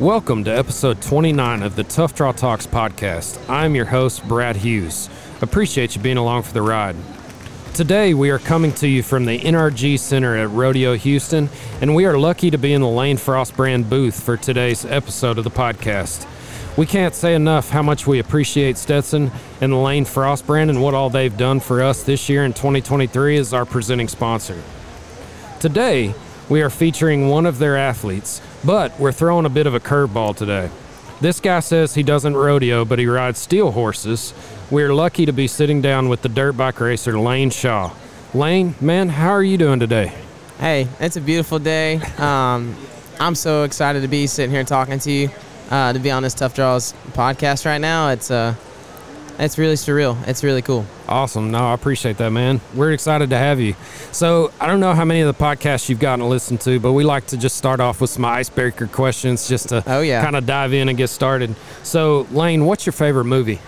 Welcome 0.00 0.44
to 0.44 0.56
episode 0.56 1.02
29 1.02 1.64
of 1.64 1.74
the 1.74 1.82
Tough 1.82 2.14
Draw 2.14 2.30
Talks 2.30 2.68
podcast. 2.68 3.36
I'm 3.50 3.74
your 3.74 3.86
host, 3.86 4.22
Brad 4.28 4.54
Hughes. 4.54 5.10
Appreciate 5.42 5.96
you 5.96 6.00
being 6.00 6.16
along 6.16 6.44
for 6.44 6.52
the 6.52 6.62
ride. 6.62 6.94
Today, 7.74 8.14
we 8.14 8.30
are 8.30 8.38
coming 8.38 8.70
to 8.74 8.86
you 8.86 9.02
from 9.02 9.24
the 9.24 9.40
NRG 9.40 9.98
Center 9.98 10.36
at 10.36 10.50
Rodeo 10.50 10.94
Houston, 10.94 11.50
and 11.80 11.96
we 11.96 12.04
are 12.04 12.16
lucky 12.16 12.48
to 12.48 12.58
be 12.58 12.72
in 12.72 12.80
the 12.80 12.88
Lane 12.88 13.16
Frost 13.16 13.56
brand 13.56 13.90
booth 13.90 14.22
for 14.22 14.36
today's 14.36 14.84
episode 14.84 15.36
of 15.36 15.42
the 15.42 15.50
podcast. 15.50 16.28
We 16.78 16.86
can't 16.86 17.12
say 17.12 17.34
enough 17.34 17.70
how 17.70 17.82
much 17.82 18.06
we 18.06 18.20
appreciate 18.20 18.78
Stetson 18.78 19.32
and 19.60 19.72
the 19.72 19.76
Lane 19.78 20.04
Frost 20.04 20.46
brand 20.46 20.70
and 20.70 20.80
what 20.80 20.94
all 20.94 21.10
they've 21.10 21.36
done 21.36 21.58
for 21.58 21.82
us 21.82 22.04
this 22.04 22.28
year 22.28 22.44
in 22.44 22.52
2023 22.52 23.36
as 23.36 23.52
our 23.52 23.66
presenting 23.66 24.06
sponsor. 24.06 24.62
Today, 25.58 26.14
we 26.48 26.62
are 26.62 26.70
featuring 26.70 27.28
one 27.28 27.46
of 27.46 27.58
their 27.58 27.76
athletes, 27.76 28.40
but 28.64 28.98
we're 28.98 29.12
throwing 29.12 29.46
a 29.46 29.50
bit 29.50 29.66
of 29.66 29.74
a 29.74 29.80
curveball 29.80 30.36
today. 30.36 30.70
This 31.20 31.40
guy 31.40 31.60
says 31.60 31.94
he 31.94 32.02
doesn't 32.02 32.36
rodeo, 32.36 32.84
but 32.84 32.98
he 32.98 33.06
rides 33.06 33.38
steel 33.38 33.72
horses. 33.72 34.32
We're 34.70 34.94
lucky 34.94 35.26
to 35.26 35.32
be 35.32 35.48
sitting 35.48 35.82
down 35.82 36.08
with 36.08 36.22
the 36.22 36.28
dirt 36.28 36.52
bike 36.52 36.80
racer 36.80 37.18
Lane 37.18 37.50
Shaw. 37.50 37.92
Lane, 38.34 38.74
man, 38.80 39.08
how 39.08 39.30
are 39.30 39.42
you 39.42 39.58
doing 39.58 39.80
today? 39.80 40.12
Hey, 40.58 40.86
it's 41.00 41.16
a 41.16 41.20
beautiful 41.20 41.58
day. 41.58 41.96
Um, 42.18 42.76
I'm 43.18 43.34
so 43.34 43.64
excited 43.64 44.02
to 44.02 44.08
be 44.08 44.26
sitting 44.26 44.50
here 44.50 44.64
talking 44.64 44.98
to 45.00 45.10
you, 45.10 45.30
uh, 45.70 45.92
to 45.92 45.98
be 45.98 46.10
on 46.10 46.22
this 46.22 46.34
Tough 46.34 46.54
Draws 46.54 46.92
podcast 47.12 47.66
right 47.66 47.80
now. 47.80 48.10
It's 48.10 48.30
uh, 48.30 48.54
it's 49.38 49.56
really 49.58 49.74
surreal. 49.74 50.16
It's 50.26 50.42
really 50.42 50.62
cool. 50.62 50.84
Awesome. 51.08 51.50
No, 51.50 51.58
I 51.58 51.74
appreciate 51.74 52.16
that, 52.18 52.30
man. 52.30 52.60
We're 52.74 52.92
excited 52.92 53.30
to 53.30 53.38
have 53.38 53.60
you. 53.60 53.74
So, 54.12 54.50
I 54.60 54.66
don't 54.66 54.80
know 54.80 54.94
how 54.94 55.04
many 55.04 55.20
of 55.20 55.26
the 55.36 55.44
podcasts 55.44 55.88
you've 55.88 56.00
gotten 56.00 56.20
to 56.20 56.26
listen 56.26 56.58
to, 56.58 56.80
but 56.80 56.92
we 56.92 57.04
like 57.04 57.26
to 57.28 57.36
just 57.36 57.56
start 57.56 57.78
off 57.80 58.00
with 58.00 58.10
some 58.10 58.24
icebreaker 58.24 58.86
questions 58.88 59.48
just 59.48 59.68
to 59.68 59.82
Oh, 59.86 60.00
yeah. 60.00 60.22
kind 60.24 60.34
of 60.36 60.44
dive 60.46 60.72
in 60.72 60.88
and 60.88 60.98
get 60.98 61.08
started. 61.08 61.54
So, 61.82 62.26
Lane, 62.32 62.64
what's 62.64 62.84
your 62.86 62.92
favorite 62.92 63.24
movie? 63.26 63.60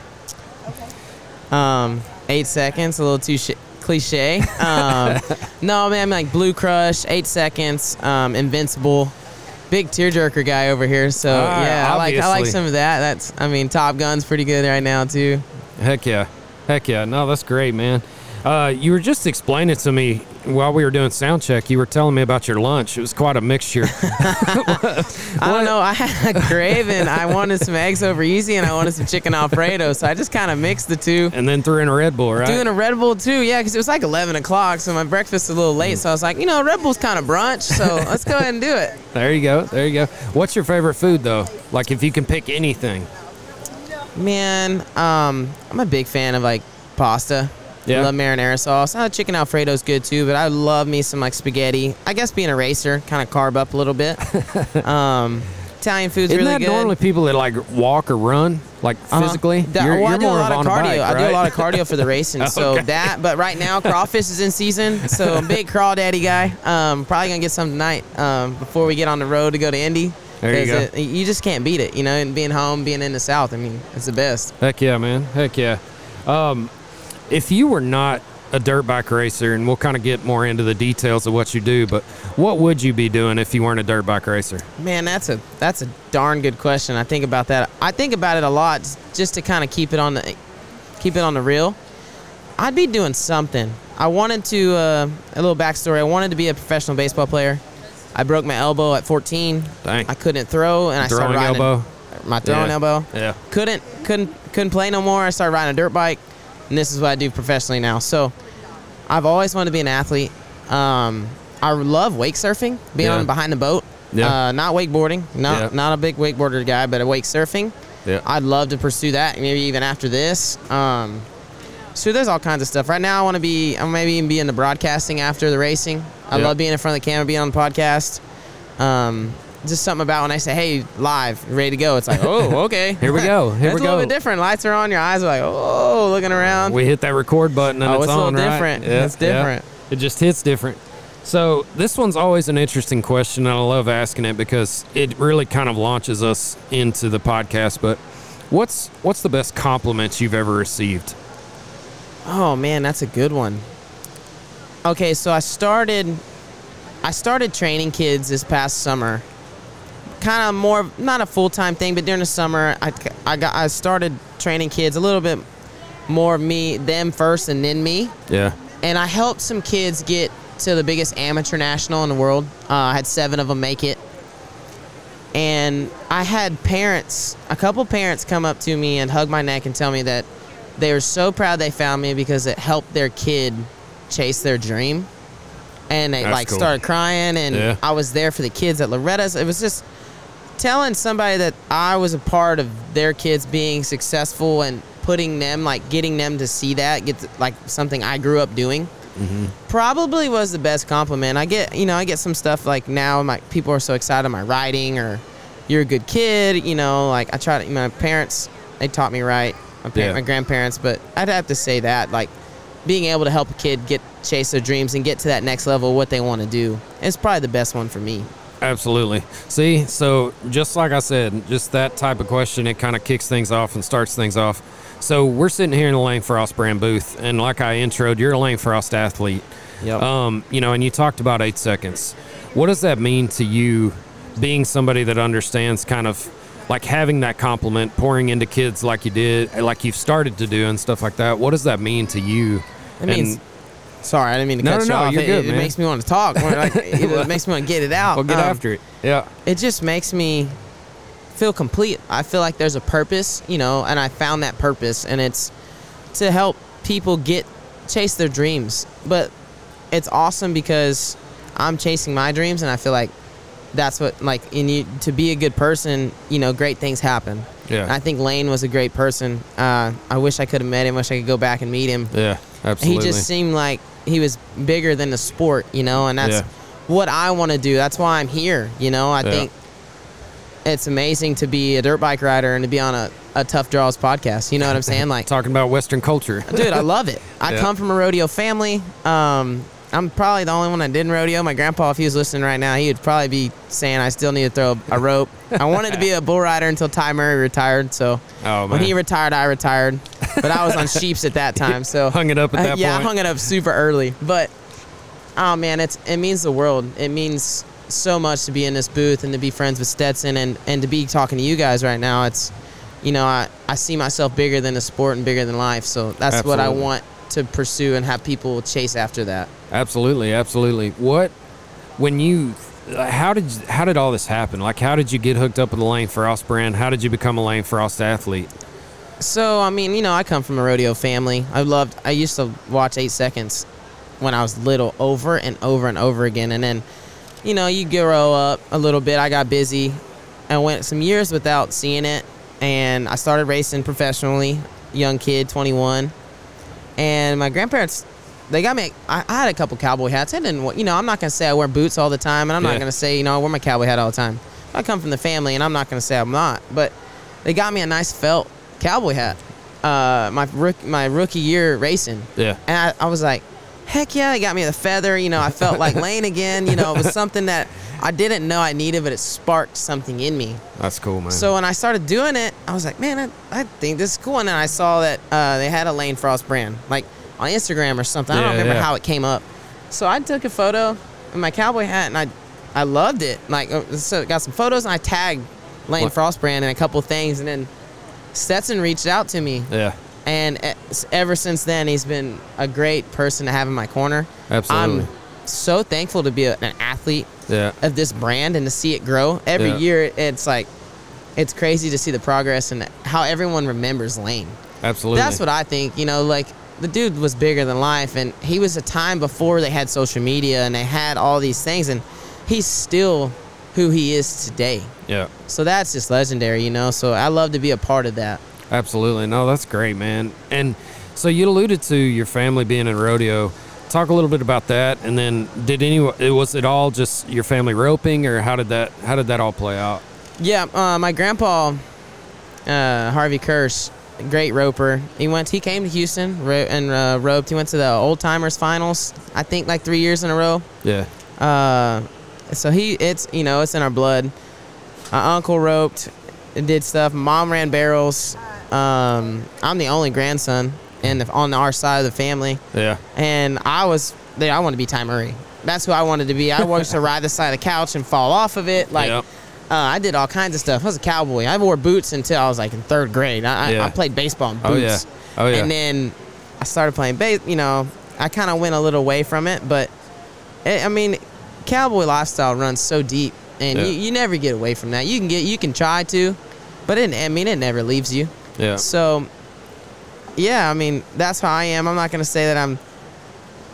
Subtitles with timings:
[1.51, 4.43] Um, eight seconds, a little too sh- cliche.
[4.61, 5.19] Um,
[5.63, 9.11] no, man, like Blue Crush, eight seconds, um, Invincible.
[9.71, 12.99] Big tearjerker guy over here, so Ah, yeah, I like I like some of that.
[12.99, 15.41] That's I mean, Top Gun's pretty good right now too.
[15.81, 16.29] Heck yeah.
[16.67, 17.05] Heck yeah.
[17.05, 18.03] No, that's great, man.
[18.45, 21.87] Uh, you were just explaining to me while we were doing sound check, you were
[21.87, 22.97] telling me about your lunch.
[22.97, 23.85] It was quite a mixture.
[24.03, 25.05] I
[25.41, 25.79] don't know.
[25.79, 27.09] I had a craving.
[27.09, 29.93] I wanted some eggs over easy, and I wanted some chicken alfredo.
[29.93, 31.31] So I just kind of mixed the two.
[31.35, 32.47] and then threw in a Red Bull, right?
[32.47, 35.49] Doing a Red Bull too, yeah, because it was like 11 o'clock, so my breakfast
[35.49, 35.99] was a little late.
[35.99, 38.55] So I was like, you know, Red Bull's kind of brunch, so let's go ahead
[38.55, 38.99] and do it.
[39.13, 39.65] there you go.
[39.65, 40.07] There you go.
[40.33, 41.47] What's your favorite food, though?
[41.73, 43.07] Like, if you can pick anything.
[44.17, 46.63] Man, um, I'm a big fan of like
[46.97, 47.49] pasta.
[47.87, 48.01] Yeah.
[48.01, 48.95] I love marinara sauce.
[48.95, 51.95] Uh, chicken alfredo's good too, but I love me some like spaghetti.
[52.07, 54.19] I guess being a racer, kind of carb up a little bit.
[54.87, 55.43] um,
[55.81, 56.69] Italian food's Isn't really that good.
[56.69, 59.23] normally people that like walk or run, like Uh-huh.
[59.23, 59.63] physically?
[59.63, 60.99] That- You're, well, I you're do a lot of of cardio.
[60.99, 62.47] bike, I do a lot of cardio for the racing.
[62.49, 66.53] So that, but right now crawfish is in season, so I'm big crawl daddy guy.
[66.65, 69.71] Um, probably gonna get some tonight um, before we get on the road to go
[69.71, 70.13] to Indy.
[70.41, 70.79] There you go.
[70.79, 72.13] It, you just can't beat it, you know.
[72.13, 74.55] And being home, being in the South, I mean, it's the best.
[74.55, 75.23] Heck yeah, man.
[75.23, 75.79] Heck yeah.
[76.27, 76.71] Um,
[77.31, 80.63] if you were not a dirt bike racer, and we'll kind of get more into
[80.63, 82.03] the details of what you do, but
[82.37, 84.59] what would you be doing if you weren't a dirt bike racer?
[84.79, 86.97] Man, that's a that's a darn good question.
[86.97, 87.71] I think about that.
[87.81, 88.81] I think about it a lot,
[89.15, 90.37] just to kind of keep it on the
[91.01, 91.75] keep it on the real.
[92.59, 93.73] I'd be doing something.
[93.97, 95.99] I wanted to uh, a little backstory.
[95.99, 97.59] I wanted to be a professional baseball player.
[98.15, 99.63] I broke my elbow at 14.
[99.85, 100.07] Dang.
[100.09, 101.57] I couldn't throw, and I started riding.
[101.61, 101.85] elbow.
[102.25, 102.73] My throwing Yeah.
[102.75, 103.05] elbow.
[103.15, 103.33] Yeah.
[103.51, 105.23] Couldn't couldn't couldn't play no more.
[105.23, 106.19] I started riding a dirt bike,
[106.69, 107.99] and this is what I do professionally now.
[108.01, 108.33] So,
[109.09, 110.33] I've always wanted to be an athlete.
[110.69, 111.29] Um,
[111.63, 113.17] I love wake surfing, being Yeah.
[113.19, 113.85] on behind the boat.
[114.13, 114.49] Yeah.
[114.49, 115.23] Uh, not wakeboarding.
[115.35, 115.69] Not Yeah.
[115.73, 117.71] not a big wakeboarder guy, but a wake surfing.
[118.05, 118.21] Yeah.
[118.27, 119.41] I'd love to pursue that.
[119.41, 120.59] Maybe even after this.
[120.71, 121.21] Um,
[121.95, 122.89] so there's all kinds of stuff.
[122.89, 123.77] Right now, I want to be.
[123.79, 126.05] I maybe even be in the broadcasting after the racing.
[126.31, 126.45] I Yeah.
[126.45, 128.21] love being in front of the camera, being on the podcast.
[128.79, 129.33] Um,
[129.67, 132.95] just something about when I say, "Hey, live, ready to go." It's like, oh, okay.
[132.95, 133.51] Here we go.
[133.51, 134.41] Here we a little bit different.
[134.41, 134.91] Lights are on.
[134.91, 136.73] Your eyes are like, oh, looking around.
[136.73, 138.53] We hit that record button and Oh, it's, it's a little on, right?
[138.53, 138.85] different.
[138.85, 139.65] Yeah, It's different.
[139.65, 139.93] yeah.
[139.93, 140.79] It just hits different.
[141.25, 145.45] So this one's always an interesting question, and I love asking it because it really
[145.45, 147.83] kind of launches us into the podcast.
[147.83, 147.99] But
[148.49, 151.15] what's what's the best compliment you've ever received?
[152.27, 153.61] Oh man, that's a good one.
[154.85, 156.17] Okay, so I started
[157.03, 159.21] I started training kids this past summer.
[160.23, 162.93] Kind of more not a full-time thing, but during the summer I,
[163.27, 165.39] I got I started training kids a little bit
[166.09, 168.09] more of me them first and then me.
[168.31, 168.55] Yeah.
[168.83, 170.31] And I helped some kids get
[170.61, 172.47] to the biggest amateur national in the world.
[172.69, 173.99] Uh, I had 7 of them make it.
[175.35, 179.67] And I had parents, a couple parents come up to me and hug my neck
[179.67, 180.25] and tell me that
[180.79, 183.55] they were so proud they found me because it helped their kid
[184.11, 185.07] chase their dream.
[185.89, 186.59] And they That's like cool.
[186.59, 187.77] started crying and Yeah.
[187.83, 189.35] I was there for the kids at Loretta's.
[189.35, 189.85] It was just
[190.59, 195.65] telling somebody that I was a part of their kids being successful and putting them
[195.65, 199.47] like getting them to see that get like something I grew up doing mm-hmm.
[199.69, 201.39] probably was the best compliment.
[201.39, 204.27] I get, you know, I get some stuff like now my people are so excited
[204.27, 205.19] about my writing or
[205.67, 208.49] you're a good kid, you know, like I try to my parents
[208.79, 209.55] they taught me right.
[209.83, 210.13] My, par- Yeah.
[210.13, 212.29] my grandparents, but I'd have to say that like
[212.87, 215.67] being able to help a kid get chase their dreams and get to that next
[215.67, 218.25] level what they want to do is probably the best one for me.
[218.63, 219.23] Absolutely.
[219.49, 223.27] See, so just like I said, just that type of question, it kind of kicks
[223.27, 224.63] things off and starts things off.
[225.01, 228.33] So we're sitting here in the Lane Frost brand booth, and like I introed, you're
[228.33, 229.43] a Lane Frost athlete.
[229.83, 230.03] Yep.
[230.03, 232.13] Um, you know, and you talked about eight seconds.
[232.53, 233.95] What does that mean to you
[234.39, 236.19] being somebody that understands kind of
[236.71, 240.67] like having that compliment pouring into kids like you did, like you've started to do
[240.67, 241.39] and stuff like that.
[241.39, 242.63] What does that mean to you?
[243.01, 243.35] It means.
[243.35, 245.13] And- sorry, I didn't mean to No, cut no, you no, off.
[245.13, 245.59] you're it, good, it man.
[245.59, 246.37] makes me want to talk.
[246.37, 248.17] Like, it makes me want to get it out.
[248.17, 248.81] well, get Um, after it.
[249.03, 249.27] Yeah.
[249.47, 250.49] it just makes me
[251.35, 251.99] feel complete.
[252.09, 255.51] I feel like there's a purpose, you know, and I found that purpose, and it's
[256.15, 257.47] to help people get
[257.89, 258.87] chase their dreams.
[259.07, 259.31] But
[259.91, 261.17] it's awesome because
[261.57, 263.11] I'm chasing my dreams, and I feel like
[263.75, 266.13] that's what like in you to be a good person.
[266.29, 267.43] You know, great things happen.
[267.69, 267.85] Yeah.
[267.85, 269.41] And I think Lane was a great person.
[269.57, 270.95] Uh, I wish I could have met him.
[270.97, 272.09] Wish I could go back and meet him.
[272.13, 272.39] Yeah.
[272.65, 273.05] Absolutely.
[273.05, 276.45] He just seemed like he was bigger than the sport, you know, and that's Yeah.
[276.89, 277.77] what I want to do.
[277.77, 279.13] That's why I'm here, you know.
[279.13, 279.31] I Yeah.
[279.31, 279.53] think
[280.67, 283.71] it's amazing to be a dirt bike rider and to be on a, a Tough
[283.71, 284.53] Draws podcast.
[284.53, 285.09] You know what I'm saying?
[285.09, 286.45] Like, Talking about Western culture.
[286.55, 287.23] dude, I love it.
[287.41, 287.61] I Yeah.
[287.61, 288.83] come from a rodeo family.
[289.05, 291.43] Um, I'm probably the only one that didn't rodeo.
[291.43, 294.31] My grandpa, if he was listening right now, he would probably be saying I still
[294.33, 295.29] need to throw a rope.
[295.51, 297.93] I wanted to be a bull rider until Ty Murray retired.
[297.93, 299.99] So Oh, when he retired, I retired.
[300.37, 301.83] But I was on sheeps at that time.
[301.85, 303.05] So Hung it up at uh, that yeah, point.
[303.05, 304.15] I hung it up super early.
[304.23, 304.51] But
[305.37, 306.85] oh man, it's it means the world.
[306.99, 310.37] It means so much to be in this booth and to be friends with Stetson
[310.37, 312.25] and and to be talking to you guys right now.
[312.25, 312.53] It's
[313.03, 315.85] you know I I see myself bigger than the sport and bigger than life.
[315.85, 319.49] So that's what I want to pursue and have people chase after that.
[319.73, 320.91] Absolutely, absolutely.
[320.91, 321.31] What
[321.99, 322.55] when you
[322.97, 324.61] how did how did all this happen?
[324.61, 326.77] Like how did you get hooked up with the Lane Frost brand?
[326.77, 328.51] How did you become a Lane Frost athlete?
[329.21, 331.45] So I mean, you know, I come from a rodeo family.
[331.53, 331.97] I loved.
[332.05, 333.67] I used to watch Eight Seconds
[334.21, 336.53] when I was little, over and over and over again.
[336.53, 336.83] And then,
[337.43, 339.19] you know, you grow up a little bit.
[339.19, 339.93] I got busy.
[340.49, 342.25] I went some years without seeing it,
[342.61, 344.59] and I started racing professionally.
[344.93, 346.11] Young kid, 21,
[346.97, 348.05] and my grandparents.
[348.51, 348.91] They got me.
[349.09, 350.35] I, I had a couple cowboy hats.
[350.35, 350.97] I didn't, you know.
[350.97, 352.73] I'm not gonna say I wear boots all the time, and I'm Yeah.
[352.73, 354.41] not gonna say, you know, I wear my cowboy hat all the time.
[354.75, 356.61] I come from the family, and I'm not gonna say I'm not.
[356.75, 356.93] But
[357.45, 358.51] they got me a nice felt
[358.81, 359.37] cowboy hat.
[359.85, 362.57] Uh, my rook, my rookie year racing, Yeah.
[362.67, 363.43] and I, I was like,
[363.87, 365.17] heck yeah, they got me the feather.
[365.17, 366.67] You know, I felt like Lane again.
[366.67, 367.69] You know, it was something that
[368.03, 370.57] I didn't know I needed, but it sparked something in me.
[370.79, 371.31] That's cool, man.
[371.31, 374.17] So when I started doing it, I was like, man, I, I think this is
[374.19, 374.39] cool.
[374.39, 377.05] And then I saw that uh, they had a Lane Frost brand, like
[377.39, 378.37] on Instagram or something.
[378.37, 378.83] I don't remember yeah.
[378.83, 379.43] how it came up.
[379.91, 380.97] So I took a photo
[381.35, 382.29] in my cowboy hat, and I,
[382.75, 383.39] I loved it.
[383.49, 385.43] Like, uh, so got some photos, and I tagged
[385.89, 386.13] Lane What?
[386.13, 387.69] Frost brand and a couple things, and then
[388.33, 389.95] Stetson reached out to me, yeah.
[390.25, 390.59] and
[391.11, 394.27] ever since then, he's been a great person to have in my corner.
[394.49, 395.03] Absolutely.
[395.03, 395.09] I'm
[395.47, 397.73] so thankful to be an athlete Yeah.
[397.83, 399.77] of this brand and to see it grow every Yeah.
[399.79, 400.11] year.
[400.17, 400.67] It's like
[401.37, 404.49] it's crazy to see the progress and how everyone remembers Lane.
[404.83, 405.21] Absolutely.
[405.23, 405.97] That's what I think.
[405.97, 406.47] You know, like
[406.81, 410.23] the dude was bigger than life, and he was a time before they had social
[410.23, 412.01] media and they had all these things, and
[412.47, 413.31] he's still
[413.75, 414.83] who he is today.
[415.07, 415.29] Yeah.
[415.47, 416.91] So that's just legendary, you know.
[416.91, 418.41] So I love to be a part of that.
[418.73, 419.27] Absolutely.
[419.27, 420.33] No, that's great, man.
[420.51, 420.75] And
[421.15, 423.53] so you alluded to your family being in rodeo.
[423.91, 427.43] Talk a little bit about that, and then did any was it all just your
[427.43, 430.01] family roping, or how did that how did that all play out?
[430.39, 431.75] Yeah, uh, my grandpa,
[432.67, 433.91] uh, Harvey Curse,
[434.31, 435.03] great roper.
[435.19, 435.49] He went.
[435.49, 437.49] He came to Houston ro- and uh, roped.
[437.49, 439.13] He went to the old timers finals.
[439.35, 440.63] I think like three years in a row.
[440.85, 441.07] Yeah.
[441.39, 442.03] Uh,
[442.53, 444.31] so he, it's you know, it's in our blood.
[445.11, 446.11] My uncle roped,
[446.55, 447.13] and did stuff.
[447.13, 448.37] Mom ran barrels.
[448.71, 452.97] Um, I'm the only grandson, and on our side of the family, Yeah.
[453.17, 454.53] and I was there.
[454.53, 455.35] I wanted to be Ty Murray.
[455.65, 456.53] That's who I wanted to be.
[456.53, 458.93] I wanted to ride the side of the couch and fall off of it.
[458.93, 459.25] Like Yep.
[459.71, 460.83] uh, I did all kinds of stuff.
[460.83, 461.45] I was a cowboy.
[461.45, 463.45] I wore boots until I was like in third grade.
[463.45, 465.07] I, I- I played baseball in boots.
[465.37, 465.45] Oh yeah.
[465.45, 465.57] Oh yeah.
[465.63, 466.13] And then
[466.61, 467.41] I started playing base.
[467.47, 467.87] You know,
[468.19, 469.91] I kind of went a little away from it, but
[470.65, 471.17] it, I mean,
[471.67, 473.85] cowboy lifestyle runs so deep, and Yeah.
[473.87, 475.07] you, you never get away from that.
[475.07, 476.35] You can get, you can try to,
[476.87, 478.29] but it, I mean, it never leaves you.
[478.59, 478.77] yeah.
[478.77, 479.27] So,
[480.41, 481.87] yeah, I mean, that's how I am.
[481.87, 482.79] I'm not gonna say that I'm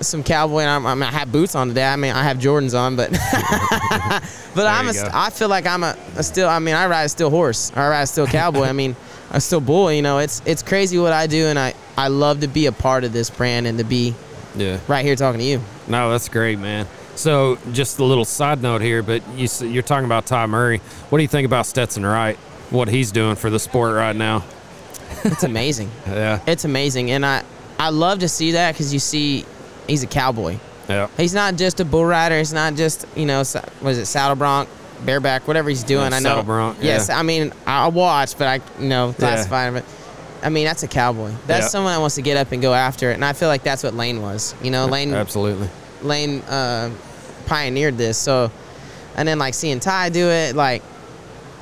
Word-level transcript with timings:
some 0.01 0.23
cowboy. 0.23 0.61
And 0.61 0.71
I'm, 0.71 0.87
I, 0.87 0.95
mean, 0.95 1.03
I 1.05 1.13
have 1.13 1.33
boots 1.33 1.55
on 1.55 1.69
today. 1.69 1.87
I 1.87 1.97
mean, 1.97 2.13
I 2.13 2.23
have 2.23 2.39
Jordans 2.39 2.79
on, 2.79 2.97
but 2.97 3.11
but 4.55 4.67
I'm 4.67 4.87
you 4.87 4.91
a, 4.91 4.95
go. 4.95 5.11
I 5.13 5.31
feel 5.31 5.49
like 5.49 5.67
I'm 5.67 5.83
a, 5.85 5.97
a 6.17 6.23
still. 6.23 6.49
I 6.49 6.59
mean, 6.59 6.75
I 6.75 6.87
ride 6.87 7.05
a 7.05 7.09
still 7.09 7.31
horse. 7.31 7.73
I 7.75 7.89
ride 7.89 8.03
a 8.03 8.07
still 8.07 8.27
cowboy. 8.27 8.65
I 8.65 8.73
mean, 8.73 8.97
a 9.31 9.41
still 9.41 9.61
bull. 9.61 9.93
You 9.93 10.03
know, 10.03 10.19
it's 10.19 10.43
it's 10.45 10.63
crazy 10.63 10.99
what 10.99 11.13
I 11.13 11.27
do, 11.27 11.47
and 11.47 11.59
I 11.59 11.75
I 11.97 12.09
love 12.09 12.41
to 12.41 12.49
be 12.49 12.67
a 12.67 12.73
part 12.73 13.05
of 13.05 13.13
this 13.13 13.31
brand 13.31 13.67
and 13.67 13.79
to 13.79 13.85
be 13.85 14.15
yeah. 14.55 14.81
right 14.89 15.05
here 15.05 15.17
talking 15.17 15.41
to 15.41 15.47
you. 15.47 15.61
No, 15.89 16.11
that's 16.11 16.29
great, 16.29 16.59
man. 16.59 16.87
So, 17.15 17.59
just 17.73 17.99
a 17.99 18.05
little 18.05 18.27
side 18.27 18.61
note 18.61 18.83
here, 18.83 19.03
but 19.03 19.27
you 19.31 19.49
you're 19.67 19.83
talking 19.83 20.05
about 20.05 20.27
Ty 20.27 20.47
Murray. 20.47 20.79
What 21.09 21.19
do 21.19 21.23
you 21.23 21.29
think 21.29 21.47
about 21.47 21.67
Stetson 21.67 22.05
Wright? 22.05 22.37
What 22.69 22.89
he's 22.89 23.13
doing 23.13 23.37
for 23.37 23.49
the 23.49 23.59
sport 23.59 23.95
right 23.95 24.15
now? 24.15 24.45
It's 25.25 25.43
amazing. 25.45 25.91
Yeah. 26.07 26.41
it's 26.47 26.65
amazing, 26.65 27.11
and 27.11 27.25
I 27.27 27.43
I 27.79 27.91
love 27.91 28.21
to 28.21 28.29
see 28.29 28.53
that 28.53 28.73
because 28.73 28.93
you 28.93 28.99
see, 29.01 29.45
he's 29.87 30.03
a 30.03 30.07
cowboy. 30.07 30.59
Yeah. 30.89 31.09
He's 31.17 31.35
not 31.35 31.57
just 31.57 31.81
a 31.81 31.85
bull 31.85 32.05
rider. 32.07 32.39
He's 32.39 32.53
not 32.53 32.75
just 32.75 33.07
you 33.17 33.27
know 33.27 33.39
was 33.39 33.99
it 33.99 34.07
saddle 34.07 34.37
bronc, 34.37 34.69
bareback, 35.05 35.47
whatever 35.49 35.69
he's 35.69 35.83
doing. 35.83 36.11
Yeah, 36.11 36.17
I 36.17 36.21
know. 36.21 36.29
saddle 36.31 36.43
bronc, 36.45 36.79
Yes, 36.81 37.09
yeah. 37.09 37.19
I 37.19 37.23
mean 37.23 37.53
I 37.67 37.89
watch, 37.89 38.39
but 38.39 38.47
I 38.47 38.83
you 38.83 38.89
know 38.89 39.15
classify 39.19 39.69
him. 39.69 39.75
But 39.75 39.85
I 40.43 40.49
mean 40.49 40.65
that's 40.65 40.83
a 40.85 40.89
cowboy. 40.89 41.33
That's 41.47 41.65
Yeah. 41.65 41.69
someone 41.69 41.93
that 41.93 42.01
wants 42.01 42.15
to 42.17 42.23
get 42.23 42.37
up 42.37 42.53
and 42.53 42.63
go 42.63 42.73
after 42.73 43.11
it, 43.11 43.15
and 43.15 43.25
I 43.25 43.33
feel 43.33 43.49
like 43.49 43.63
that's 43.65 43.83
what 43.83 43.95
Lane 43.95 44.23
was. 44.23 44.55
You 44.63 44.71
know, 44.71 44.87
Lane 44.87 45.13
Absolutely. 45.13 45.69
Lane 46.03 46.41
uh, 46.43 46.91
pioneered 47.47 47.99
this. 47.99 48.17
So 48.17 48.51
and 49.17 49.27
then 49.27 49.39
like 49.39 49.55
seeing 49.55 49.81
Ty 49.81 50.11
do 50.11 50.29
it, 50.31 50.55
like 50.55 50.83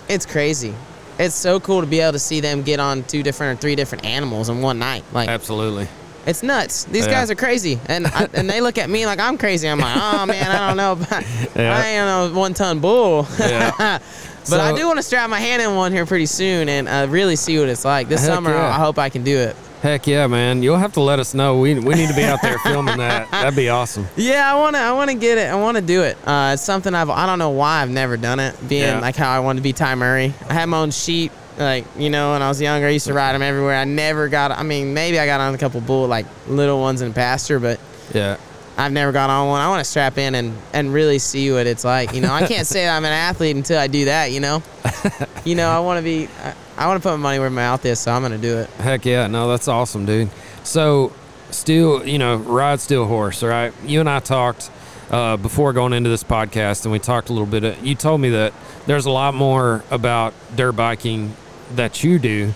it's 0.08 0.26
crazy. 0.26 0.74
It's 1.18 1.34
so 1.34 1.60
cool 1.60 1.80
to 1.80 1.86
be 1.86 2.00
able 2.00 2.12
to 2.12 2.18
see 2.18 2.40
them 2.40 2.62
get 2.62 2.80
on 2.80 3.04
two 3.04 3.22
different 3.22 3.58
or 3.58 3.60
three 3.60 3.76
different 3.76 4.04
animals 4.04 4.48
in 4.48 4.60
one 4.60 4.78
night. 4.78 5.04
Like 5.12 5.28
Absolutely. 5.28 5.86
it's 6.26 6.42
nuts. 6.42 6.84
These 6.84 7.06
Yeah. 7.06 7.12
guys 7.12 7.30
are 7.30 7.34
crazy, 7.36 7.78
and 7.86 8.06
I, 8.06 8.28
and 8.34 8.50
they 8.50 8.60
look 8.60 8.78
at 8.78 8.90
me 8.90 9.06
like 9.06 9.20
I'm 9.20 9.38
crazy. 9.38 9.68
I'm 9.68 9.78
like, 9.78 9.96
oh 9.96 10.26
man, 10.26 10.50
I 10.50 10.68
don't 10.68 10.76
know. 10.76 10.92
About, 10.92 11.22
Yeah. 11.56 11.76
I 11.76 11.86
ain't 11.88 12.34
no 12.34 12.38
one 12.40 12.54
ton 12.54 12.80
bull. 12.80 13.26
Yeah. 13.38 13.70
but 14.50 14.60
I 14.60 14.74
do 14.74 14.86
want 14.86 14.98
to 14.98 15.02
strap 15.02 15.30
my 15.30 15.38
hand 15.40 15.62
in 15.62 15.74
one 15.74 15.92
here 15.92 16.04
pretty 16.04 16.26
soon 16.26 16.68
and 16.68 16.86
uh, 16.88 17.06
really 17.08 17.36
see 17.36 17.58
what 17.58 17.68
it's 17.68 17.84
like. 17.84 18.08
This 18.08 18.24
summer, 18.24 18.50
yeah. 18.50 18.68
I 18.68 18.72
hope 18.78 18.98
I 18.98 19.08
can 19.08 19.22
do 19.24 19.36
it. 19.38 19.56
Heck 19.84 20.06
yeah, 20.06 20.26
man. 20.28 20.62
You'll 20.62 20.78
have 20.78 20.94
to 20.94 21.02
let 21.02 21.18
us 21.18 21.34
know. 21.34 21.58
We, 21.58 21.74
we 21.78 21.94
need 21.94 22.08
to 22.08 22.14
be 22.16 22.24
out 22.24 22.40
there 22.40 22.58
filming 22.64 22.96
that. 22.96 23.30
That'd 23.30 23.54
be 23.54 23.68
awesome. 23.68 24.06
Yeah, 24.16 24.50
I 24.50 24.58
wanna, 24.58 24.78
I 24.78 24.92
wanna 24.92 25.14
get 25.14 25.36
it. 25.36 25.46
I 25.50 25.56
wanna 25.56 25.82
do 25.82 26.00
it. 26.00 26.16
Uh, 26.26 26.52
it's 26.54 26.62
something 26.62 26.94
I've, 26.94 27.10
I 27.10 27.26
don't 27.26 27.38
know 27.38 27.50
why 27.50 27.82
I've 27.82 27.90
never 27.90 28.16
done 28.16 28.40
it. 28.40 28.56
Being 28.66 28.84
Yeah. 28.84 29.00
like 29.00 29.14
how 29.14 29.30
I 29.30 29.40
wanted 29.40 29.58
to 29.58 29.62
be 29.62 29.74
Ty 29.74 29.94
Murray. 29.96 30.32
I 30.48 30.54
had 30.54 30.70
my 30.70 30.78
own 30.78 30.90
sheep, 30.90 31.32
like 31.58 31.84
you 31.98 32.08
know, 32.08 32.32
when 32.32 32.40
I 32.40 32.48
was 32.48 32.62
younger. 32.62 32.86
I 32.86 32.90
used 32.92 33.06
to 33.08 33.12
ride 33.12 33.34
them 33.34 33.42
everywhere. 33.42 33.76
I 33.76 33.84
never 33.84 34.28
got. 34.28 34.52
I 34.52 34.62
mean, 34.62 34.94
maybe 34.94 35.18
I 35.18 35.26
got 35.26 35.42
on 35.42 35.54
a 35.54 35.58
couple 35.58 35.82
bull, 35.82 36.08
like 36.08 36.24
little 36.48 36.80
ones 36.80 37.02
in 37.02 37.12
pasture, 37.12 37.60
but 37.60 37.78
Yeah. 38.14 38.38
I've 38.76 38.92
never 38.92 39.12
got 39.12 39.30
on 39.30 39.48
one. 39.48 39.60
I 39.60 39.68
want 39.68 39.80
to 39.80 39.88
strap 39.88 40.18
in 40.18 40.34
and, 40.34 40.56
and 40.72 40.92
really 40.92 41.18
see 41.18 41.52
what 41.52 41.66
it's 41.66 41.84
like. 41.84 42.12
You 42.12 42.20
know, 42.20 42.32
I 42.32 42.46
can't 42.46 42.66
say 42.74 42.88
I'm 42.88 43.04
an 43.04 43.12
athlete 43.12 43.56
until 43.56 43.78
I 43.78 43.86
do 43.86 44.06
that. 44.06 44.32
You 44.32 44.40
know, 44.40 44.62
you 45.44 45.54
know, 45.54 45.70
I 45.70 45.78
want 45.80 45.98
to 45.98 46.02
be. 46.02 46.28
I, 46.42 46.54
I 46.76 46.86
want 46.88 47.00
to 47.00 47.08
put 47.08 47.12
my 47.16 47.22
money 47.22 47.38
where 47.38 47.50
my 47.50 47.62
mouth 47.62 47.84
is, 47.84 48.00
so 48.00 48.12
I'm 48.12 48.22
gonna 48.22 48.36
do 48.36 48.58
it. 48.58 48.70
Heck 48.70 49.04
yeah. 49.04 49.28
No, 49.28 49.48
that's 49.48 49.68
awesome, 49.68 50.06
dude. 50.06 50.30
So, 50.64 51.12
still, 51.50 52.06
you 52.06 52.18
know, 52.18 52.36
ride 52.36 52.80
still 52.80 53.06
horse, 53.06 53.44
right? 53.44 53.72
You 53.84 54.00
and 54.00 54.10
I 54.10 54.18
talked 54.18 54.70
uh, 55.10 55.36
before 55.36 55.72
going 55.72 55.92
into 55.92 56.10
this 56.10 56.24
podcast, 56.24 56.84
and 56.84 56.90
we 56.90 56.98
talked 56.98 57.28
a 57.28 57.32
little 57.32 57.46
bit. 57.46 57.62
Of, 57.62 57.86
you 57.86 57.94
told 57.94 58.20
me 58.20 58.30
that 58.30 58.52
there's 58.86 59.06
a 59.06 59.10
lot 59.10 59.34
more 59.34 59.84
about 59.90 60.34
dirt 60.56 60.72
biking 60.72 61.36
that 61.76 62.02
you 62.02 62.18
do 62.18 62.54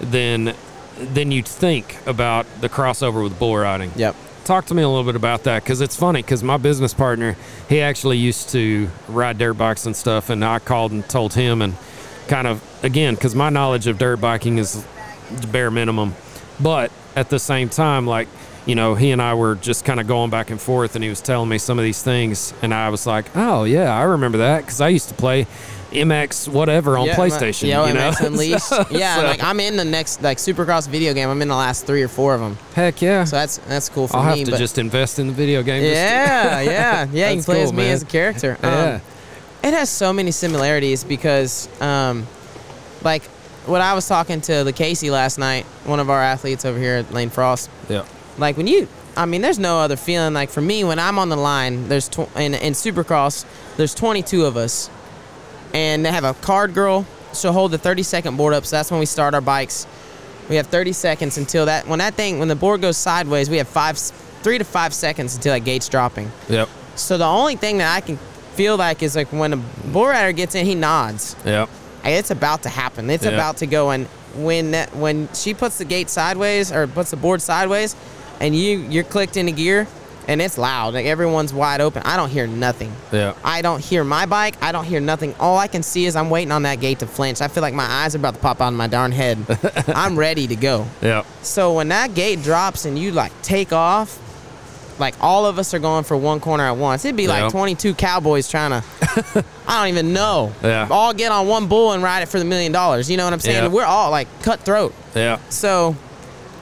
than 0.00 0.54
than 0.98 1.32
you'd 1.32 1.48
think 1.48 1.98
about 2.06 2.46
the 2.60 2.68
crossover 2.68 3.22
with 3.22 3.38
bull 3.38 3.56
riding. 3.56 3.90
Yep. 3.96 4.14
Talk 4.46 4.66
to 4.66 4.74
me 4.74 4.82
a 4.84 4.88
little 4.88 5.02
bit 5.02 5.16
about 5.16 5.42
that 5.42 5.64
because 5.64 5.80
it's 5.80 5.96
funny 5.96 6.22
because 6.22 6.44
my 6.44 6.56
business 6.56 6.94
partner 6.94 7.34
he 7.68 7.80
actually 7.80 8.18
used 8.18 8.50
to 8.50 8.88
ride 9.08 9.38
dirt 9.38 9.54
bikes 9.54 9.86
and 9.86 9.96
stuff, 9.96 10.30
and 10.30 10.44
I 10.44 10.60
called 10.60 10.92
and 10.92 11.06
told 11.08 11.34
him 11.34 11.60
and 11.60 11.74
kind 12.28 12.46
of 12.46 12.62
again 12.84 13.16
because 13.16 13.34
my 13.34 13.50
knowledge 13.50 13.88
of 13.88 13.98
dirt 13.98 14.20
biking 14.20 14.58
is 14.58 14.86
bare 15.50 15.72
minimum, 15.72 16.14
but 16.60 16.92
at 17.16 17.28
the 17.28 17.40
same 17.40 17.68
time, 17.68 18.06
like 18.06 18.28
you 18.66 18.76
know, 18.76 18.94
he 18.94 19.10
and 19.10 19.20
I 19.20 19.34
were 19.34 19.56
just 19.56 19.84
kind 19.84 19.98
of 19.98 20.06
going 20.06 20.30
back 20.30 20.50
and 20.50 20.60
forth, 20.60 20.94
and 20.94 21.02
he 21.02 21.10
was 21.10 21.20
telling 21.20 21.48
me 21.48 21.58
some 21.58 21.76
of 21.80 21.82
these 21.82 22.04
things, 22.04 22.54
and 22.62 22.72
I 22.72 22.90
was 22.90 23.04
like, 23.04 23.24
oh 23.34 23.64
yeah, 23.64 23.92
I 23.92 24.04
remember 24.04 24.38
that 24.38 24.60
because 24.60 24.80
I 24.80 24.90
used 24.90 25.08
to 25.08 25.14
play 25.16 25.48
MX 25.96 26.48
whatever 26.48 26.96
on 26.98 27.06
Yeah, 27.06 27.16
PlayStation. 27.16 27.68
Yeah, 27.68 27.86
you 27.86 27.94
know? 27.94 28.10
MX 28.10 28.26
Unleashed. 28.26 28.68
So- 28.68 28.86
yeah, 28.90 29.16
so- 29.16 29.22
like 29.26 29.42
I'm 29.42 29.60
in 29.60 29.76
the 29.76 29.84
next 29.84 30.22
like 30.22 30.38
Supercross 30.38 30.88
video 30.88 31.12
game. 31.14 31.28
I'm 31.28 31.40
in 31.42 31.48
the 31.48 31.54
last 31.56 31.86
three 31.86 32.02
or 32.02 32.08
four 32.08 32.34
of 32.34 32.40
them, 32.40 32.56
heck 32.74 33.00
yeah. 33.02 33.24
so 33.24 33.36
that's 33.36 33.58
that's 33.58 33.88
cool 33.88 34.08
for 34.08 34.16
I'll 34.18 34.32
me. 34.32 34.38
have 34.38 34.44
to 34.46 34.50
but 34.52 34.58
just 34.58 34.78
invest 34.78 35.18
in 35.18 35.26
the 35.26 35.32
video 35.32 35.62
game. 35.62 35.82
yeah, 35.82 36.60
yeah, 36.60 36.62
yeah. 36.62 37.04
You 37.04 37.22
can 37.22 37.36
That's 37.36 37.44
play 37.46 37.62
as 37.62 37.70
cool, 37.70 37.76
me 37.78 37.84
man. 37.84 37.92
as 37.94 38.02
a 38.02 38.06
character. 38.06 38.58
Um, 38.62 38.70
Yeah. 38.72 39.00
it 39.64 39.74
has 39.74 39.88
so 39.90 40.12
many 40.12 40.30
similarities 40.30 41.02
because, 41.04 41.68
um, 41.80 42.26
like, 43.02 43.22
what 43.66 43.80
I 43.80 43.94
was 43.94 44.06
talking 44.06 44.40
to 44.42 44.62
the 44.64 44.72
Casey 44.72 45.10
last 45.10 45.38
night, 45.38 45.64
one 45.84 45.98
of 46.00 46.08
our 46.10 46.22
athletes 46.22 46.64
over 46.64 46.78
here 46.78 46.94
at 46.96 47.12
Lane 47.12 47.30
Frost. 47.30 47.68
yeah. 47.88 48.04
Like 48.38 48.56
when 48.58 48.66
you, 48.66 48.86
I 49.16 49.24
mean, 49.24 49.40
there's 49.40 49.58
no 49.58 49.78
other 49.80 49.96
feeling. 49.96 50.34
Like 50.34 50.50
for 50.50 50.60
me, 50.60 50.84
when 50.84 50.98
I'm 50.98 51.18
on 51.18 51.30
the 51.30 51.36
line, 51.36 51.88
there's 51.88 52.06
tw- 52.06 52.28
in, 52.36 52.52
in 52.54 52.74
Supercross, 52.74 53.46
there's 53.78 53.94
22 53.94 54.44
of 54.44 54.58
us, 54.58 54.88
and 55.76 56.06
they 56.06 56.10
have 56.10 56.24
a 56.24 56.32
card 56.32 56.72
girl. 56.72 57.04
She'll 57.34 57.52
hold 57.52 57.70
the 57.70 57.76
30 57.78 58.02
second 58.02 58.36
board 58.38 58.54
up. 58.54 58.64
So 58.64 58.76
that's 58.76 58.90
when 58.90 58.98
we 58.98 59.04
start 59.04 59.34
our 59.34 59.42
bikes. 59.42 59.86
We 60.48 60.56
have 60.56 60.68
30 60.68 60.92
seconds 60.94 61.36
until 61.36 61.66
that. 61.66 61.86
When 61.86 61.98
that 61.98 62.14
thing, 62.14 62.38
when 62.38 62.48
the 62.48 62.56
board 62.56 62.80
goes 62.80 62.96
sideways, 62.96 63.50
we 63.50 63.58
have 63.58 63.68
five, 63.68 63.98
three 63.98 64.56
to 64.56 64.64
five 64.64 64.94
seconds 64.94 65.36
until 65.36 65.52
that 65.52 65.60
gate's 65.64 65.88
dropping. 65.88 66.30
Yep. 66.48 66.68
So 66.94 67.18
the 67.18 67.26
only 67.26 67.56
thing 67.56 67.76
that 67.78 67.94
I 67.94 68.00
can 68.00 68.16
feel 68.54 68.76
like 68.78 69.02
is 69.02 69.14
like 69.16 69.30
when 69.32 69.52
a 69.52 69.56
bull 69.58 70.06
rider 70.06 70.32
gets 70.32 70.54
in, 70.54 70.64
he 70.64 70.74
nods. 70.74 71.36
Yep. 71.44 71.68
It's 72.04 72.30
about 72.30 72.62
to 72.62 72.70
happen. 72.70 73.10
It's 73.10 73.24
Yeah. 73.24 73.32
about 73.32 73.58
to 73.58 73.66
go. 73.66 73.90
And 73.90 74.06
when 74.34 74.70
that, 74.70 74.96
when 74.96 75.28
she 75.34 75.52
puts 75.52 75.76
the 75.76 75.84
gate 75.84 76.08
sideways 76.08 76.72
or 76.72 76.86
puts 76.86 77.10
the 77.10 77.16
board 77.18 77.42
sideways, 77.42 77.94
and 78.40 78.54
you 78.56 78.78
you're 78.88 79.04
clicked 79.04 79.36
into 79.36 79.52
gear, 79.52 79.86
and 80.28 80.42
it's 80.42 80.58
loud. 80.58 80.94
Like 80.94 81.06
everyone's 81.06 81.54
wide 81.54 81.80
open. 81.80 82.02
I 82.04 82.16
don't 82.16 82.30
hear 82.30 82.46
nothing. 82.46 82.92
Yeah. 83.12 83.34
I 83.44 83.62
don't 83.62 83.82
hear 83.82 84.04
my 84.04 84.26
bike. 84.26 84.56
I 84.62 84.72
don't 84.72 84.84
hear 84.84 85.00
nothing. 85.00 85.34
All 85.38 85.58
I 85.58 85.68
can 85.68 85.82
see 85.82 86.06
is 86.06 86.16
I'm 86.16 86.30
waiting 86.30 86.52
on 86.52 86.62
that 86.62 86.80
gate 86.80 86.98
to 87.00 87.06
flinch. 87.06 87.40
I 87.40 87.48
feel 87.48 87.62
like 87.62 87.74
my 87.74 87.86
eyes 87.86 88.14
are 88.14 88.18
about 88.18 88.34
to 88.34 88.40
pop 88.40 88.60
out 88.60 88.68
of 88.68 88.74
my 88.74 88.86
darn 88.86 89.12
head. 89.12 89.38
I'm 89.88 90.18
ready 90.18 90.46
to 90.48 90.56
go. 90.56 90.86
Yeah. 91.00 91.24
So 91.42 91.74
when 91.74 91.88
that 91.88 92.14
gate 92.14 92.42
drops 92.42 92.84
and 92.84 92.98
you 92.98 93.12
like 93.12 93.32
take 93.42 93.72
off, 93.72 94.22
like 94.98 95.14
all 95.20 95.46
of 95.46 95.58
us 95.58 95.74
are 95.74 95.78
going 95.78 96.04
for 96.04 96.16
one 96.16 96.40
corner 96.40 96.64
at 96.64 96.76
once. 96.76 97.04
It'd 97.04 97.16
be 97.16 97.28
like 97.28 97.50
22 97.50 97.94
cowboys 97.94 98.48
trying 98.48 98.70
to, 98.70 98.86
I 99.68 99.80
don't 99.80 99.88
even 99.88 100.12
know. 100.12 100.52
Yeah. 100.62 100.88
All 100.90 101.12
get 101.12 101.32
on 101.32 101.46
one 101.46 101.68
bull 101.68 101.92
and 101.92 102.02
ride 102.02 102.22
it 102.22 102.26
for 102.26 102.38
the 102.38 102.44
million 102.44 102.72
dollars. 102.72 103.10
You 103.10 103.16
know 103.16 103.24
what 103.24 103.32
I'm 103.32 103.40
saying? 103.40 103.64
Yep. 103.64 103.72
We're 103.72 103.84
all 103.84 104.10
like 104.10 104.26
cutthroat. 104.42 104.94
Yeah. 105.14 105.38
So 105.50 105.94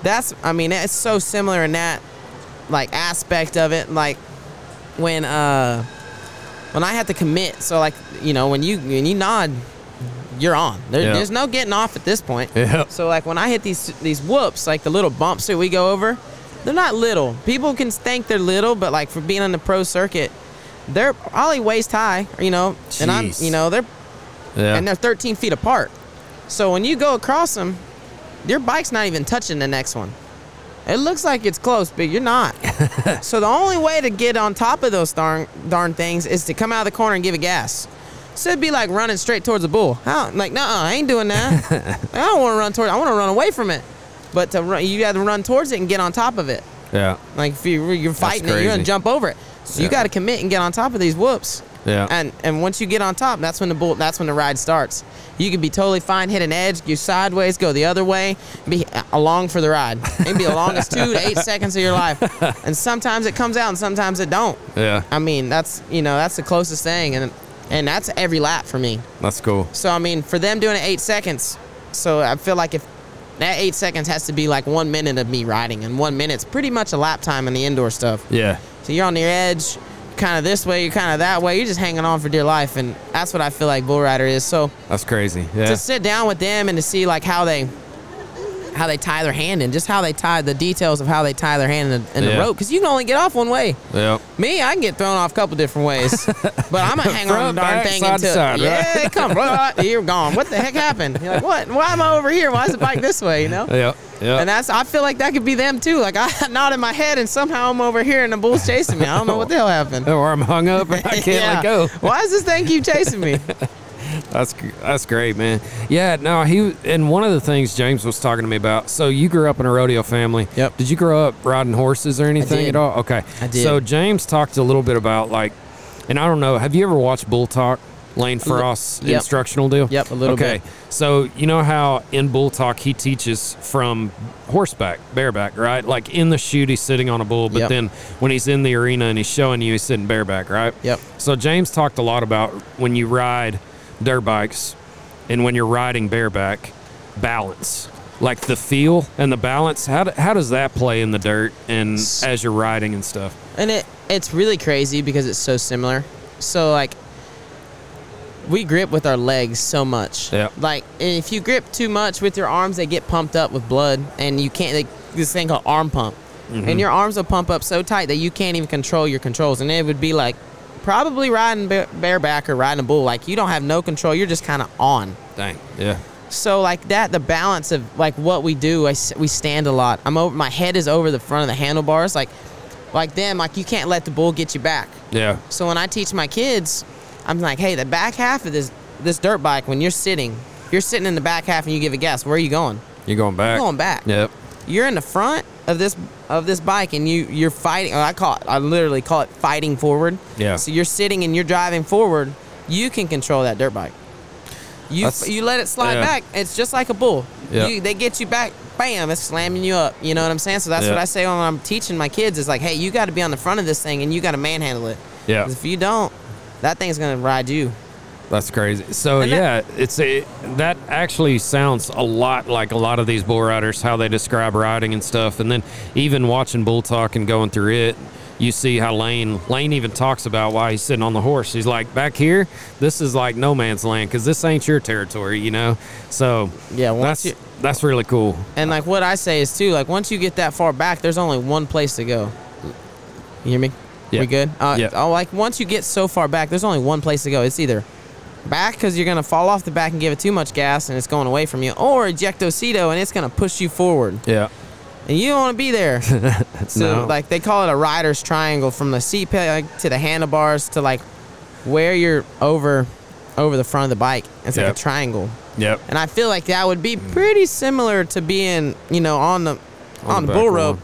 that's, 0.03 0.35
I 0.43 0.53
mean, 0.53 0.73
it's 0.73 0.93
so 0.93 1.19
similar 1.21 1.63
in 1.65 1.73
that 1.73 2.03
like 2.71 2.93
aspect 2.93 3.57
of 3.57 3.73
it. 3.73 3.91
Like 3.91 4.17
when, 4.97 5.25
uh, 5.25 5.83
when 6.73 6.83
I 6.85 6.93
had 6.93 7.07
to 7.09 7.15
commit. 7.15 7.63
So 7.63 7.79
like, 7.79 7.95
you 8.23 8.33
know, 8.33 8.49
when 8.49 8.63
you, 8.63 8.79
when 8.79 9.07
you 9.07 9.15
nod, 9.15 9.51
you're 10.39 10.57
on. 10.57 10.81
There. 10.91 11.15
There's 11.15 11.31
no 11.31 11.47
getting 11.47 11.73
off 11.73 11.95
at 11.97 12.05
this 12.05 12.21
point. 12.21 12.51
So 12.89 13.07
like 13.07 13.25
when 13.27 13.39
I 13.39 13.49
hit 13.49 13.63
these 13.63 13.87
these 14.01 14.21
whoops, 14.21 14.67
like 14.67 14.83
the 14.83 14.91
little 14.91 15.11
bumps 15.11 15.47
that 15.47 15.57
we 15.57 15.69
go 15.69 15.93
over, 15.93 16.19
they're 16.65 16.75
not 16.75 16.95
little. 16.95 17.37
People 17.47 17.73
can 17.75 17.91
think 17.93 18.27
they're 18.27 18.39
little, 18.41 18.75
but 18.75 18.91
like 18.93 19.11
for 19.11 19.21
being 19.21 19.43
on 19.43 19.53
the 19.53 19.59
pro 19.59 19.85
circuit, 19.85 20.33
they're 20.89 21.13
probably 21.15 21.61
waist 21.61 21.93
high, 21.93 22.27
you 22.41 22.51
know. 22.51 22.75
And 23.01 23.11
I'm, 23.13 23.31
you 23.39 23.53
know, 23.53 23.71
they're 23.71 23.85
Yeah. 24.57 24.75
and 24.77 24.87
they're 24.89 24.97
13 24.97 25.37
feet 25.37 25.53
apart. 25.53 25.93
So 26.49 26.73
when 26.73 26.85
you 26.85 26.97
go 26.97 27.15
across 27.15 27.55
them, 27.55 27.77
your 28.47 28.59
bike's 28.59 28.91
not 28.91 29.07
even 29.07 29.25
touching 29.25 29.61
the 29.61 29.69
next 29.69 29.95
one. 29.95 30.13
It 30.87 30.99
looks 30.99 31.25
like 31.25 31.47
it's 31.47 31.59
close, 31.59 31.91
but 31.91 32.09
you're 32.09 32.21
not. 32.21 32.55
so 33.23 33.41
the 33.41 33.47
only 33.47 33.79
way 33.79 34.01
to 34.01 34.11
get 34.11 34.37
on 34.37 34.53
top 34.55 34.83
of 34.83 34.93
those 34.93 35.13
darn 35.13 35.47
darn 35.69 35.95
things 35.95 36.27
is 36.27 36.45
to 36.47 36.55
come 36.55 36.73
out 36.73 36.87
of 36.87 36.93
the 36.93 36.97
corner 36.97 37.15
and 37.15 37.25
give 37.25 37.35
it 37.35 37.41
gas. 37.41 37.89
So 38.35 38.51
it'd 38.51 38.61
be 38.61 38.71
like 38.71 38.91
running 38.91 39.17
straight 39.17 39.45
towards 39.45 39.65
a 39.65 39.69
bull. 39.69 39.95
How? 39.95 40.31
Like, 40.33 40.53
no, 40.53 40.63
I 40.63 40.95
ain't 40.95 41.09
doing 41.09 41.29
that. 41.29 41.71
Like, 41.71 42.15
I 42.15 42.27
don't 42.27 42.41
want 42.41 42.55
to 42.55 42.59
run 42.59 42.73
towards. 42.73 42.91
I 42.93 42.97
want 42.97 43.09
to 43.09 43.15
run 43.15 43.29
away 43.29 43.51
from 43.51 43.71
it. 43.71 43.83
But 44.35 44.51
to 44.51 44.63
run, 44.63 44.85
you 44.85 44.99
got 44.99 45.13
to 45.13 45.21
run 45.21 45.43
towards 45.45 45.71
it 45.73 45.79
and 45.79 45.89
get 45.89 46.01
on 46.01 46.11
top 46.13 46.37
of 46.39 46.49
it. 46.49 46.63
yeah. 46.93 47.17
Like 47.37 47.53
if 47.53 47.65
you, 47.65 47.91
you're 47.93 48.13
fighting 48.13 48.49
it, 48.49 48.61
you're 48.63 48.73
gonna 48.73 48.83
jump 48.85 49.07
over 49.07 49.29
it. 49.29 49.37
So 49.65 49.83
you 49.83 49.89
got 49.89 50.03
to 50.03 50.09
commit 50.09 50.41
and 50.43 50.51
get 50.51 50.61
on 50.61 50.73
top 50.73 50.93
of 50.95 51.01
these 51.01 51.15
whoops. 51.17 51.63
Yeah. 51.85 52.07
And 52.11 52.33
and 52.43 52.63
once 52.63 52.81
you 52.81 52.87
get 52.87 53.03
on 53.03 53.15
top, 53.15 53.41
that's 53.41 53.61
when 53.61 53.69
the 53.69 53.75
bull. 53.75 53.95
That's 53.95 54.19
when 54.19 54.27
the 54.27 54.33
ride 54.35 54.59
starts. 54.59 55.05
You 55.39 55.51
can 55.51 55.61
be 55.61 55.69
totally 55.71 56.01
fine, 56.01 56.29
hit 56.31 56.43
an 56.43 56.53
edge, 56.53 56.85
go 56.87 56.95
sideways, 56.95 57.59
go 57.59 57.73
the 57.73 57.85
other 57.87 58.05
way, 58.05 58.37
be 58.69 58.87
along 59.13 59.49
for 59.49 59.61
the 59.61 59.69
ride. 59.69 59.99
Maybe 60.25 60.45
the 60.45 60.55
longest 60.55 60.93
two 60.93 61.13
to 61.13 61.27
eight 61.27 61.39
seconds 61.39 61.75
of 61.77 61.83
your 61.83 61.93
life. 61.93 62.21
And 62.65 62.77
sometimes 62.77 63.27
it 63.27 63.35
comes 63.35 63.57
out, 63.57 63.69
and 63.69 63.77
sometimes 63.79 64.21
it 64.21 64.31
don't. 64.31 64.59
yeah. 64.77 65.03
I 65.11 65.19
mean, 65.19 65.49
that's 65.49 65.83
you 65.91 66.03
know 66.03 66.17
that's 66.17 66.37
the 66.37 66.43
closest 66.43 66.83
thing, 66.85 67.17
and 67.17 67.33
and 67.71 67.87
that's 67.89 68.09
every 68.17 68.41
lap 68.41 68.65
for 68.65 68.79
me. 68.79 69.01
That's 69.21 69.41
cool. 69.41 69.69
So 69.73 69.91
I 69.91 69.99
mean, 69.99 70.23
for 70.23 70.39
them 70.39 70.61
doing 70.61 70.77
it 70.77 70.83
eight 70.83 71.01
seconds, 71.01 71.59
so 71.93 72.21
I 72.21 72.37
feel 72.37 72.57
like 72.57 72.75
if 72.75 72.87
that 73.41 73.59
eight 73.59 73.75
seconds 73.75 74.07
has 74.09 74.27
to 74.27 74.33
be 74.33 74.47
like 74.49 74.67
one 74.67 74.91
minute 74.91 75.19
of 75.19 75.29
me 75.29 75.45
riding, 75.45 75.85
and 75.85 75.99
one 75.99 76.17
minute's 76.17 76.45
pretty 76.45 76.71
much 76.71 76.93
a 76.93 76.97
lap 76.97 77.21
time 77.21 77.49
in 77.49 77.55
the 77.55 77.65
indoor 77.65 77.91
stuff. 77.91 78.25
Yeah. 78.31 78.59
So 78.85 78.93
you're 78.93 79.07
on 79.07 79.17
your 79.17 79.29
edge, 79.29 79.77
kind 80.25 80.39
of 80.39 80.45
this 80.45 80.65
way, 80.65 80.85
you're 80.85 80.93
kind 80.93 81.13
of 81.13 81.19
that 81.19 81.43
way. 81.43 81.59
You're 81.59 81.67
just 81.67 81.79
hanging 81.79 82.05
on 82.07 82.19
for 82.19 82.31
dear 82.31 82.45
life, 82.45 82.77
and 82.79 82.95
that's 83.13 83.35
what 83.35 83.43
I 83.43 83.51
feel 83.51 83.67
like 83.67 83.87
bull 83.87 84.01
rider 84.01 84.25
is. 84.25 84.43
So 84.43 84.71
That's 84.89 85.05
crazy. 85.05 85.47
Yeah. 85.55 85.67
to 85.67 85.77
sit 85.77 86.03
down 86.03 86.27
with 86.27 86.39
them 86.39 86.71
and 86.71 86.79
to 86.79 86.83
see 86.83 87.05
like 87.05 87.23
how 87.25 87.45
they 87.45 87.69
how 88.75 88.87
they 88.87 88.97
tie 88.97 89.23
their 89.23 89.33
hand 89.33 89.63
in, 89.63 89.73
just 89.73 89.87
how 89.87 90.03
they 90.03 90.13
tie 90.13 90.43
the 90.43 90.55
details 90.55 91.01
of 91.01 91.07
how 91.07 91.23
they 91.23 91.33
tie 91.33 91.59
their 91.59 91.69
hand 91.69 91.93
in, 91.93 92.05
the, 92.05 92.19
in 92.19 92.25
Yeah. 92.25 92.31
the 92.33 92.39
rope, 92.41 92.57
because 92.57 92.73
you 92.73 92.81
can 92.81 92.89
only 92.89 93.05
get 93.05 93.17
off 93.17 93.35
one 93.35 93.49
way. 93.49 93.77
yeah. 93.93 94.19
Me, 94.39 94.61
I 94.63 94.73
can 94.73 94.81
get 94.81 94.97
thrown 94.97 95.17
off 95.17 95.33
a 95.33 95.35
couple 95.35 95.57
different 95.57 95.87
ways, 95.87 96.27
but 96.43 96.75
I'm 96.75 96.97
gonna 96.97 97.11
hang 97.13 97.31
on 97.31 97.55
the 97.55 97.61
darn 97.61 97.77
back, 97.77 97.87
thing 97.87 98.01
side 98.01 98.15
until 98.15 98.35
side, 98.35 98.61
yeah, 98.61 98.99
right? 99.03 99.13
come 99.13 99.33
right, 99.37 99.73
you're 99.83 100.03
gone. 100.03 100.35
What 100.35 100.49
the 100.49 100.57
heck 100.57 100.75
happened? 100.75 101.19
You're 101.23 101.35
like, 101.35 101.43
what? 101.43 101.69
Why 101.69 101.93
am 101.93 102.03
I 102.03 102.17
over 102.17 102.31
here? 102.31 102.51
Why 102.51 102.65
is 102.67 102.73
the 102.73 102.79
bike 102.79 103.01
this 103.01 103.23
way? 103.23 103.43
You 103.45 103.49
know? 103.49 103.67
Yeah. 103.71 103.95
Yeah. 104.21 104.39
And 104.39 104.49
that's 104.49 104.71
I 104.71 104.85
feel 104.85 105.03
like 105.03 105.19
that 105.19 105.33
could 105.35 105.45
be 105.45 105.55
them 105.55 105.81
too. 105.81 105.99
Like 106.01 106.17
I 106.17 106.29
nod 106.51 106.73
in 106.73 106.81
my 106.81 106.93
head 106.93 107.19
and 107.19 107.29
somehow 107.29 107.71
I'm 107.71 107.81
over 107.81 108.03
here 108.03 108.23
and 108.25 108.33
the 108.33 108.37
bull's 108.37 108.65
chasing 108.67 108.99
me. 108.99 109.07
I 109.07 109.19
don't 109.19 109.27
know 109.27 109.37
what 109.37 109.49
the 109.49 109.57
hell 109.57 109.69
happened. 109.69 110.09
or 110.09 110.31
I'm 110.33 110.41
hung 110.41 110.69
up 110.69 110.89
and 110.91 111.05
I 111.05 111.21
can't 111.21 111.27
Yeah. 111.27 111.55
let 111.55 111.63
go. 111.63 111.89
Why 112.01 112.21
does 112.23 112.31
this 112.31 112.43
thing 112.43 112.65
keep 112.65 112.85
chasing 112.85 113.21
me? 113.21 113.39
That's 114.31 114.53
that's 114.81 115.07
great, 115.07 115.37
man. 115.37 115.61
Yeah, 115.89 116.17
no, 116.21 116.43
he 116.43 116.75
and 116.85 117.09
one 117.09 117.23
of 117.25 117.33
the 117.33 117.41
things 117.41 117.75
James 117.77 118.05
was 118.05 118.19
talking 118.19 118.43
to 118.43 118.49
me 118.49 118.57
about. 118.57 118.91
So 118.91 119.09
you 119.09 119.29
grew 119.29 119.49
up 119.49 119.61
in 119.61 119.67
a 119.67 119.71
rodeo 119.71 120.03
family. 120.03 120.49
Yep. 120.57 120.77
Did 120.77 120.91
you 120.91 120.97
grow 120.97 121.29
up 121.29 121.35
riding 121.45 121.73
horses 121.73 122.21
or 122.21 122.27
anything 122.27 122.67
at 122.67 122.75
all? 122.77 122.99
Okay. 123.01 123.23
I 123.41 123.47
did. 123.47 123.63
So 123.63 123.79
James 123.81 124.27
talked 124.27 124.57
a 124.57 124.63
little 124.63 124.83
bit 124.83 124.97
about 124.97 125.31
like 125.31 125.53
and 126.09 126.19
I 126.19 126.27
don't 126.27 126.41
know. 126.41 126.59
Have 126.59 126.75
you 126.75 126.85
ever 126.85 126.97
watched 126.97 127.29
Bull 127.31 127.47
Talk? 127.47 127.79
Lane 128.17 128.39
Frost's 128.39 129.03
Yep. 129.03 129.17
instructional 129.17 129.69
deal. 129.69 129.89
Yep, 129.91 130.13
a 130.13 130.15
little 130.15 130.35
okay. 130.35 130.59
bit. 130.59 130.73
So 130.89 131.29
you 131.37 131.49
know 131.49 131.65
how 131.65 132.05
in 132.13 132.29
Bull 132.29 132.49
Talk 132.49 132.79
he 132.79 132.95
teaches 132.95 133.55
from 133.61 134.13
horseback, 134.47 135.01
bareback, 135.17 135.57
right? 135.59 135.85
Like 135.85 136.15
in 136.15 136.31
the 136.31 136.39
chute, 136.39 136.69
he's 136.69 136.81
sitting 136.81 137.11
on 137.11 137.21
a 137.21 137.25
bull, 137.25 137.49
but 137.49 137.59
Yep. 137.61 137.69
then 137.71 137.89
when 138.21 138.31
he's 138.31 138.47
in 138.47 138.63
the 138.63 138.75
arena 138.77 139.07
and 139.07 139.19
he's 139.19 139.27
showing 139.29 139.61
you, 139.63 139.73
he's 139.73 139.83
sitting 139.83 140.07
bareback, 140.07 140.49
right? 140.49 140.73
Yep. 140.85 141.01
So 141.19 141.35
James 141.35 141.71
talked 141.73 141.99
a 141.99 142.03
lot 142.03 142.23
about 142.23 142.51
when 142.79 142.95
you 142.95 143.09
ride 143.09 143.59
dirt 144.05 144.21
bikes 144.23 144.77
and 145.29 145.43
when 145.45 145.55
you're 145.55 145.67
riding 145.67 146.09
bareback, 146.09 146.73
balance. 147.17 147.89
Like 148.21 148.41
the 148.43 148.55
feel 148.57 149.07
and 149.19 149.33
the 149.33 149.37
balance. 149.37 149.87
How, 149.87 150.05
do, 150.05 150.11
how 150.13 150.35
does 150.35 150.51
that 150.51 150.73
play 150.75 151.03
in 151.03 151.11
the 151.11 151.19
dirt 151.19 151.53
and 151.69 151.95
as 151.99 152.45
you're 152.45 152.53
riding 152.53 152.95
and 152.95 153.05
stuff? 153.05 153.35
And 153.59 153.71
it 153.71 153.87
it's 154.09 154.33
really 154.33 154.57
crazy 154.57 155.03
because 155.03 155.27
it's 155.27 155.39
so 155.39 155.57
similar. 155.57 156.05
So 156.39 156.71
like 156.71 156.95
we 158.49 158.63
grip 158.65 158.91
with 158.91 159.07
our 159.07 159.17
legs 159.17 159.59
so 159.59 159.85
much. 159.85 160.33
Yeah. 160.33 160.51
Like 160.59 160.85
if 161.01 161.33
you 161.33 161.41
grip 161.41 161.71
too 161.73 161.89
much 161.89 162.21
with 162.21 162.37
your 162.37 162.47
arms, 162.47 162.77
they 162.77 162.87
get 162.87 163.09
pumped 163.09 163.35
up 163.35 163.51
with 163.51 163.69
blood, 163.69 164.01
and 164.19 164.41
you 164.41 164.51
can't. 164.51 164.73
They, 164.73 165.17
this 165.17 165.33
thing 165.33 165.49
called 165.49 165.63
arm 165.67 165.91
pump, 165.91 166.15
Mm-hmm. 166.51 166.69
and 166.69 166.79
your 166.79 166.91
arms 166.91 167.17
will 167.17 167.25
pump 167.25 167.49
up 167.49 167.65
so 167.65 167.83
tight 167.83 168.07
that 168.09 168.17
you 168.17 168.31
can't 168.31 168.55
even 168.55 168.69
control 168.69 169.09
your 169.09 169.19
controls, 169.19 169.63
and 169.63 169.71
it 169.71 169.85
would 169.87 169.99
be 170.01 170.13
like 170.13 170.37
probably 170.85 171.31
riding 171.31 171.67
bareback 171.67 172.49
or 172.49 172.55
riding 172.55 172.81
a 172.81 172.87
bull. 172.87 173.03
Like 173.03 173.27
you 173.27 173.35
don't 173.35 173.49
have 173.49 173.63
no 173.63 173.83
control. 173.83 174.15
You're 174.15 174.29
just 174.29 174.45
kind 174.45 174.63
of 174.63 174.71
on. 174.79 175.17
Dang. 175.35 175.59
Yeah. 175.79 175.99
So 176.29 176.61
like 176.61 176.87
that, 176.89 177.11
the 177.11 177.21
balance 177.21 177.73
of 177.73 177.99
like 177.99 178.15
what 178.15 178.43
we 178.43 178.55
do, 178.55 178.87
I 178.87 178.95
we 179.17 179.27
stand 179.27 179.67
a 179.67 179.73
lot. 179.73 180.01
I'm 180.05 180.17
over. 180.17 180.35
My 180.35 180.51
head 180.51 180.77
is 180.77 180.87
over 180.87 181.11
the 181.11 181.19
front 181.19 181.43
of 181.43 181.49
the 181.49 181.55
handlebars, 181.55 182.15
like 182.15 182.29
like 182.93 183.15
them. 183.15 183.39
Like 183.39 183.57
you 183.57 183.65
can't 183.65 183.89
let 183.89 184.05
the 184.05 184.11
bull 184.11 184.33
get 184.33 184.55
you 184.55 184.61
back. 184.61 184.89
Yeah. 185.11 185.39
So 185.49 185.67
when 185.67 185.79
I 185.79 185.87
teach 185.87 186.13
my 186.13 186.27
kids, 186.27 186.85
I'm 187.27 187.41
like, 187.41 187.59
hey, 187.59 187.75
the 187.75 187.85
back 187.85 188.15
half 188.15 188.45
of 188.47 188.53
this 188.53 188.71
this 189.01 189.19
dirt 189.19 189.39
bike, 189.39 189.67
when 189.67 189.81
you're 189.81 189.91
sitting, 189.91 190.37
you're 190.71 190.81
sitting 190.81 191.07
in 191.07 191.15
the 191.15 191.21
back 191.21 191.45
half 191.45 191.65
and 191.65 191.75
you 191.75 191.81
give 191.81 191.93
a 191.93 191.97
guess, 191.97 192.25
where 192.25 192.35
are 192.35 192.39
you 192.39 192.51
going? 192.51 192.81
You're 193.07 193.17
going 193.17 193.37
back. 193.37 193.57
You're 193.57 193.65
going 193.67 193.77
back. 193.77 194.07
Yep. 194.07 194.31
You're 194.67 194.87
in 194.87 194.95
the 194.95 195.03
front 195.03 195.45
of 195.67 195.79
this 195.79 195.97
of 196.29 196.47
this 196.47 196.61
bike 196.61 196.93
and 196.93 197.09
you 197.09 197.25
you're 197.27 197.51
fighting. 197.51 197.95
I 197.95 198.13
call 198.13 198.37
it, 198.37 198.43
I 198.47 198.59
literally 198.59 199.03
call 199.03 199.23
it 199.23 199.29
fighting 199.31 199.77
forward. 199.77 200.19
Yeah. 200.37 200.57
So 200.57 200.71
you're 200.71 200.85
sitting 200.85 201.25
and 201.25 201.35
you're 201.35 201.45
driving 201.45 201.85
forward. 201.85 202.33
You 202.69 202.91
can 202.91 203.09
control 203.09 203.43
that 203.45 203.59
dirt 203.59 203.75
bike. 203.75 203.93
You 204.91 205.05
That's- 205.07 205.29
you 205.29 205.43
let 205.43 205.61
it 205.61 205.67
slide 205.69 205.95
yeah. 205.95 206.01
back. 206.03 206.25
It's 206.35 206.57
just 206.57 206.73
like 206.73 206.89
a 206.91 206.95
bull. 206.95 207.25
Yeah. 207.51 207.67
You, 207.67 207.81
they 207.81 207.95
get 207.95 208.21
you 208.21 208.27
back. 208.27 208.53
Bam! 208.77 209.11
It's 209.11 209.21
slamming 209.21 209.63
you 209.65 209.75
up. 209.75 209.95
You 210.03 210.15
know 210.15 210.23
what 210.23 210.31
I'm 210.31 210.39
saying? 210.39 210.61
So 210.61 210.71
that's 210.71 210.85
Yeah. 210.85 210.91
what 210.93 210.99
I 210.99 211.05
say 211.05 211.27
when 211.27 211.35
I'm 211.37 211.61
teaching 211.61 211.97
my 211.97 212.09
kids. 212.09 212.39
Is 212.39 212.49
like, 212.49 212.61
hey, 212.61 212.75
you 212.75 212.91
got 212.91 213.07
to 213.07 213.13
be 213.13 213.23
on 213.23 213.31
the 213.31 213.37
front 213.37 213.61
of 213.61 213.67
this 213.67 213.81
thing 213.83 214.03
and 214.03 214.13
you 214.13 214.21
got 214.21 214.33
to 214.33 214.37
manhandle 214.37 214.89
it. 214.89 214.99
Yeah. 215.27 215.49
If 215.49 215.65
you 215.65 215.77
don't, 215.77 216.13
that 216.61 216.79
thing's 216.79 216.99
gonna 216.99 217.17
ride 217.17 217.49
you. 217.49 217.73
That's 218.31 218.51
crazy. 218.51 218.85
So 218.93 219.21
And 219.21 219.31
yeah, 219.31 219.61
that- 219.61 219.79
it's 219.79 219.99
a, 220.01 220.25
that 220.57 220.77
actually 220.89 221.39
sounds 221.39 221.89
a 221.91 222.01
lot 222.03 222.49
like 222.49 222.73
a 222.73 222.77
lot 222.79 222.99
of 222.99 223.07
these 223.07 223.23
bull 223.23 223.43
riders 223.43 223.83
how 223.83 223.97
they 223.97 224.09
describe 224.09 224.55
riding 224.55 224.93
and 224.95 225.05
stuff. 225.05 225.41
And 225.41 225.51
then 225.53 225.63
even 225.95 226.27
watching 226.27 226.65
bull 226.65 226.83
talk 226.83 227.17
and 227.17 227.27
going 227.27 227.51
through 227.51 227.75
it, 227.75 227.97
you 228.39 228.51
see 228.51 228.79
how 228.79 228.95
Lane 228.97 229.41
Lane 229.49 229.73
even 229.75 229.93
talks 229.93 230.27
about 230.27 230.53
why 230.53 230.73
he's 230.73 230.83
sitting 230.83 231.03
on 231.05 231.13
the 231.13 231.21
horse. 231.21 231.53
He's 231.53 231.67
like, 231.67 231.95
back 231.95 232.17
here, 232.17 232.49
this 232.81 233.01
is 233.01 233.15
like 233.15 233.37
no 233.37 233.55
man's 233.55 233.85
land 233.85 234.11
because 234.11 234.25
this 234.25 234.45
ain't 234.45 234.67
your 234.67 234.81
territory, 234.81 235.39
you 235.39 235.53
know. 235.53 235.79
So 236.11 236.51
Yeah, 236.75 236.91
once 236.91 237.23
that's 237.23 237.25
you- 237.27 237.37
that's 237.61 237.83
really 237.85 238.05
cool. 238.05 238.37
And 238.57 238.69
like 238.71 238.87
what 238.87 239.03
I 239.05 239.15
say 239.15 239.41
is 239.41 239.57
too, 239.57 239.71
like 239.73 239.87
once 239.89 240.11
you 240.11 240.19
get 240.19 240.37
that 240.37 240.53
far 240.55 240.73
back, 240.73 241.01
there's 241.01 241.19
only 241.19 241.39
one 241.39 241.67
place 241.69 241.95
to 241.97 242.05
go. 242.05 242.33
You 243.45 243.51
hear 243.53 243.61
me? 243.61 243.71
Yeah. 244.11 244.21
We 244.21 244.27
good? 244.27 244.51
Uh, 244.59 244.77
Yeah. 244.81 244.91
Oh, 244.95 245.11
like 245.11 245.33
once 245.33 245.61
you 245.61 245.67
get 245.67 245.85
so 245.85 246.09
far 246.09 246.27
back, 246.27 246.49
there's 246.49 246.65
only 246.65 246.79
one 246.81 247.01
place 247.01 247.23
to 247.25 247.31
go. 247.31 247.43
It's 247.43 247.61
either 247.61 247.85
back 248.49 248.75
because 248.75 248.97
you're 248.97 249.07
gonna 249.07 249.23
fall 249.23 249.49
off 249.49 249.65
the 249.65 249.71
back 249.71 249.93
and 249.93 250.01
give 250.01 250.13
it 250.13 250.19
too 250.19 250.33
much 250.33 250.53
gas 250.53 250.89
and 250.89 250.99
it's 250.99 251.07
going 251.07 251.27
away 251.27 251.47
from 251.47 251.63
you, 251.63 251.73
or 251.73 252.07
ejectocito 252.07 252.91
and 252.91 253.01
it's 253.01 253.13
gonna 253.13 253.29
push 253.29 253.61
you 253.61 253.69
forward, 253.69 254.19
Yeah. 254.27 254.49
and 255.09 255.19
you 255.19 255.31
don't 255.31 255.41
want 255.41 255.55
to 255.55 255.59
be 255.59 255.71
there. 255.71 256.03
so 256.69 257.01
No. 257.03 257.07
like 257.07 257.29
they 257.29 257.41
call 257.41 257.67
it 257.69 257.73
a 257.73 257.77
rider's 257.77 258.23
triangle 258.23 258.71
from 258.71 258.91
the 258.91 259.01
seat 259.01 259.31
peg 259.31 259.67
to 259.81 259.89
the 259.89 259.99
handlebars 259.99 260.69
to 260.71 260.81
like 260.81 261.01
where 261.65 261.95
you're 261.95 262.25
over 262.41 262.87
over 263.37 263.57
the 263.57 263.65
front 263.65 263.85
of 263.85 263.91
the 263.91 263.97
bike. 263.97 264.25
It's 264.45 264.57
like 264.57 264.67
a 264.69 264.75
triangle. 264.75 265.29
Yep. 265.59 265.81
And 265.89 265.99
I 265.99 266.07
feel 266.07 266.29
like 266.29 266.45
that 266.45 266.67
would 266.67 266.83
be 266.83 266.97
pretty 266.97 267.47
similar 267.47 268.05
to 268.05 268.21
being, 268.23 268.75
you 268.91 269.01
know, 269.01 269.19
on 269.19 269.45
the 269.45 269.59
on, 270.05 270.27
the 270.27 270.33
the, 270.33 270.39
bull 270.39 270.51
rope, 270.51 270.79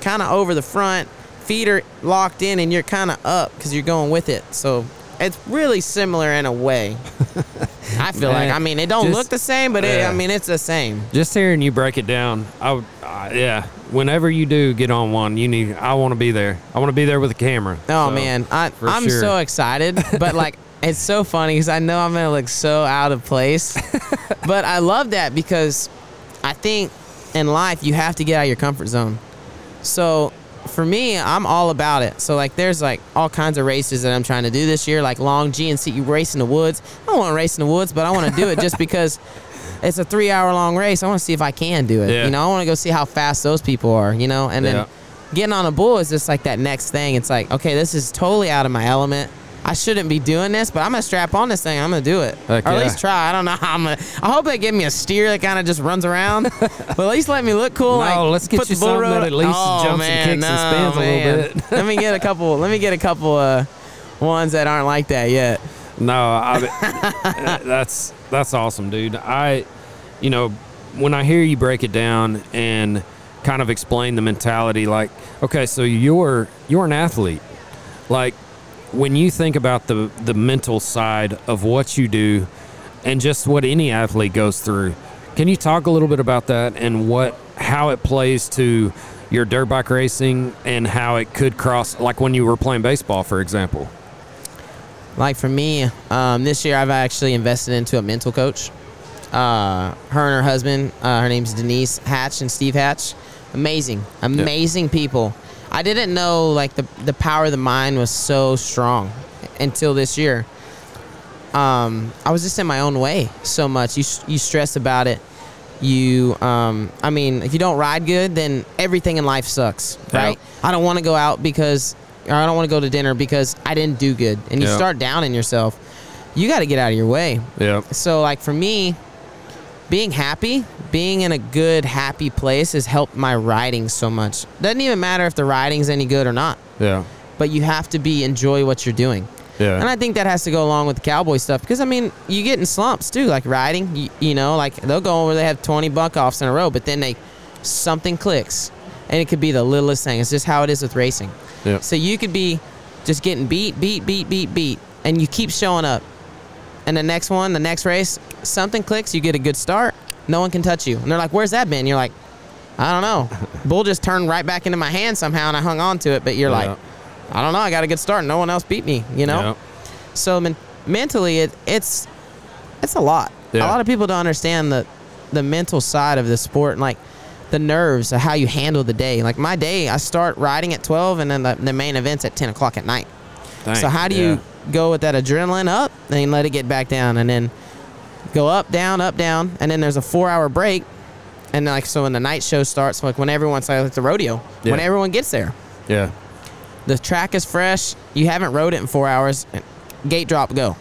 kind 0.00 0.20
of 0.22 0.32
over 0.32 0.54
the 0.54 0.62
front, 0.62 1.08
feet 1.44 1.68
are 1.68 1.82
locked 2.02 2.42
in, 2.42 2.58
and 2.58 2.72
you're 2.72 2.82
kind 2.82 3.10
of 3.10 3.24
up 3.24 3.54
because 3.56 3.72
you're 3.74 3.82
going 3.84 4.10
with 4.10 4.28
it. 4.28 4.42
So 4.52 4.84
it's 5.22 5.38
really 5.46 5.80
similar 5.80 6.30
in 6.32 6.46
a 6.46 6.52
way. 6.52 6.96
I 7.98 8.12
feel 8.12 8.30
like. 8.30 8.50
I 8.50 8.58
mean, 8.58 8.78
it 8.78 8.88
don't 8.88 9.06
just- 9.06 9.16
look 9.16 9.28
the 9.28 9.38
same, 9.38 9.72
but 9.72 9.84
it, 9.84 10.00
yeah. 10.00 10.08
I 10.10 10.12
mean, 10.12 10.30
it's 10.30 10.46
the 10.46 10.58
same. 10.58 11.02
Just 11.12 11.34
hearing 11.34 11.62
you 11.62 11.70
break 11.72 11.98
it 11.98 12.06
down, 12.06 12.46
I 12.60 12.72
would, 12.72 12.84
uh, 13.02 13.30
yeah. 13.32 13.66
Whenever 13.90 14.30
you 14.30 14.46
do 14.46 14.72
get 14.72 14.90
on 14.90 15.12
one, 15.12 15.36
you 15.36 15.48
need. 15.48 15.74
I 15.76 15.94
want 15.94 16.12
to 16.12 16.16
be 16.16 16.30
there. 16.30 16.58
I 16.74 16.78
want 16.78 16.88
to 16.88 16.94
be 16.94 17.04
there 17.04 17.20
with 17.20 17.30
a 17.30 17.34
camera. 17.34 17.76
Oh 17.88 18.08
So, 18.08 18.10
man, 18.14 18.46
I, 18.50 18.72
I'm 18.82 19.02
sure. 19.08 19.20
so 19.20 19.36
excited, 19.38 19.96
but 20.18 20.34
like 20.34 20.58
it's 20.82 20.98
so 20.98 21.22
funny 21.24 21.54
because 21.54 21.68
I 21.68 21.78
know 21.78 21.98
I'm 21.98 22.12
gonna 22.14 22.30
look 22.30 22.48
so 22.48 22.84
out 22.84 23.12
of 23.12 23.24
place, 23.24 23.76
but 24.46 24.64
I 24.64 24.78
love 24.78 25.10
that 25.10 25.34
because 25.34 25.90
I 26.42 26.54
think 26.54 26.90
in 27.34 27.46
life 27.48 27.82
you 27.84 27.92
have 27.94 28.16
to 28.16 28.24
get 28.24 28.36
out 28.38 28.42
of 28.42 28.46
your 28.48 28.56
comfort 28.56 28.86
zone. 28.88 29.18
So 29.82 30.32
for 30.68 30.84
me, 30.84 31.18
I'm 31.18 31.46
all 31.46 31.70
about 31.70 32.02
it. 32.02 32.20
So 32.20 32.36
like 32.36 32.54
there's 32.56 32.80
like 32.80 33.00
all 33.14 33.28
kinds 33.28 33.58
of 33.58 33.66
races 33.66 34.02
that 34.02 34.14
I'm 34.14 34.22
trying 34.22 34.44
to 34.44 34.50
do 34.50 34.66
this 34.66 34.86
year, 34.88 35.02
like 35.02 35.18
long 35.18 35.52
GNCC 35.52 35.94
you 35.94 36.02
race 36.02 36.34
in 36.34 36.38
the 36.38 36.46
woods. 36.46 36.82
I 37.02 37.06
don't 37.06 37.18
want 37.18 37.30
to 37.30 37.36
race 37.36 37.58
in 37.58 37.64
the 37.64 37.70
woods, 37.70 37.92
but 37.92 38.06
I 38.06 38.10
want 38.10 38.32
to 38.34 38.40
do 38.40 38.48
it 38.48 38.58
just 38.60 38.78
because. 38.86 39.18
It's 39.84 39.98
a 39.98 40.04
three 40.04 40.30
hour 40.30 40.52
long 40.52 40.76
race. 40.76 41.02
I 41.02 41.08
want 41.08 41.18
to 41.18 41.24
see 41.24 41.32
if 41.32 41.42
I 41.42 41.50
can 41.50 41.86
do 41.86 42.04
it. 42.04 42.10
Yeah. 42.10 42.24
You 42.24 42.30
know, 42.30 42.40
I 42.40 42.46
want 42.46 42.62
to 42.62 42.66
go 42.66 42.76
see 42.76 42.90
how 42.90 43.04
fast 43.04 43.42
those 43.42 43.60
people 43.60 43.92
are, 43.92 44.14
you 44.14 44.28
know? 44.28 44.48
And 44.48 44.64
then 44.64 44.86
getting 45.34 45.52
on 45.52 45.66
a 45.66 45.72
bull 45.72 45.98
is 45.98 46.08
just 46.08 46.28
like 46.28 46.44
that 46.44 46.60
next 46.60 46.92
thing. 46.92 47.16
It's 47.16 47.28
like, 47.28 47.50
okay, 47.50 47.74
this 47.74 47.92
is 47.94 48.12
totally 48.12 48.48
out 48.48 48.64
of 48.64 48.70
my 48.70 48.86
element. 48.86 49.30
I 49.64 49.74
shouldn't 49.74 50.08
be 50.08 50.18
doing 50.18 50.50
this, 50.52 50.70
but 50.70 50.80
I'm 50.80 50.90
gonna 50.90 51.02
strap 51.02 51.34
on 51.34 51.48
this 51.48 51.62
thing. 51.62 51.78
I'm 51.78 51.90
gonna 51.90 52.02
do 52.02 52.22
it, 52.22 52.36
Heck 52.46 52.64
or 52.64 52.68
at 52.68 52.74
yeah. 52.74 52.82
least 52.82 52.98
try. 52.98 53.28
I 53.28 53.32
don't 53.32 53.44
know 53.44 53.52
how 53.52 53.74
I'm 53.74 53.84
gonna. 53.84 53.98
I 54.22 54.32
hope 54.32 54.44
they 54.44 54.58
give 54.58 54.74
me 54.74 54.84
a 54.84 54.90
steer 54.90 55.28
that 55.28 55.40
kind 55.40 55.58
of 55.58 55.64
just 55.64 55.80
runs 55.80 56.04
around, 56.04 56.44
but 56.60 56.98
at 56.98 57.08
least 57.08 57.28
let 57.28 57.44
me 57.44 57.54
look 57.54 57.74
cool. 57.74 57.98
No, 57.98 58.24
like, 58.24 58.32
let's 58.32 58.48
get 58.48 58.68
you 58.68 58.74
something 58.74 59.10
that 59.10 59.22
at 59.22 59.32
least 59.32 59.52
oh, 59.54 59.84
jumps 59.84 60.04
and 60.04 60.08
man, 60.08 60.24
kicks 60.24 60.32
and 60.32 60.40
no, 60.40 60.90
spins 60.90 60.96
a 60.96 61.00
little 61.00 61.60
bit. 61.60 61.72
let 61.72 61.86
me 61.86 61.96
get 61.96 62.14
a 62.14 62.20
couple. 62.20 62.58
Let 62.58 62.70
me 62.70 62.78
get 62.78 62.92
a 62.92 62.98
couple 62.98 63.36
uh, 63.36 63.64
ones 64.20 64.52
that 64.52 64.66
aren't 64.66 64.86
like 64.86 65.08
that 65.08 65.30
yet. 65.30 65.60
No, 65.98 66.12
I, 66.12 67.60
that's 67.64 68.12
that's 68.30 68.54
awesome, 68.54 68.90
dude. 68.90 69.14
I, 69.14 69.64
you 70.20 70.30
know, 70.30 70.48
when 70.96 71.14
I 71.14 71.22
hear 71.22 71.40
you 71.40 71.56
break 71.56 71.84
it 71.84 71.92
down 71.92 72.42
and 72.52 73.04
kind 73.44 73.62
of 73.62 73.70
explain 73.70 74.16
the 74.16 74.22
mentality, 74.22 74.86
like, 74.86 75.10
okay, 75.40 75.66
so 75.66 75.82
you're 75.82 76.48
you're 76.68 76.84
an 76.84 76.92
athlete, 76.92 77.42
like 78.08 78.34
when 78.92 79.16
you 79.16 79.30
think 79.30 79.56
about 79.56 79.86
the 79.86 80.10
the 80.24 80.34
mental 80.34 80.80
side 80.80 81.38
of 81.46 81.64
what 81.64 81.96
you 81.98 82.08
do, 82.08 82.46
and 83.04 83.20
just 83.20 83.46
what 83.46 83.64
any 83.64 83.90
athlete 83.90 84.32
goes 84.32 84.60
through, 84.60 84.94
can 85.36 85.48
you 85.48 85.56
talk 85.56 85.86
a 85.86 85.90
little 85.90 86.08
bit 86.08 86.20
about 86.20 86.46
that 86.48 86.76
and 86.76 87.08
what 87.08 87.36
how 87.56 87.90
it 87.90 88.02
plays 88.02 88.48
to 88.50 88.92
your 89.32 89.46
dirt 89.46 89.64
bike 89.64 89.88
racing 89.88 90.54
and 90.64 90.86
how 90.86 91.16
it 91.16 91.32
could 91.32 91.56
cross, 91.56 91.98
like 91.98 92.20
when 92.20 92.34
you 92.34 92.44
were 92.44 92.56
playing 92.56 92.82
baseball, 92.82 93.24
for 93.24 93.40
example. 93.40 93.88
Like 95.16 95.36
for 95.36 95.48
me, 95.48 95.88
um, 96.10 96.44
this 96.44 96.64
year 96.64 96.76
I've 96.76 96.90
actually 96.90 97.32
invested 97.32 97.72
into 97.72 97.98
a 97.98 98.02
mental 98.02 98.30
coach. 98.30 98.70
Uh, 99.32 99.94
her 100.10 100.26
and 100.26 100.34
her 100.34 100.42
husband, 100.42 100.92
uh, 101.00 101.22
her 101.22 101.28
name's 101.30 101.54
Denise 101.54 101.98
Hatch 101.98 102.42
and 102.42 102.50
Steve 102.50 102.74
Hatch. 102.74 103.14
Amazing, 103.54 104.04
amazing 104.20 104.90
people. 104.90 105.34
I 105.74 105.82
didn't 105.82 106.12
know 106.14 106.50
like 106.52 106.74
the 106.74 106.86
the 107.04 107.14
power 107.14 107.46
of 107.46 107.50
the 107.50 107.56
mind 107.56 107.96
was 107.98 108.10
so 108.10 108.56
strong 108.56 109.10
until 109.58 109.94
this 109.94 110.16
year. 110.18 110.44
Um, 111.54 112.12
I 112.24 112.30
was 112.30 112.42
just 112.42 112.58
in 112.58 112.66
my 112.66 112.80
own 112.80 112.98
way 113.00 113.28
so 113.42 113.68
much. 113.68 113.96
You 113.96 114.04
you 114.26 114.38
stress 114.38 114.76
about 114.76 115.06
it. 115.06 115.18
You, 115.80 116.36
um, 116.40 116.92
I 117.02 117.10
mean, 117.10 117.42
if 117.42 117.52
you 117.52 117.58
don't 117.58 117.76
ride 117.76 118.06
good, 118.06 118.36
then 118.36 118.64
everything 118.78 119.16
in 119.16 119.24
life 119.24 119.46
sucks, 119.46 119.98
Yeah. 120.12 120.24
right? 120.26 120.38
I 120.62 120.70
don't 120.70 120.84
want 120.84 120.98
to 121.00 121.04
go 121.04 121.16
out 121.16 121.42
because, 121.42 121.96
or 122.28 122.34
I 122.34 122.46
don't 122.46 122.54
want 122.54 122.70
to 122.70 122.70
go 122.70 122.78
to 122.78 122.88
dinner 122.88 123.14
because 123.14 123.56
I 123.66 123.74
didn't 123.74 123.98
do 123.98 124.14
good, 124.14 124.38
and 124.52 124.62
you 124.62 124.68
Yeah. 124.68 124.76
start 124.76 125.00
downing 125.00 125.34
yourself. 125.34 125.76
You 126.36 126.46
got 126.46 126.60
to 126.60 126.66
get 126.66 126.78
out 126.78 126.92
of 126.92 126.96
your 126.96 127.08
way. 127.08 127.40
Yeah. 127.58 127.80
So, 127.90 128.22
like 128.22 128.40
for 128.40 128.52
me, 128.52 128.94
being 129.92 130.10
happy, 130.10 130.64
being 130.90 131.20
in 131.20 131.32
a 131.32 131.36
good, 131.38 131.84
happy 131.84 132.30
place 132.30 132.72
has 132.72 132.86
helped 132.86 133.14
my 133.14 133.36
riding 133.36 133.90
so 133.90 134.08
much. 134.08 134.46
Doesn't 134.62 134.80
even 134.80 134.98
matter 134.98 135.26
if 135.26 135.34
the 135.34 135.44
riding's 135.44 135.90
any 135.90 136.06
good 136.06 136.26
or 136.26 136.32
not, 136.32 136.56
Yeah. 136.80 137.04
but 137.36 137.50
you 137.50 137.60
have 137.60 137.90
to 137.90 137.98
be 137.98 138.24
enjoy 138.24 138.64
what 138.64 138.86
you're 138.86 138.94
doing. 138.94 139.28
Yeah. 139.58 139.78
And 139.78 139.86
I 139.90 139.96
think 139.96 140.14
that 140.14 140.26
has 140.26 140.44
to 140.44 140.50
go 140.50 140.64
along 140.64 140.86
with 140.86 140.96
the 140.96 141.02
cowboy 141.02 141.36
stuff 141.36 141.60
because 141.60 141.78
I 141.78 141.84
mean, 141.84 142.10
you 142.26 142.42
get 142.42 142.58
in 142.58 142.64
slumps 142.64 143.10
too, 143.10 143.26
like 143.26 143.44
riding. 143.44 143.94
You, 143.94 144.08
you 144.18 144.34
know, 144.34 144.56
like 144.56 144.76
they'll 144.76 145.02
go 145.02 145.24
over, 145.24 145.34
they 145.34 145.44
have 145.44 145.60
20 145.60 145.90
buck 145.90 146.16
offs 146.16 146.40
in 146.40 146.48
a 146.48 146.52
row, 146.54 146.70
but 146.70 146.86
then 146.86 147.00
they 147.00 147.14
something 147.60 148.16
clicks, 148.16 148.70
and 149.10 149.20
it 149.20 149.28
could 149.28 149.40
be 149.40 149.52
the 149.52 149.62
littlest 149.62 150.04
thing. 150.04 150.20
It's 150.20 150.30
just 150.30 150.46
how 150.46 150.62
it 150.62 150.70
is 150.70 150.80
with 150.80 150.96
racing. 150.96 151.30
Yeah. 151.66 151.80
So 151.80 151.96
you 151.96 152.16
could 152.16 152.32
be 152.32 152.60
just 153.04 153.22
getting 153.22 153.46
beat, 153.46 153.78
beat, 153.78 154.06
beat, 154.06 154.26
beat, 154.30 154.54
beat, 154.54 154.78
and 155.04 155.20
you 155.20 155.26
keep 155.26 155.50
showing 155.50 155.84
up. 155.84 156.02
And 156.86 156.96
the 156.96 157.02
next 157.02 157.30
one, 157.30 157.52
the 157.52 157.60
next 157.60 157.84
race, 157.86 158.18
something 158.42 158.82
clicks. 158.82 159.14
You 159.14 159.20
get 159.20 159.34
a 159.34 159.38
good 159.38 159.56
start. 159.56 159.94
No 160.28 160.40
one 160.40 160.50
can 160.50 160.62
touch 160.62 160.86
you. 160.86 160.98
And 160.98 161.10
they're 161.10 161.18
like, 161.18 161.32
"Where's 161.32 161.50
that 161.52 161.68
been?" 161.70 161.86
You're 161.86 161.96
like, 161.96 162.12
"I 162.78 162.92
don't 162.92 163.02
know." 163.02 163.30
Bull 163.64 163.84
just 163.84 164.02
turned 164.02 164.28
right 164.28 164.44
back 164.44 164.66
into 164.66 164.78
my 164.78 164.90
hand 164.90 165.16
somehow, 165.18 165.48
and 165.48 165.56
I 165.56 165.60
hung 165.60 165.80
on 165.80 165.98
to 166.00 166.10
it. 166.10 166.24
But 166.24 166.36
you're 166.36 166.50
Yeah. 166.50 166.70
like, 166.70 166.78
"I 167.32 167.42
don't 167.42 167.52
know. 167.52 167.60
I 167.60 167.70
got 167.70 167.84
a 167.84 167.86
good 167.86 167.98
start. 168.00 168.24
No 168.24 168.38
one 168.38 168.50
else 168.50 168.64
beat 168.64 168.84
me." 168.84 169.04
You 169.14 169.26
know. 169.26 169.40
Yeah. 169.40 169.54
So 170.14 170.40
men- 170.40 170.56
mentally, 170.86 171.38
it, 171.40 171.52
it's 171.66 172.06
it's 172.82 172.94
a 172.96 173.00
lot. 173.00 173.32
Yeah. 173.52 173.66
A 173.66 173.68
lot 173.68 173.80
of 173.80 173.86
people 173.86 174.06
don't 174.06 174.18
understand 174.18 174.72
the 174.72 174.86
the 175.32 175.42
mental 175.42 175.80
side 175.80 176.18
of 176.18 176.26
the 176.26 176.36
sport 176.36 176.72
and 176.72 176.80
like 176.80 176.98
the 177.50 177.58
nerves 177.58 178.12
of 178.12 178.20
how 178.20 178.34
you 178.34 178.46
handle 178.46 178.82
the 178.84 178.92
day. 178.92 179.22
Like 179.22 179.38
my 179.38 179.56
day, 179.56 179.88
I 179.88 179.96
start 179.98 180.36
riding 180.36 180.74
at 180.74 180.82
twelve, 180.82 181.18
and 181.20 181.30
then 181.30 181.42
the, 181.44 181.54
the 181.54 181.72
main 181.72 181.96
event's 181.96 182.24
at 182.24 182.34
ten 182.36 182.48
o'clock 182.48 182.76
at 182.76 182.84
night. 182.86 183.06
Dang. 183.64 183.76
So 183.76 183.88
how 183.88 184.08
do 184.08 184.16
you 184.16 184.40
go 184.70 184.90
with 184.90 185.00
that 185.02 185.14
adrenaline 185.14 185.68
up, 185.68 185.90
then 186.08 186.30
let 186.30 186.46
it 186.46 186.50
get 186.50 186.68
back 186.68 186.88
down, 186.88 187.16
and 187.16 187.28
then 187.28 187.50
go 188.34 188.46
up, 188.48 188.70
down, 188.70 189.00
up, 189.00 189.16
down, 189.16 189.50
and 189.60 189.70
then 189.70 189.80
there's 189.80 189.96
a 189.96 190.02
four-hour 190.02 190.48
break, 190.48 190.84
and 191.52 191.66
like 191.66 191.86
so 191.86 192.04
when 192.04 192.12
the 192.12 192.20
night 192.20 192.42
show 192.42 192.62
starts, 192.62 193.02
like 193.02 193.18
when 193.18 193.28
everyone's 193.28 193.68
like 193.68 193.84
at 193.84 193.92
the 193.92 194.02
rodeo, 194.02 194.36
when 194.62 194.80
everyone 194.80 195.10
gets 195.10 195.30
there, 195.30 195.52
Yeah. 195.88 196.10
the 196.86 196.96
track 196.98 197.34
is 197.34 197.44
fresh. 197.44 197.94
You 198.14 198.26
haven't 198.28 198.52
rode 198.52 198.74
it 198.74 198.80
in 198.80 198.86
four 198.86 199.08
hours. 199.08 199.46
Gate 200.08 200.28
drop, 200.28 200.54
go. 200.54 200.76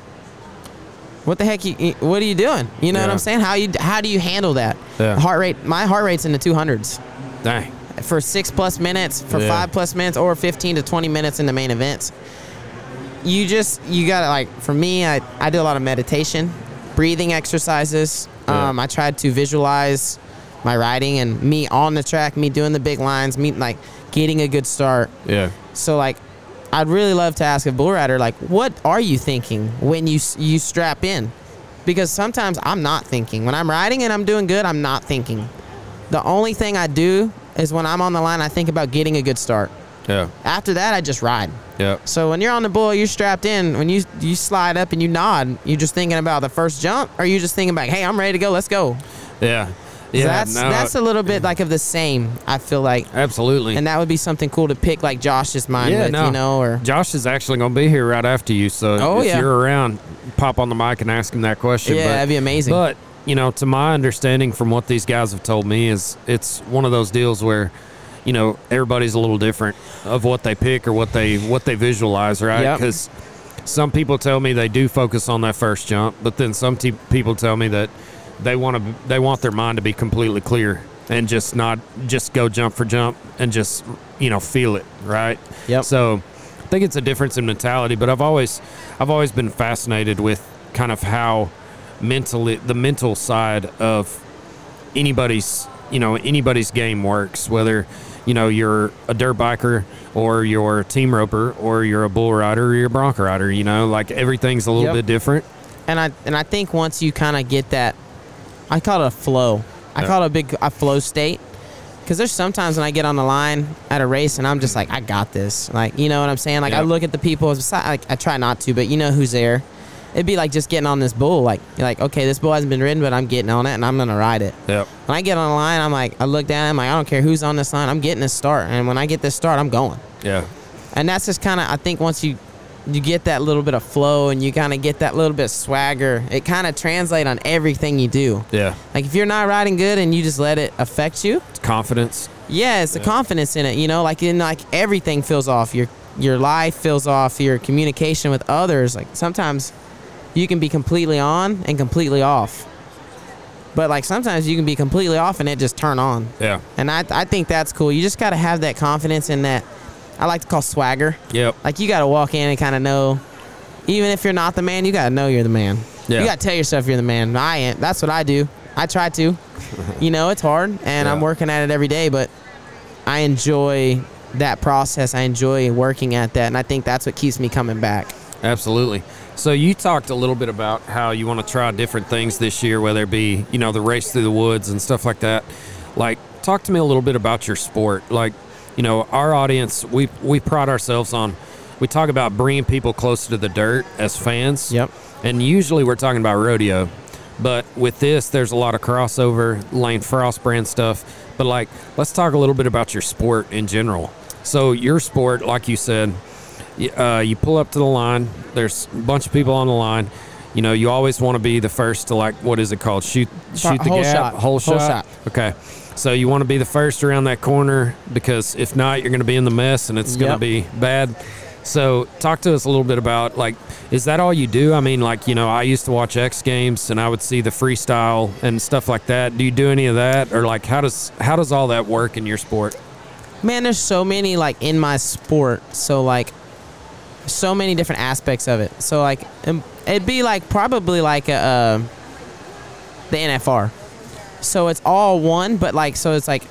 What 1.25 1.37
the 1.37 1.45
heck? 1.45 1.63
You, 1.63 1.91
what 1.99 2.19
are 2.21 2.25
you 2.25 2.33
doing? 2.33 2.67
You 2.81 2.93
know 2.93 3.01
what 3.01 3.11
I'm 3.11 3.19
saying? 3.19 3.41
How 3.41 3.53
you 3.53 3.69
how 3.79 4.01
do 4.01 4.09
you 4.09 4.19
handle 4.19 4.55
that? 4.55 4.75
Yeah. 4.97 5.19
Heart 5.19 5.39
rate. 5.39 5.63
My 5.65 5.85
heart 5.85 6.03
rate's 6.03 6.25
in 6.25 6.31
the 6.31 6.39
200s 6.39 6.99
Dang. 7.43 7.71
for 8.01 8.19
six 8.19 8.49
plus 8.49 8.79
minutes, 8.79 9.21
for 9.21 9.39
Yeah. 9.39 9.47
five 9.47 9.71
plus 9.71 9.93
minutes, 9.93 10.17
or 10.17 10.33
15 10.35 10.77
to 10.77 10.81
20 10.81 11.07
minutes 11.09 11.39
in 11.39 11.45
the 11.45 11.53
main 11.53 11.69
events. 11.69 12.11
You 13.23 13.47
just 13.47 13.81
you 13.85 14.07
gotta 14.07 14.27
like 14.27 14.49
for 14.61 14.73
me, 14.73 15.05
I 15.05 15.21
I 15.39 15.49
do 15.49 15.61
a 15.61 15.63
lot 15.63 15.75
of 15.75 15.83
meditation, 15.83 16.51
breathing 16.95 17.33
exercises. 17.33 18.27
Yeah. 18.47 18.69
Um, 18.69 18.79
I 18.79 18.87
tried 18.87 19.17
to 19.19 19.31
visualize 19.31 20.19
my 20.63 20.75
riding 20.75 21.19
and 21.19 21.41
me 21.41 21.67
on 21.67 21.93
the 21.93 22.03
track, 22.03 22.37
me 22.37 22.49
doing 22.49 22.73
the 22.73 22.79
big 22.79 22.99
lines, 22.99 23.37
me 23.37 23.51
like 23.51 23.77
getting 24.11 24.41
a 24.41 24.47
good 24.47 24.65
start. 24.65 25.09
Yeah. 25.25 25.51
So 25.73 25.97
like, 25.97 26.17
I'd 26.71 26.87
really 26.87 27.13
love 27.13 27.35
to 27.35 27.43
ask 27.43 27.65
a 27.65 27.71
bull 27.71 27.91
rider 27.91 28.19
like, 28.19 28.35
what 28.35 28.73
are 28.85 28.99
you 28.99 29.17
thinking 29.17 29.69
when 29.79 30.07
you 30.07 30.19
you 30.37 30.59
strap 30.59 31.03
in? 31.03 31.31
Because 31.85 32.11
sometimes 32.11 32.59
I'm 32.61 32.81
not 32.81 33.05
thinking 33.05 33.45
when 33.45 33.55
I'm 33.55 33.69
riding 33.69 34.03
and 34.03 34.13
I'm 34.13 34.25
doing 34.25 34.47
good. 34.47 34.65
I'm 34.65 34.81
not 34.81 35.03
thinking. 35.03 35.47
The 36.11 36.23
only 36.23 36.53
thing 36.53 36.77
I 36.77 36.87
do 36.87 37.31
is 37.55 37.73
when 37.73 37.85
I'm 37.85 38.01
on 38.01 38.13
the 38.13 38.21
line, 38.21 38.41
I 38.41 38.49
think 38.49 38.69
about 38.69 38.91
getting 38.91 39.17
a 39.17 39.21
good 39.21 39.37
start. 39.37 39.71
Yeah. 40.11 40.29
After 40.43 40.73
that, 40.75 40.93
I 40.93 41.01
just 41.01 41.21
ride. 41.21 41.49
Yeah. 41.79 41.97
So 42.05 42.29
when 42.29 42.41
you're 42.41 42.51
on 42.51 42.63
the 42.63 42.69
bull, 42.69 42.93
you're 42.93 43.07
strapped 43.07 43.45
in. 43.45 43.77
When 43.77 43.89
you 43.89 44.03
you 44.19 44.35
slide 44.35 44.77
up 44.77 44.91
and 44.91 45.01
you 45.01 45.07
nod, 45.07 45.57
you 45.65 45.77
just 45.77 45.93
thinking 45.93 46.17
about 46.17 46.41
the 46.41 46.49
first 46.49 46.81
jump, 46.81 47.09
or 47.17 47.25
you 47.25 47.39
just 47.39 47.55
thinking 47.55 47.71
about, 47.75 47.87
hey, 47.87 48.03
I'm 48.03 48.19
ready 48.19 48.33
to 48.33 48.39
go. 48.39 48.51
Let's 48.51 48.67
go. 48.67 48.97
Yeah. 49.39 49.67
So 49.67 49.73
Yeah. 50.17 50.25
that's 50.27 50.53
no, 50.55 50.69
that's 50.69 50.95
a 50.95 51.01
little 51.01 51.23
bit 51.23 51.41
like 51.41 51.61
of 51.61 51.69
the 51.69 51.79
same. 51.79 52.29
I 52.45 52.57
feel 52.57 52.81
like, 52.81 53.07
absolutely. 53.13 53.77
and 53.77 53.87
that 53.87 53.97
would 53.97 54.09
be 54.09 54.17
something 54.17 54.49
cool 54.49 54.67
to 54.67 54.75
pick 54.75 55.01
like 55.01 55.21
Josh's 55.21 55.69
mind 55.69 55.93
Yeah, 55.93 56.03
with, 56.03 56.11
no. 56.11 56.25
you 56.25 56.31
know, 56.31 56.59
or 56.59 56.81
Josh 56.83 57.15
is 57.15 57.25
actually 57.25 57.59
going 57.59 57.73
to 57.73 57.79
be 57.79 57.87
here 57.87 58.05
right 58.07 58.25
after 58.25 58.51
you, 58.51 58.67
so 58.69 58.97
Oh, 58.99 59.19
if 59.21 59.27
yeah. 59.27 59.39
you're 59.39 59.57
around, 59.57 59.99
pop 60.35 60.59
on 60.59 60.67
the 60.67 60.75
mic 60.75 60.99
and 60.99 61.09
ask 61.09 61.33
him 61.33 61.41
that 61.43 61.59
question. 61.59 61.95
yeah, 61.95 62.03
but, 62.03 62.09
that'd 62.09 62.29
be 62.29 62.35
amazing. 62.35 62.71
But 62.73 62.97
you 63.25 63.35
know, 63.35 63.51
to 63.51 63.65
my 63.65 63.93
understanding 63.93 64.51
from 64.51 64.69
what 64.69 64.87
these 64.87 65.05
guys 65.05 65.31
have 65.31 65.43
told 65.43 65.65
me 65.65 65.87
is 65.87 66.17
it's 66.27 66.59
one 66.61 66.83
of 66.83 66.91
those 66.91 67.09
deals 67.11 67.41
where, 67.41 67.71
you 68.25 68.33
know, 68.33 68.59
everybody's 68.69 69.13
a 69.13 69.19
little 69.19 69.37
different 69.37 69.75
of 70.05 70.23
what 70.23 70.43
they 70.43 70.55
pick 70.55 70.87
or 70.87 70.93
what 70.93 71.13
they 71.13 71.37
what 71.37 71.65
they 71.65 71.75
visualize, 71.75 72.41
right? 72.41 72.61
Yep. 72.61 72.79
Because 72.79 73.09
some 73.65 73.91
people 73.91 74.17
tell 74.17 74.39
me 74.39 74.53
they 74.53 74.67
do 74.67 74.87
focus 74.87 75.29
on 75.29 75.41
that 75.41 75.55
first 75.55 75.87
jump, 75.87 76.15
but 76.21 76.37
then 76.37 76.53
some 76.53 76.77
te- 76.77 76.93
people 77.09 77.35
tell 77.35 77.55
me 77.55 77.67
that 77.69 77.89
they 78.41 78.55
want 78.55 78.77
to 78.77 79.07
they 79.07 79.19
want 79.19 79.41
their 79.41 79.51
mind 79.51 79.77
to 79.77 79.81
be 79.81 79.93
completely 79.93 80.41
clear 80.41 80.83
and 81.09 81.27
just 81.27 81.55
not 81.55 81.79
just 82.07 82.33
go 82.33 82.49
jump 82.49 82.73
for 82.73 82.85
jump 82.85 83.17
and 83.39 83.51
just 83.51 83.83
you 84.19 84.29
know 84.29 84.39
feel 84.39 84.75
it, 84.75 84.85
right? 85.03 85.39
Yep. 85.67 85.85
So 85.85 86.21
I 86.59 86.67
think 86.67 86.85
it's 86.85 86.95
a 86.95 87.01
difference 87.01 87.37
in 87.37 87.45
mentality, 87.45 87.95
but 87.95 88.09
I've 88.09 88.21
always 88.21 88.61
I've 88.99 89.09
always 89.09 89.31
been 89.31 89.49
fascinated 89.49 90.19
with 90.19 90.47
kind 90.73 90.91
of 90.91 91.01
how 91.01 91.49
mentally 91.99 92.55
the 92.55 92.73
mental 92.73 93.15
side 93.15 93.65
of 93.79 94.23
anybody's 94.95 95.67
you 95.91 95.99
know 95.99 96.15
anybody's 96.15 96.71
game 96.71 97.03
works 97.03 97.49
whether 97.49 97.85
you 98.25 98.33
know 98.33 98.47
you're 98.47 98.91
a 99.07 99.13
dirt 99.13 99.35
biker 99.37 99.83
or 100.13 100.43
you're 100.43 100.79
a 100.81 100.83
team 100.83 101.13
roper 101.13 101.51
or 101.59 101.83
you're 101.83 102.03
a 102.03 102.09
bull 102.09 102.33
rider 102.33 102.67
or 102.67 102.75
you're 102.75 102.85
a 102.87 102.89
bronco 102.89 103.23
rider 103.23 103.51
you 103.51 103.63
know 103.63 103.87
like 103.87 104.11
everything's 104.11 104.67
a 104.67 104.71
little 104.71 104.85
Yep. 104.85 104.93
bit 104.93 105.05
different 105.07 105.45
and 105.87 105.99
I 105.99 106.11
and 106.25 106.35
I 106.37 106.43
think 106.43 106.73
once 106.73 107.01
you 107.01 107.11
kind 107.11 107.35
of 107.35 107.49
get 107.49 107.71
that, 107.71 107.95
I 108.69 108.79
call 108.79 109.01
it 109.03 109.07
a 109.07 109.11
flow. 109.11 109.63
I 109.95 110.01
Yeah. 110.01 110.07
call 110.07 110.23
it 110.23 110.27
a 110.27 110.29
big 110.29 110.55
a 110.61 110.69
flow 110.69 110.99
state. 110.99 111.39
Because 112.03 112.17
there's 112.19 112.31
sometimes 112.31 112.77
when 112.77 112.83
I 112.85 112.91
get 112.91 113.03
on 113.03 113.15
the 113.15 113.23
line 113.23 113.67
at 113.89 113.99
a 113.99 114.05
race 114.07 114.37
and 114.37 114.47
I'm 114.47 114.59
just 114.59 114.75
like, 114.75 114.91
I 114.91 114.99
got 114.99 115.33
this. 115.33 115.73
Like, 115.73 115.97
you 115.97 116.07
know 116.07 116.21
what 116.21 116.29
I'm 116.29 116.37
saying? 116.37 116.61
Like, 116.61 116.73
I 116.73 116.81
look 116.81 117.03
at 117.03 117.11
the 117.11 117.17
people 117.17 117.53
beside, 117.53 117.87
like, 117.87 118.01
I 118.09 118.15
try 118.15 118.37
not 118.37 118.59
to, 118.61 118.73
but 118.73 118.87
you 118.87 118.97
know 118.97 119.11
who's 119.11 119.31
there. 119.31 119.63
It'd 120.13 120.25
be 120.25 120.35
like 120.35 120.51
just 120.51 120.69
getting 120.69 120.87
on 120.87 120.99
this 120.99 121.13
bull. 121.13 121.43
Like, 121.43 121.61
you're 121.77 121.85
like, 121.85 121.99
okay, 121.99 122.25
this 122.25 122.39
bull 122.39 122.53
hasn't 122.53 122.69
been 122.69 122.81
ridden, 122.81 123.01
but 123.01 123.13
I'm 123.13 123.27
getting 123.27 123.49
on 123.49 123.65
it 123.65 123.71
and 123.71 123.85
I'm 123.85 123.97
gonna 123.97 124.17
ride 124.17 124.41
it. 124.41 124.53
yep 124.67 124.87
When 125.05 125.17
I 125.17 125.21
get 125.21 125.37
on 125.37 125.49
the 125.49 125.55
line, 125.55 125.81
I'm 125.81 125.91
like, 125.91 126.19
I 126.19 126.25
look 126.25 126.47
down, 126.47 126.69
I'm 126.69 126.77
like, 126.77 126.89
I 126.89 126.95
don't 126.95 127.07
care 127.07 127.21
who's 127.21 127.43
on 127.43 127.55
this 127.55 127.73
line, 127.73 127.89
I'm 127.89 127.99
getting 127.99 128.21
this 128.21 128.33
start. 128.33 128.67
And 128.69 128.87
when 128.87 128.97
I 128.97 129.05
get 129.05 129.21
this 129.21 129.35
start, 129.35 129.59
I'm 129.59 129.69
going. 129.69 129.99
yeah 130.23 130.45
And 130.93 131.07
that's 131.07 131.25
just 131.25 131.41
kind 131.41 131.59
of, 131.59 131.69
I 131.69 131.77
think 131.77 131.99
once 131.99 132.23
you 132.23 132.37
you 132.87 132.99
get 132.99 133.25
that 133.25 133.43
little 133.43 133.61
bit 133.61 133.75
of 133.75 133.83
flow 133.83 134.29
and 134.29 134.41
you 134.41 134.51
kind 134.51 134.73
of 134.73 134.81
get 134.81 134.99
that 134.99 135.15
little 135.15 135.37
bit 135.37 135.43
of 135.43 135.51
swagger, 135.51 136.23
it 136.31 136.45
kind 136.45 136.65
of 136.65 136.75
translate 136.75 137.27
on 137.27 137.39
everything 137.45 137.99
you 137.99 138.07
do. 138.07 138.43
yeah 138.51 138.73
Like 138.95 139.05
if 139.05 139.13
you're 139.13 139.27
not 139.27 139.47
riding 139.47 139.75
good 139.75 139.99
and 139.99 140.15
you 140.15 140.23
just 140.23 140.39
let 140.39 140.57
it 140.57 140.73
affect 140.79 141.23
you, 141.23 141.43
it's 141.51 141.59
confidence 141.59 142.27
yeah, 142.51 142.83
it's 142.83 142.93
the 142.93 142.99
confidence 142.99 143.55
in 143.55 143.65
it. 143.65 143.77
You 143.77 143.87
know, 143.87 144.03
like 144.03 144.21
in 144.21 144.37
like 144.37 144.59
everything 144.73 145.21
feels 145.21 145.47
off. 145.47 145.73
Your 145.73 145.87
your 146.17 146.37
life 146.37 146.75
feels 146.75 147.07
off. 147.07 147.39
Your 147.39 147.57
communication 147.57 148.29
with 148.29 148.47
others. 148.49 148.95
Like 148.95 149.07
sometimes 149.13 149.71
you 150.33 150.47
can 150.47 150.59
be 150.59 150.69
completely 150.69 151.19
on 151.19 151.63
and 151.65 151.77
completely 151.77 152.21
off. 152.21 152.67
But 153.73 153.89
like 153.89 154.03
sometimes 154.03 154.47
you 154.47 154.55
can 154.55 154.65
be 154.65 154.75
completely 154.75 155.17
off 155.17 155.39
and 155.39 155.47
it 155.47 155.59
just 155.59 155.77
turn 155.77 155.97
on. 155.99 156.27
yeah 156.39 156.59
And 156.77 156.91
I 156.91 157.05
I 157.09 157.25
think 157.25 157.47
that's 157.47 157.71
cool. 157.71 157.91
You 157.91 158.01
just 158.01 158.19
gotta 158.19 158.35
have 158.35 158.61
that 158.61 158.75
confidence 158.75 159.29
in 159.29 159.43
that. 159.43 159.63
I 160.19 160.25
like 160.25 160.41
to 160.41 160.47
call 160.47 160.61
swagger. 160.61 161.15
yep 161.31 161.55
Like 161.63 161.79
you 161.79 161.87
gotta 161.87 162.07
walk 162.07 162.33
in 162.33 162.49
and 162.49 162.57
kind 162.59 162.75
of 162.75 162.81
know, 162.81 163.19
even 163.87 164.09
if 164.11 164.23
you're 164.23 164.33
not 164.33 164.55
the 164.55 164.61
man, 164.61 164.85
you 164.85 164.91
gotta 164.91 165.13
know 165.13 165.27
you're 165.27 165.43
the 165.43 165.49
man. 165.49 165.77
Yeah. 166.07 166.19
You 166.19 166.25
gotta 166.25 166.39
tell 166.39 166.53
yourself 166.53 166.87
you're 166.87 166.97
the 166.97 167.03
man. 167.03 167.35
I 167.35 167.57
ain't. 167.57 167.79
That's 167.79 168.01
what 168.01 168.11
I 168.11 168.23
do. 168.23 168.47
I 168.75 168.85
try 168.87 169.09
to. 169.09 169.37
you 169.99 170.11
know, 170.11 170.29
it's 170.29 170.41
hard, 170.41 170.77
and 170.83 171.07
I'm 171.07 171.21
working 171.21 171.49
at 171.49 171.63
it 171.63 171.71
every 171.71 171.87
day. 171.87 172.09
But 172.09 172.29
I 173.05 173.19
enjoy 173.19 174.01
that 174.35 174.61
process. 174.61 175.13
I 175.13 175.21
enjoy 175.21 175.71
working 175.71 176.15
at 176.15 176.33
that, 176.33 176.47
and 176.47 176.57
I 176.57 176.63
think 176.63 176.83
that's 176.85 177.05
what 177.05 177.15
keeps 177.15 177.39
me 177.39 177.49
coming 177.49 177.79
back. 177.79 178.07
Absolutely. 178.43 179.03
So 179.35 179.51
you 179.51 179.73
talked 179.73 180.09
a 180.09 180.15
little 180.15 180.35
bit 180.35 180.49
about 180.49 180.81
how 180.83 181.11
you 181.11 181.25
want 181.25 181.45
to 181.45 181.51
try 181.51 181.71
different 181.71 182.07
things 182.07 182.37
this 182.37 182.63
year, 182.63 182.79
whether 182.79 183.03
it 183.03 183.09
be 183.09 183.45
you 183.51 183.59
know 183.59 183.71
the 183.71 183.81
race 183.81 184.11
through 184.11 184.23
the 184.23 184.31
woods 184.31 184.69
and 184.69 184.81
stuff 184.81 185.05
like 185.05 185.21
that. 185.21 185.43
Like, 185.95 186.19
talk 186.41 186.63
to 186.63 186.71
me 186.71 186.79
a 186.79 186.83
little 186.83 187.01
bit 187.01 187.15
about 187.15 187.47
your 187.47 187.55
sport. 187.55 188.09
Like, 188.11 188.33
you 188.75 188.83
know, 188.83 189.03
our 189.03 189.33
audience, 189.33 189.83
we 189.85 190.09
we 190.21 190.39
pride 190.39 190.69
ourselves 190.69 191.13
on. 191.13 191.35
We 191.79 191.87
talk 191.87 192.09
about 192.09 192.37
bringing 192.37 192.65
people 192.65 192.93
closer 192.93 193.31
to 193.31 193.37
the 193.37 193.49
dirt 193.49 193.85
as 193.97 194.15
fans. 194.15 194.71
Yep. 194.71 194.91
And 195.23 195.41
usually 195.41 195.83
we're 195.83 195.95
talking 195.95 196.21
about 196.21 196.35
rodeo, 196.35 196.87
but 197.39 197.65
with 197.75 197.99
this, 197.99 198.29
there's 198.29 198.51
a 198.51 198.55
lot 198.55 198.75
of 198.75 198.81
crossover, 198.81 199.63
Lane 199.71 200.01
Frost 200.01 200.43
brand 200.43 200.67
stuff. 200.67 201.03
But 201.37 201.45
like, 201.45 201.69
let's 201.97 202.11
talk 202.11 202.33
a 202.33 202.37
little 202.37 202.55
bit 202.55 202.67
about 202.67 202.93
your 202.93 203.01
sport 203.01 203.51
in 203.51 203.67
general. 203.67 204.13
So 204.43 204.71
your 204.71 204.99
sport, 204.99 205.43
like 205.43 205.67
you 205.67 205.77
said, 205.77 206.13
uh, 206.97 207.19
you 207.19 207.35
pull 207.35 207.57
up 207.57 207.71
to 207.71 207.79
the 207.79 207.85
line. 207.85 208.27
There's 208.53 208.87
a 208.93 208.97
bunch 208.97 209.25
of 209.25 209.33
people 209.33 209.53
on 209.53 209.67
the 209.67 209.73
line. 209.73 210.09
You 210.53 210.61
know, 210.61 210.73
you 210.73 210.89
always 210.89 211.21
want 211.21 211.35
to 211.35 211.39
be 211.39 211.59
the 211.59 211.69
first 211.69 212.07
to 212.09 212.15
like 212.15 212.35
what 212.35 212.59
is 212.59 212.71
it 212.71 212.79
called? 212.79 213.03
Shoot, 213.03 213.29
shoot 213.55 213.77
the 213.77 213.89
Whole 213.89 214.01
gap, 214.01 214.15
shot. 214.15 214.33
whole 214.33 214.59
Whole 214.59 214.59
shot. 214.59 215.05
shot. 215.05 215.05
Okay, 215.27 215.53
so 215.95 216.11
you 216.11 216.27
want 216.27 216.41
to 216.41 216.45
be 216.47 216.57
the 216.57 216.65
first 216.65 217.03
around 217.03 217.23
that 217.25 217.39
corner 217.41 217.95
because 218.11 218.55
if 218.55 218.75
not, 218.75 219.01
you're 219.01 219.11
going 219.11 219.21
to 219.21 219.25
be 219.25 219.35
in 219.37 219.45
the 219.45 219.51
mess 219.51 219.89
and 219.89 219.97
it's 219.97 220.15
going 220.17 220.37
to 220.39 220.45
Yep. 220.45 220.65
be 220.73 220.79
bad. 220.79 221.15
So 221.63 222.05
talk 222.19 222.41
to 222.41 222.53
us 222.55 222.65
a 222.65 222.69
little 222.69 222.83
bit 222.83 222.97
about 222.97 223.37
like, 223.37 223.55
is 223.91 224.05
that 224.05 224.19
all 224.19 224.33
you 224.33 224.47
do? 224.47 224.73
I 224.73 224.79
mean, 224.81 224.99
like 224.99 225.27
you 225.27 225.35
know, 225.35 225.47
I 225.47 225.61
used 225.61 225.85
to 225.85 225.91
watch 225.91 226.17
X 226.17 226.41
Games 226.41 226.89
and 226.89 226.99
I 226.99 227.07
would 227.07 227.21
see 227.21 227.39
the 227.41 227.51
freestyle 227.51 228.31
and 228.43 228.61
stuff 228.61 228.89
like 228.89 229.05
that. 229.05 229.37
Do 229.37 229.45
you 229.45 229.51
do 229.51 229.69
any 229.69 229.85
of 229.85 229.95
that, 229.95 230.33
or 230.33 230.45
like 230.45 230.65
how 230.65 230.81
does 230.81 231.11
how 231.21 231.35
does 231.37 231.51
all 231.53 231.67
that 231.67 231.85
work 231.85 232.17
in 232.17 232.25
your 232.25 232.37
sport? 232.39 232.75
Man, 233.43 233.63
there's 233.63 233.79
so 233.79 234.03
many 234.03 234.35
like 234.37 234.57
in 234.61 234.79
my 234.79 234.97
sport. 234.97 235.61
So 235.75 236.03
like, 236.03 236.31
so 237.27 237.53
many 237.55 237.75
different 237.75 238.01
aspects 238.01 238.47
of 238.47 238.59
it. 238.59 238.81
So 238.81 239.01
like, 239.01 239.21
um, 239.47 239.63
it'd 239.85 240.05
be 240.05 240.23
like 240.23 240.49
probably 240.49 241.01
like 241.01 241.29
a, 241.29 241.33
uh, 241.33 241.77
the 243.09 243.17
NFR. 243.17 243.71
So 244.43 244.69
it's 244.69 244.81
all 244.85 245.19
one, 245.19 245.57
but 245.57 245.73
like, 245.73 245.95
so 245.95 246.13
it's 246.13 246.27
like, 246.27 246.43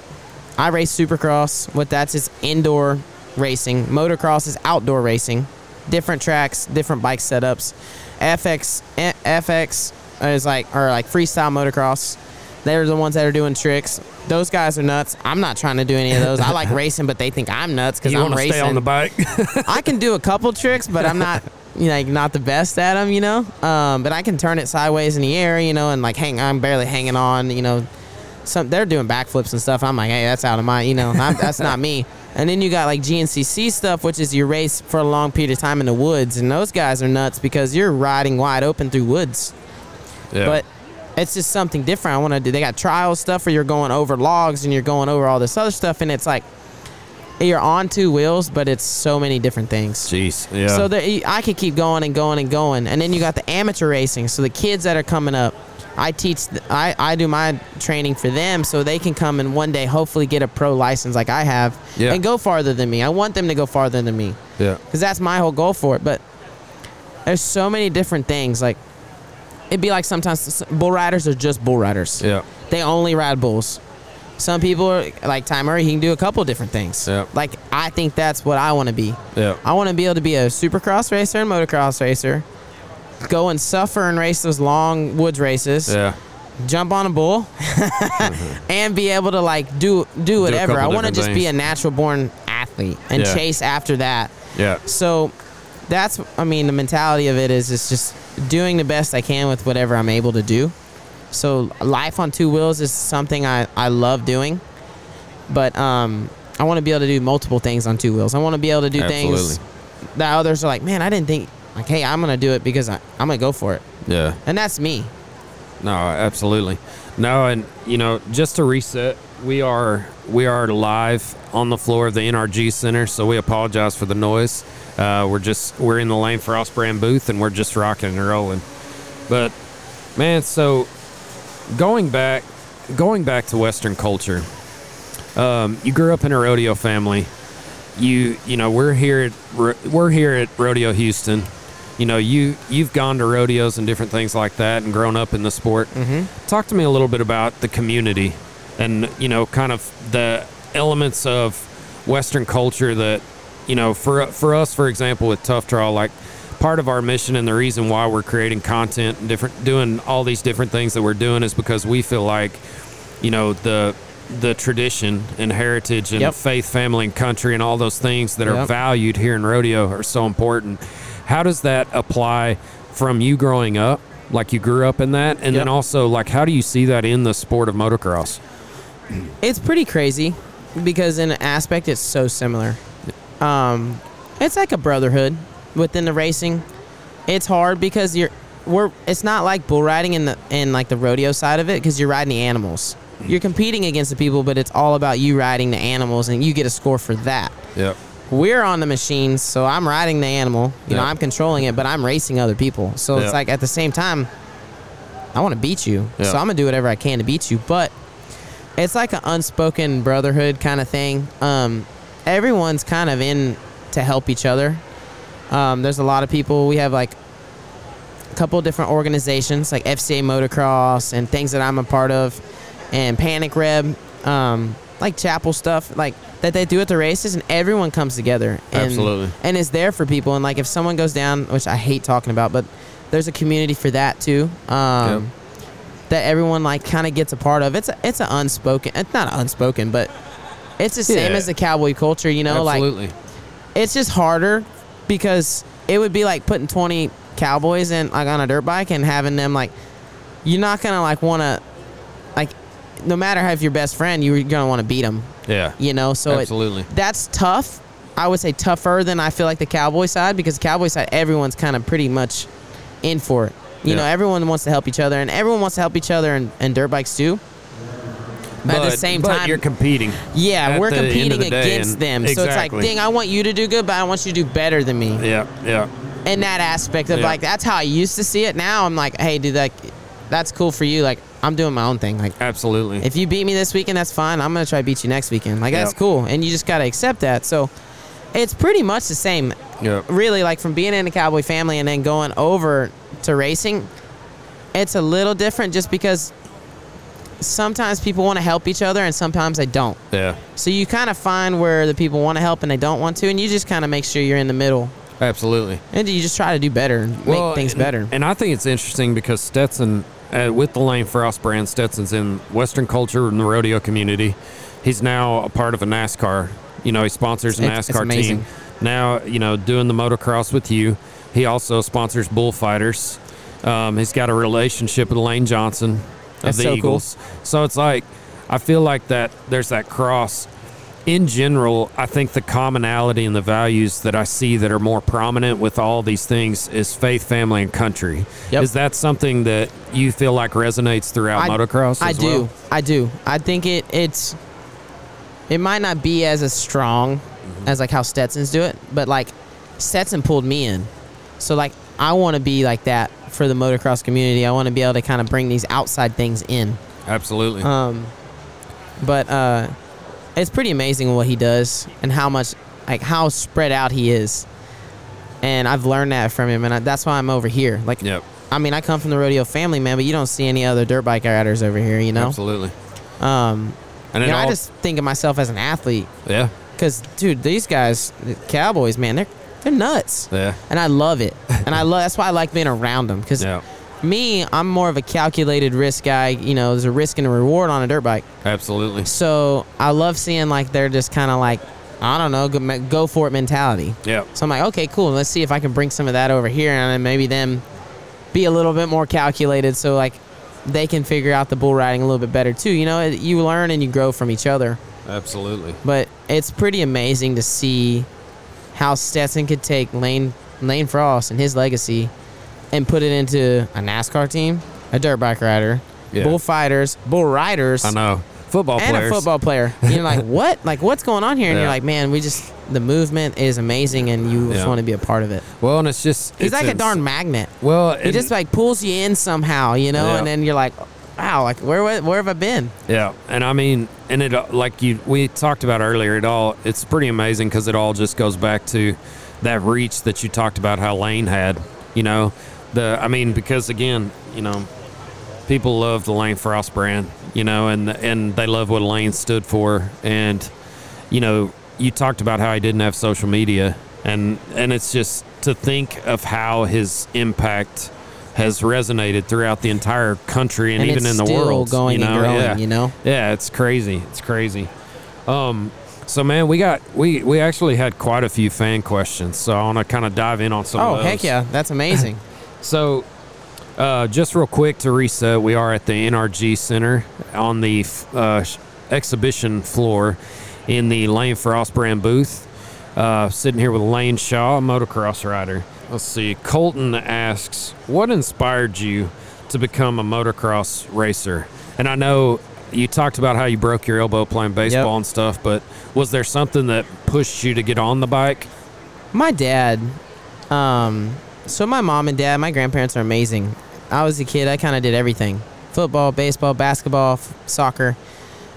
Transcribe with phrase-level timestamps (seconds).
[0.59, 1.74] I race Supercross.
[1.74, 2.98] What that's is indoor
[3.37, 3.87] racing.
[3.87, 5.46] Motocross is outdoor racing.
[5.88, 7.72] different tracks, different bike setups.
[8.20, 8.83] FMX
[9.24, 9.92] FMX
[10.35, 12.16] is like or like freestyle motocross.
[12.64, 14.00] They're the ones that are doing tricks.
[14.28, 15.16] Those guys are nuts.
[15.24, 16.40] I'm not trying to do any of those.
[16.40, 18.52] I like racing, but they think I'm nuts because I'm want to racing.
[18.52, 19.12] stay on the bike?
[19.68, 21.42] I can do a couple tricks, but I'm not
[21.76, 23.38] you know, like not the best at them, you know.
[23.62, 26.40] Um, but I can turn it sideways in the air, you know, and like hang.
[26.40, 27.86] I'm barely hanging on, you know.
[28.44, 29.82] Some they're doing backflips and stuff.
[29.82, 32.06] I'm like, hey, that's out of my, you know, I'm, that's not me.
[32.34, 35.50] And then you got like GNCC stuff, which is you race for a long period
[35.50, 38.90] of time in the woods, and those guys are nuts because you're riding wide open
[38.90, 39.52] through woods.
[40.32, 40.46] yeah.
[40.46, 40.64] But
[41.16, 42.14] it's just something different.
[42.14, 42.50] I want to do.
[42.50, 45.56] They got trial stuff where you're going over logs and you're going over all this
[45.56, 46.44] other stuff, and it's like
[47.40, 49.98] you're on two wheels, but it's so many different things.
[49.98, 50.46] Jeez.
[50.56, 50.68] Yeah.
[50.68, 53.48] So there, I could keep going and going and going, and then you got the
[53.48, 54.28] amateur racing.
[54.28, 55.54] So the kids that are coming up,
[55.96, 59.72] I teach, I, I do my training for them, so they can come and one
[59.72, 62.12] day hopefully get a pro license like I have, Yeah.
[62.12, 63.02] and go farther than me.
[63.02, 64.74] I want them to go farther than me yeah.
[64.84, 66.04] because that's my whole goal for it.
[66.04, 66.20] But
[67.24, 68.60] there's so many different things.
[68.62, 68.76] Like
[69.70, 72.20] it'd be like sometimes bull riders are just bull riders.
[72.22, 72.42] Yeah.
[72.70, 73.80] They only ride bulls.
[74.38, 75.85] Some people are like Ty Murray.
[75.85, 77.06] He can do a couple different things.
[77.06, 77.26] Yeah.
[77.35, 79.14] Like I think that's what I want to be.
[79.37, 79.56] Yeah.
[79.64, 82.42] I want to be able to be a supercross racer and motocross racer.
[83.28, 85.92] Go and suffer and race those long woods races.
[85.92, 86.14] Yeah.
[86.66, 87.46] Jump on a bull,
[88.68, 90.74] and be able to like do do whatever.
[90.74, 93.35] couple I want to just be a natural born athlete and Yeah.
[93.35, 94.30] chase after that.
[94.59, 94.78] Yeah.
[94.85, 95.33] So
[95.88, 98.14] that's I mean the mentality of it is it's just
[98.48, 100.72] doing the best I can with whatever I'm able to do.
[101.31, 104.61] So life on two wheels is something I, I love doing.
[105.48, 108.35] But um I want to be able to do multiple things on two wheels.
[108.35, 110.18] I want to be able to do things Absolutely.
[110.18, 112.88] that others are like, man, I didn't think like, hey, I'm gonna do it because
[112.88, 113.83] I, I'm gonna go for it.
[114.07, 114.35] Yeah.
[114.46, 115.05] And that's me.
[115.83, 116.79] No, absolutely.
[117.16, 122.07] No, and you know, just to reset, we are we are live on the floor
[122.07, 124.64] of the NRG Center, so we apologize for the noise.
[124.98, 128.26] Uh, we're just we're in the Lane Frost brand booth, and we're just rocking and
[128.26, 128.61] rolling.
[129.29, 129.53] But
[130.16, 130.88] man, so
[131.76, 132.44] going back
[132.96, 134.42] going back to Western culture,
[135.37, 137.26] um, you grew up in a rodeo family.
[137.98, 141.42] You you know we're here at we're here at Rodeo Houston.
[141.98, 145.35] You know you you've gone to rodeos and different things like that and grown up
[145.35, 145.88] in the sport.
[145.88, 146.46] Mm-hmm.
[146.46, 148.33] Talk to me a little bit about the community
[148.79, 151.57] and you know kind of the elements of
[152.07, 153.20] Western culture that
[153.70, 156.11] you know for for us for example with Tough Draw like
[156.59, 160.24] part of our mission and the reason why we're creating content and different doing all
[160.24, 162.50] these different things that we're doing is because we feel like
[163.22, 163.94] you know the
[164.40, 166.35] the tradition and heritage and Yep.
[166.35, 170.02] faith family and country and all those things that are valued here in rodeo are
[170.02, 170.80] so important.
[171.26, 172.56] How does that apply
[172.92, 174.00] from you growing up?
[174.33, 175.38] Like you grew up in that?
[175.42, 178.40] And then also like how do you see that in the sport of motocross?
[179.42, 180.35] It's pretty crazy
[180.85, 182.76] because in aspect it's so similar.
[183.40, 184.00] Um,
[184.40, 185.37] it's like a brotherhood
[185.74, 186.62] within the racing.
[187.26, 188.31] It's hard because you're
[188.66, 191.74] we're it's not like bull riding in the in like the rodeo side of it
[191.74, 192.96] because you're riding the animals.
[193.26, 196.55] You're competing against the people, but it's all about you riding the animals and you
[196.55, 197.53] get a score for that.
[197.76, 197.96] yep
[198.31, 200.72] We're on the machines, so I'm riding the animal.
[200.88, 202.92] You know, I'm controlling it, but I'm racing other people.
[202.96, 203.24] So Yeah.
[203.24, 204.26] it's like at the same time,
[205.35, 206.09] I want to beat you.
[206.18, 206.26] Yeah.
[206.26, 207.59] So I'm gonna do whatever I can to beat you.
[207.66, 207.92] But
[208.79, 211.29] it's like an unspoken brotherhood kind of thing.
[211.42, 211.87] Um,
[212.26, 213.56] everyone's kind of in
[213.92, 214.76] to help each other.
[215.50, 216.68] Um, there's a lot of people.
[216.68, 217.12] We have like
[218.30, 222.40] a couple of different organizations like FCA Motocross and things that I'm a part of,
[222.92, 227.42] and Panic Reb, um, like chapel stuff like that they do at the races, and
[227.48, 228.61] everyone comes together.
[228.72, 229.30] And, Absolutely.
[229.42, 230.35] and is there for people.
[230.37, 232.64] And like if someone goes down, which I hate talking about, but
[233.11, 234.48] there's a community for that too.
[234.68, 235.33] Um, Yep.
[236.11, 237.76] That everyone like kind of gets a part of.
[237.76, 238.90] It's a, it's an unspoken.
[238.96, 240.11] It's not unspoken, but
[240.80, 241.36] it's the same Yeah.
[241.38, 242.30] as the cowboy culture.
[242.30, 243.10] You know, like absolutely.
[243.74, 244.64] it's just harder
[245.08, 249.04] because it would be like putting 20 cowboys in like on a dirt bike and
[249.04, 249.70] having them like
[250.44, 251.60] you're not gonna like want to
[252.36, 252.50] like
[253.04, 255.72] no matter how if you're best friend you're gonna want to beat them yeah.
[255.78, 256.12] you know?
[256.14, 256.82] So it- absolutely.
[256.94, 257.80] that's tough.
[258.16, 261.08] I would say tougher than i feel like the cowboy side because the cowboy side
[261.12, 262.46] everyone's kind of pretty much
[263.02, 263.52] in for it.
[263.82, 266.34] You know everyone wants to help each other and everyone wants to help each other
[266.34, 267.40] and, in dirt bikes too
[268.64, 272.22] but, at the same time you're competing yeah, we're the end of competing against them.
[272.26, 272.82] So it's like, Exactly.
[272.82, 274.98] dang, I want you to do good, but I want you to do better than
[274.98, 275.16] me.
[275.26, 275.88] yeah yeah
[276.26, 277.26] In that aspect of Yeah.
[277.26, 278.56] like, that's how I used to see it.
[278.56, 279.72] Now I'm like, hey, dude, like,
[280.28, 281.02] that's cool for you.
[281.02, 282.18] Like, I'm doing my own thing.
[282.18, 284.40] Like, absolutely if you beat me this weekend, that's fine.
[284.40, 285.60] I'm gonna try to beat you next weekend.
[285.60, 287.44] Like, that's cool, and you just gotta accept that.
[287.46, 287.70] So
[288.34, 289.54] it's pretty much the same.
[289.80, 292.90] yeah Really, like from being in the cowboy family and then going over
[293.24, 293.88] to racing,
[294.74, 296.32] it's a little different just because
[297.40, 299.96] sometimes people want to help each other and sometimes they don't.
[300.12, 303.00] yeah So you kind of find where the people want to help and they don't
[303.00, 304.88] want to, and you just kind of make sure you're in the middle.
[305.20, 305.79] Absolutely.
[305.92, 308.09] and you just try to do better, and make things and, better.
[308.11, 312.38] And I think it's interesting because Stetson, uh, with the Lane Frost brand, Stetson's in
[312.53, 314.35] Western culture and the rodeo community.
[314.83, 316.48] He's now a part of a NASCAR.
[316.85, 318.46] You know, he sponsors a It's- it's NASCAR team.
[318.81, 320.96] Now, you know, doing the motocross with you.
[321.35, 323.18] He also sponsors bullfighters.
[323.62, 326.00] Um, he's got a relationship with Lane Johnson
[326.40, 326.76] That's the so cool.
[326.79, 327.16] Eagles.
[327.42, 328.05] So it's like,
[328.48, 330.48] I feel like that there's that cross.
[331.07, 335.00] In general, I think the commonality and the values that I see that are more
[335.00, 338.26] prominent with all these things is faith, family, and country.
[338.50, 338.62] Yep.
[338.62, 342.03] Is that something that you feel like resonates throughout motocross?
[342.03, 342.26] I as do.
[342.26, 342.48] well?
[342.70, 343.11] I do.
[343.24, 344.37] I think it it's
[345.48, 347.68] it might not be as as strong Mm-hmm.
[347.68, 349.29] as like how Stetson's do it, but like
[349.79, 350.87] Stetson pulled me in.
[351.38, 354.44] So like I want to be like that for the motocross community.
[354.44, 356.76] I want to be able to kind of bring these outside things in.
[357.06, 357.62] Absolutely.
[357.62, 358.06] Um
[359.06, 359.68] but uh
[360.36, 362.54] it's pretty amazing what he does and how much
[362.88, 364.46] like how spread out he is.
[365.42, 367.80] And I've learned that from him and I, that's why I'm over here.
[367.84, 368.24] Like yep.
[368.50, 370.84] I mean, I come from the rodeo family, man, but you don't see any other
[370.84, 372.26] dirt bike riders over here, you know?
[372.26, 372.72] Absolutely.
[373.20, 373.72] Um,
[374.12, 377.68] And you know, I just think of myself as an athlete yeah, because, dude, these
[377.68, 379.26] guys, the Cowboys, man, they're
[379.62, 382.66] they're nuts, yeah, and I love it, and I love that's why I like being
[382.66, 383.62] around them because yeah.
[384.02, 386.28] me, I'm more of a calculated risk guy.
[386.28, 389.04] You know, there's a risk and a reward on a dirt bike, Absolutely.
[389.04, 391.60] so I love seeing like they're just kind of like
[392.00, 393.94] I don't know, go, go for it mentality.
[394.04, 394.24] Yeah.
[394.32, 395.10] So I'm like, okay, cool.
[395.10, 397.62] Let's see if I can bring some of that over here, and then maybe them
[398.32, 400.14] be a little bit more calculated, so like
[400.66, 402.70] they can figure out the bull riding a little bit better too.
[402.70, 404.78] You know, you learn and you grow from each other.
[405.06, 405.74] Absolutely.
[405.84, 408.04] But it's pretty amazing to see
[408.80, 412.08] how Stetson could take Lane Lane Frost and his legacy
[412.72, 414.60] and put it into a NASCAR team,
[414.92, 415.80] a dirt bike rider,
[416.12, 416.24] Yeah.
[416.24, 418.22] bullfighters, bull riders, I know.
[418.48, 419.12] Football and players.
[419.12, 419.72] a football player.
[419.82, 420.64] You're like, what?
[420.64, 421.48] Like, what's going on here?
[421.50, 421.62] And Yeah.
[421.62, 424.66] you're like, man, we just the movement is amazing, and you just Yeah.
[424.66, 425.42] want to be a part of it.
[425.60, 427.48] Well, and it's just He's it's like a darn magnet.
[427.62, 430.72] Well, He and- just like pulls you in somehow, you know, and then you're like,
[431.20, 432.70] wow, like where where have I been?
[432.88, 436.16] Yeah, and I mean, and it uh, like you we talked about earlier.
[436.16, 438.96] It all it's pretty amazing because it all just goes back to
[439.42, 441.61] that reach that you talked about how Lane had.
[441.94, 442.33] You know,
[442.72, 444.66] the I mean because again, you know,
[445.46, 447.11] people love the Lane Frost brand.
[447.35, 449.90] You know, and and they love what Lane stood for.
[450.02, 450.48] And
[451.11, 455.24] you know, you talked about how he didn't have social media, and and it's just
[455.42, 457.92] to think of how his impact
[458.40, 461.70] has resonated throughout the entire country and, And even in the world.
[461.70, 462.57] going you and growing, yeah.
[462.57, 462.92] you know?
[463.05, 464.03] Yeah, it's crazy.
[464.11, 464.68] It's crazy.
[465.26, 465.70] Um,
[466.07, 469.37] so man, we got we we actually had quite a few fan questions.
[469.37, 470.81] So I want to kind of dive in on some.
[470.81, 471.07] Oh of those.
[471.07, 472.18] heck yeah, that's amazing.
[472.62, 473.05] So,
[473.79, 478.44] uh, just real quick to reset, we are at the NRG Center on the uh,
[478.90, 480.18] exhibition floor
[480.68, 482.46] in the Lane Frost brand booth.
[482.98, 485.64] Uh, sitting here with Lane Shaw, a motocross rider.
[485.90, 486.37] Let's see.
[486.42, 489.11] Colton asks, "What inspired you
[489.48, 491.46] to become a motocross racer?"
[491.79, 492.38] And I know
[492.70, 494.96] you talked about how you broke your elbow playing baseball Yep.
[494.98, 495.62] and stuff, but
[495.94, 498.46] was there something that pushed you to get on the bike?
[499.12, 499.81] My dad,
[500.50, 501.11] um,
[501.46, 503.57] so my mom and dad, my grandparents are amazing.
[503.90, 505.40] I was a kid, I kind of did everything
[505.72, 507.96] football, baseball, basketball, f- soccer.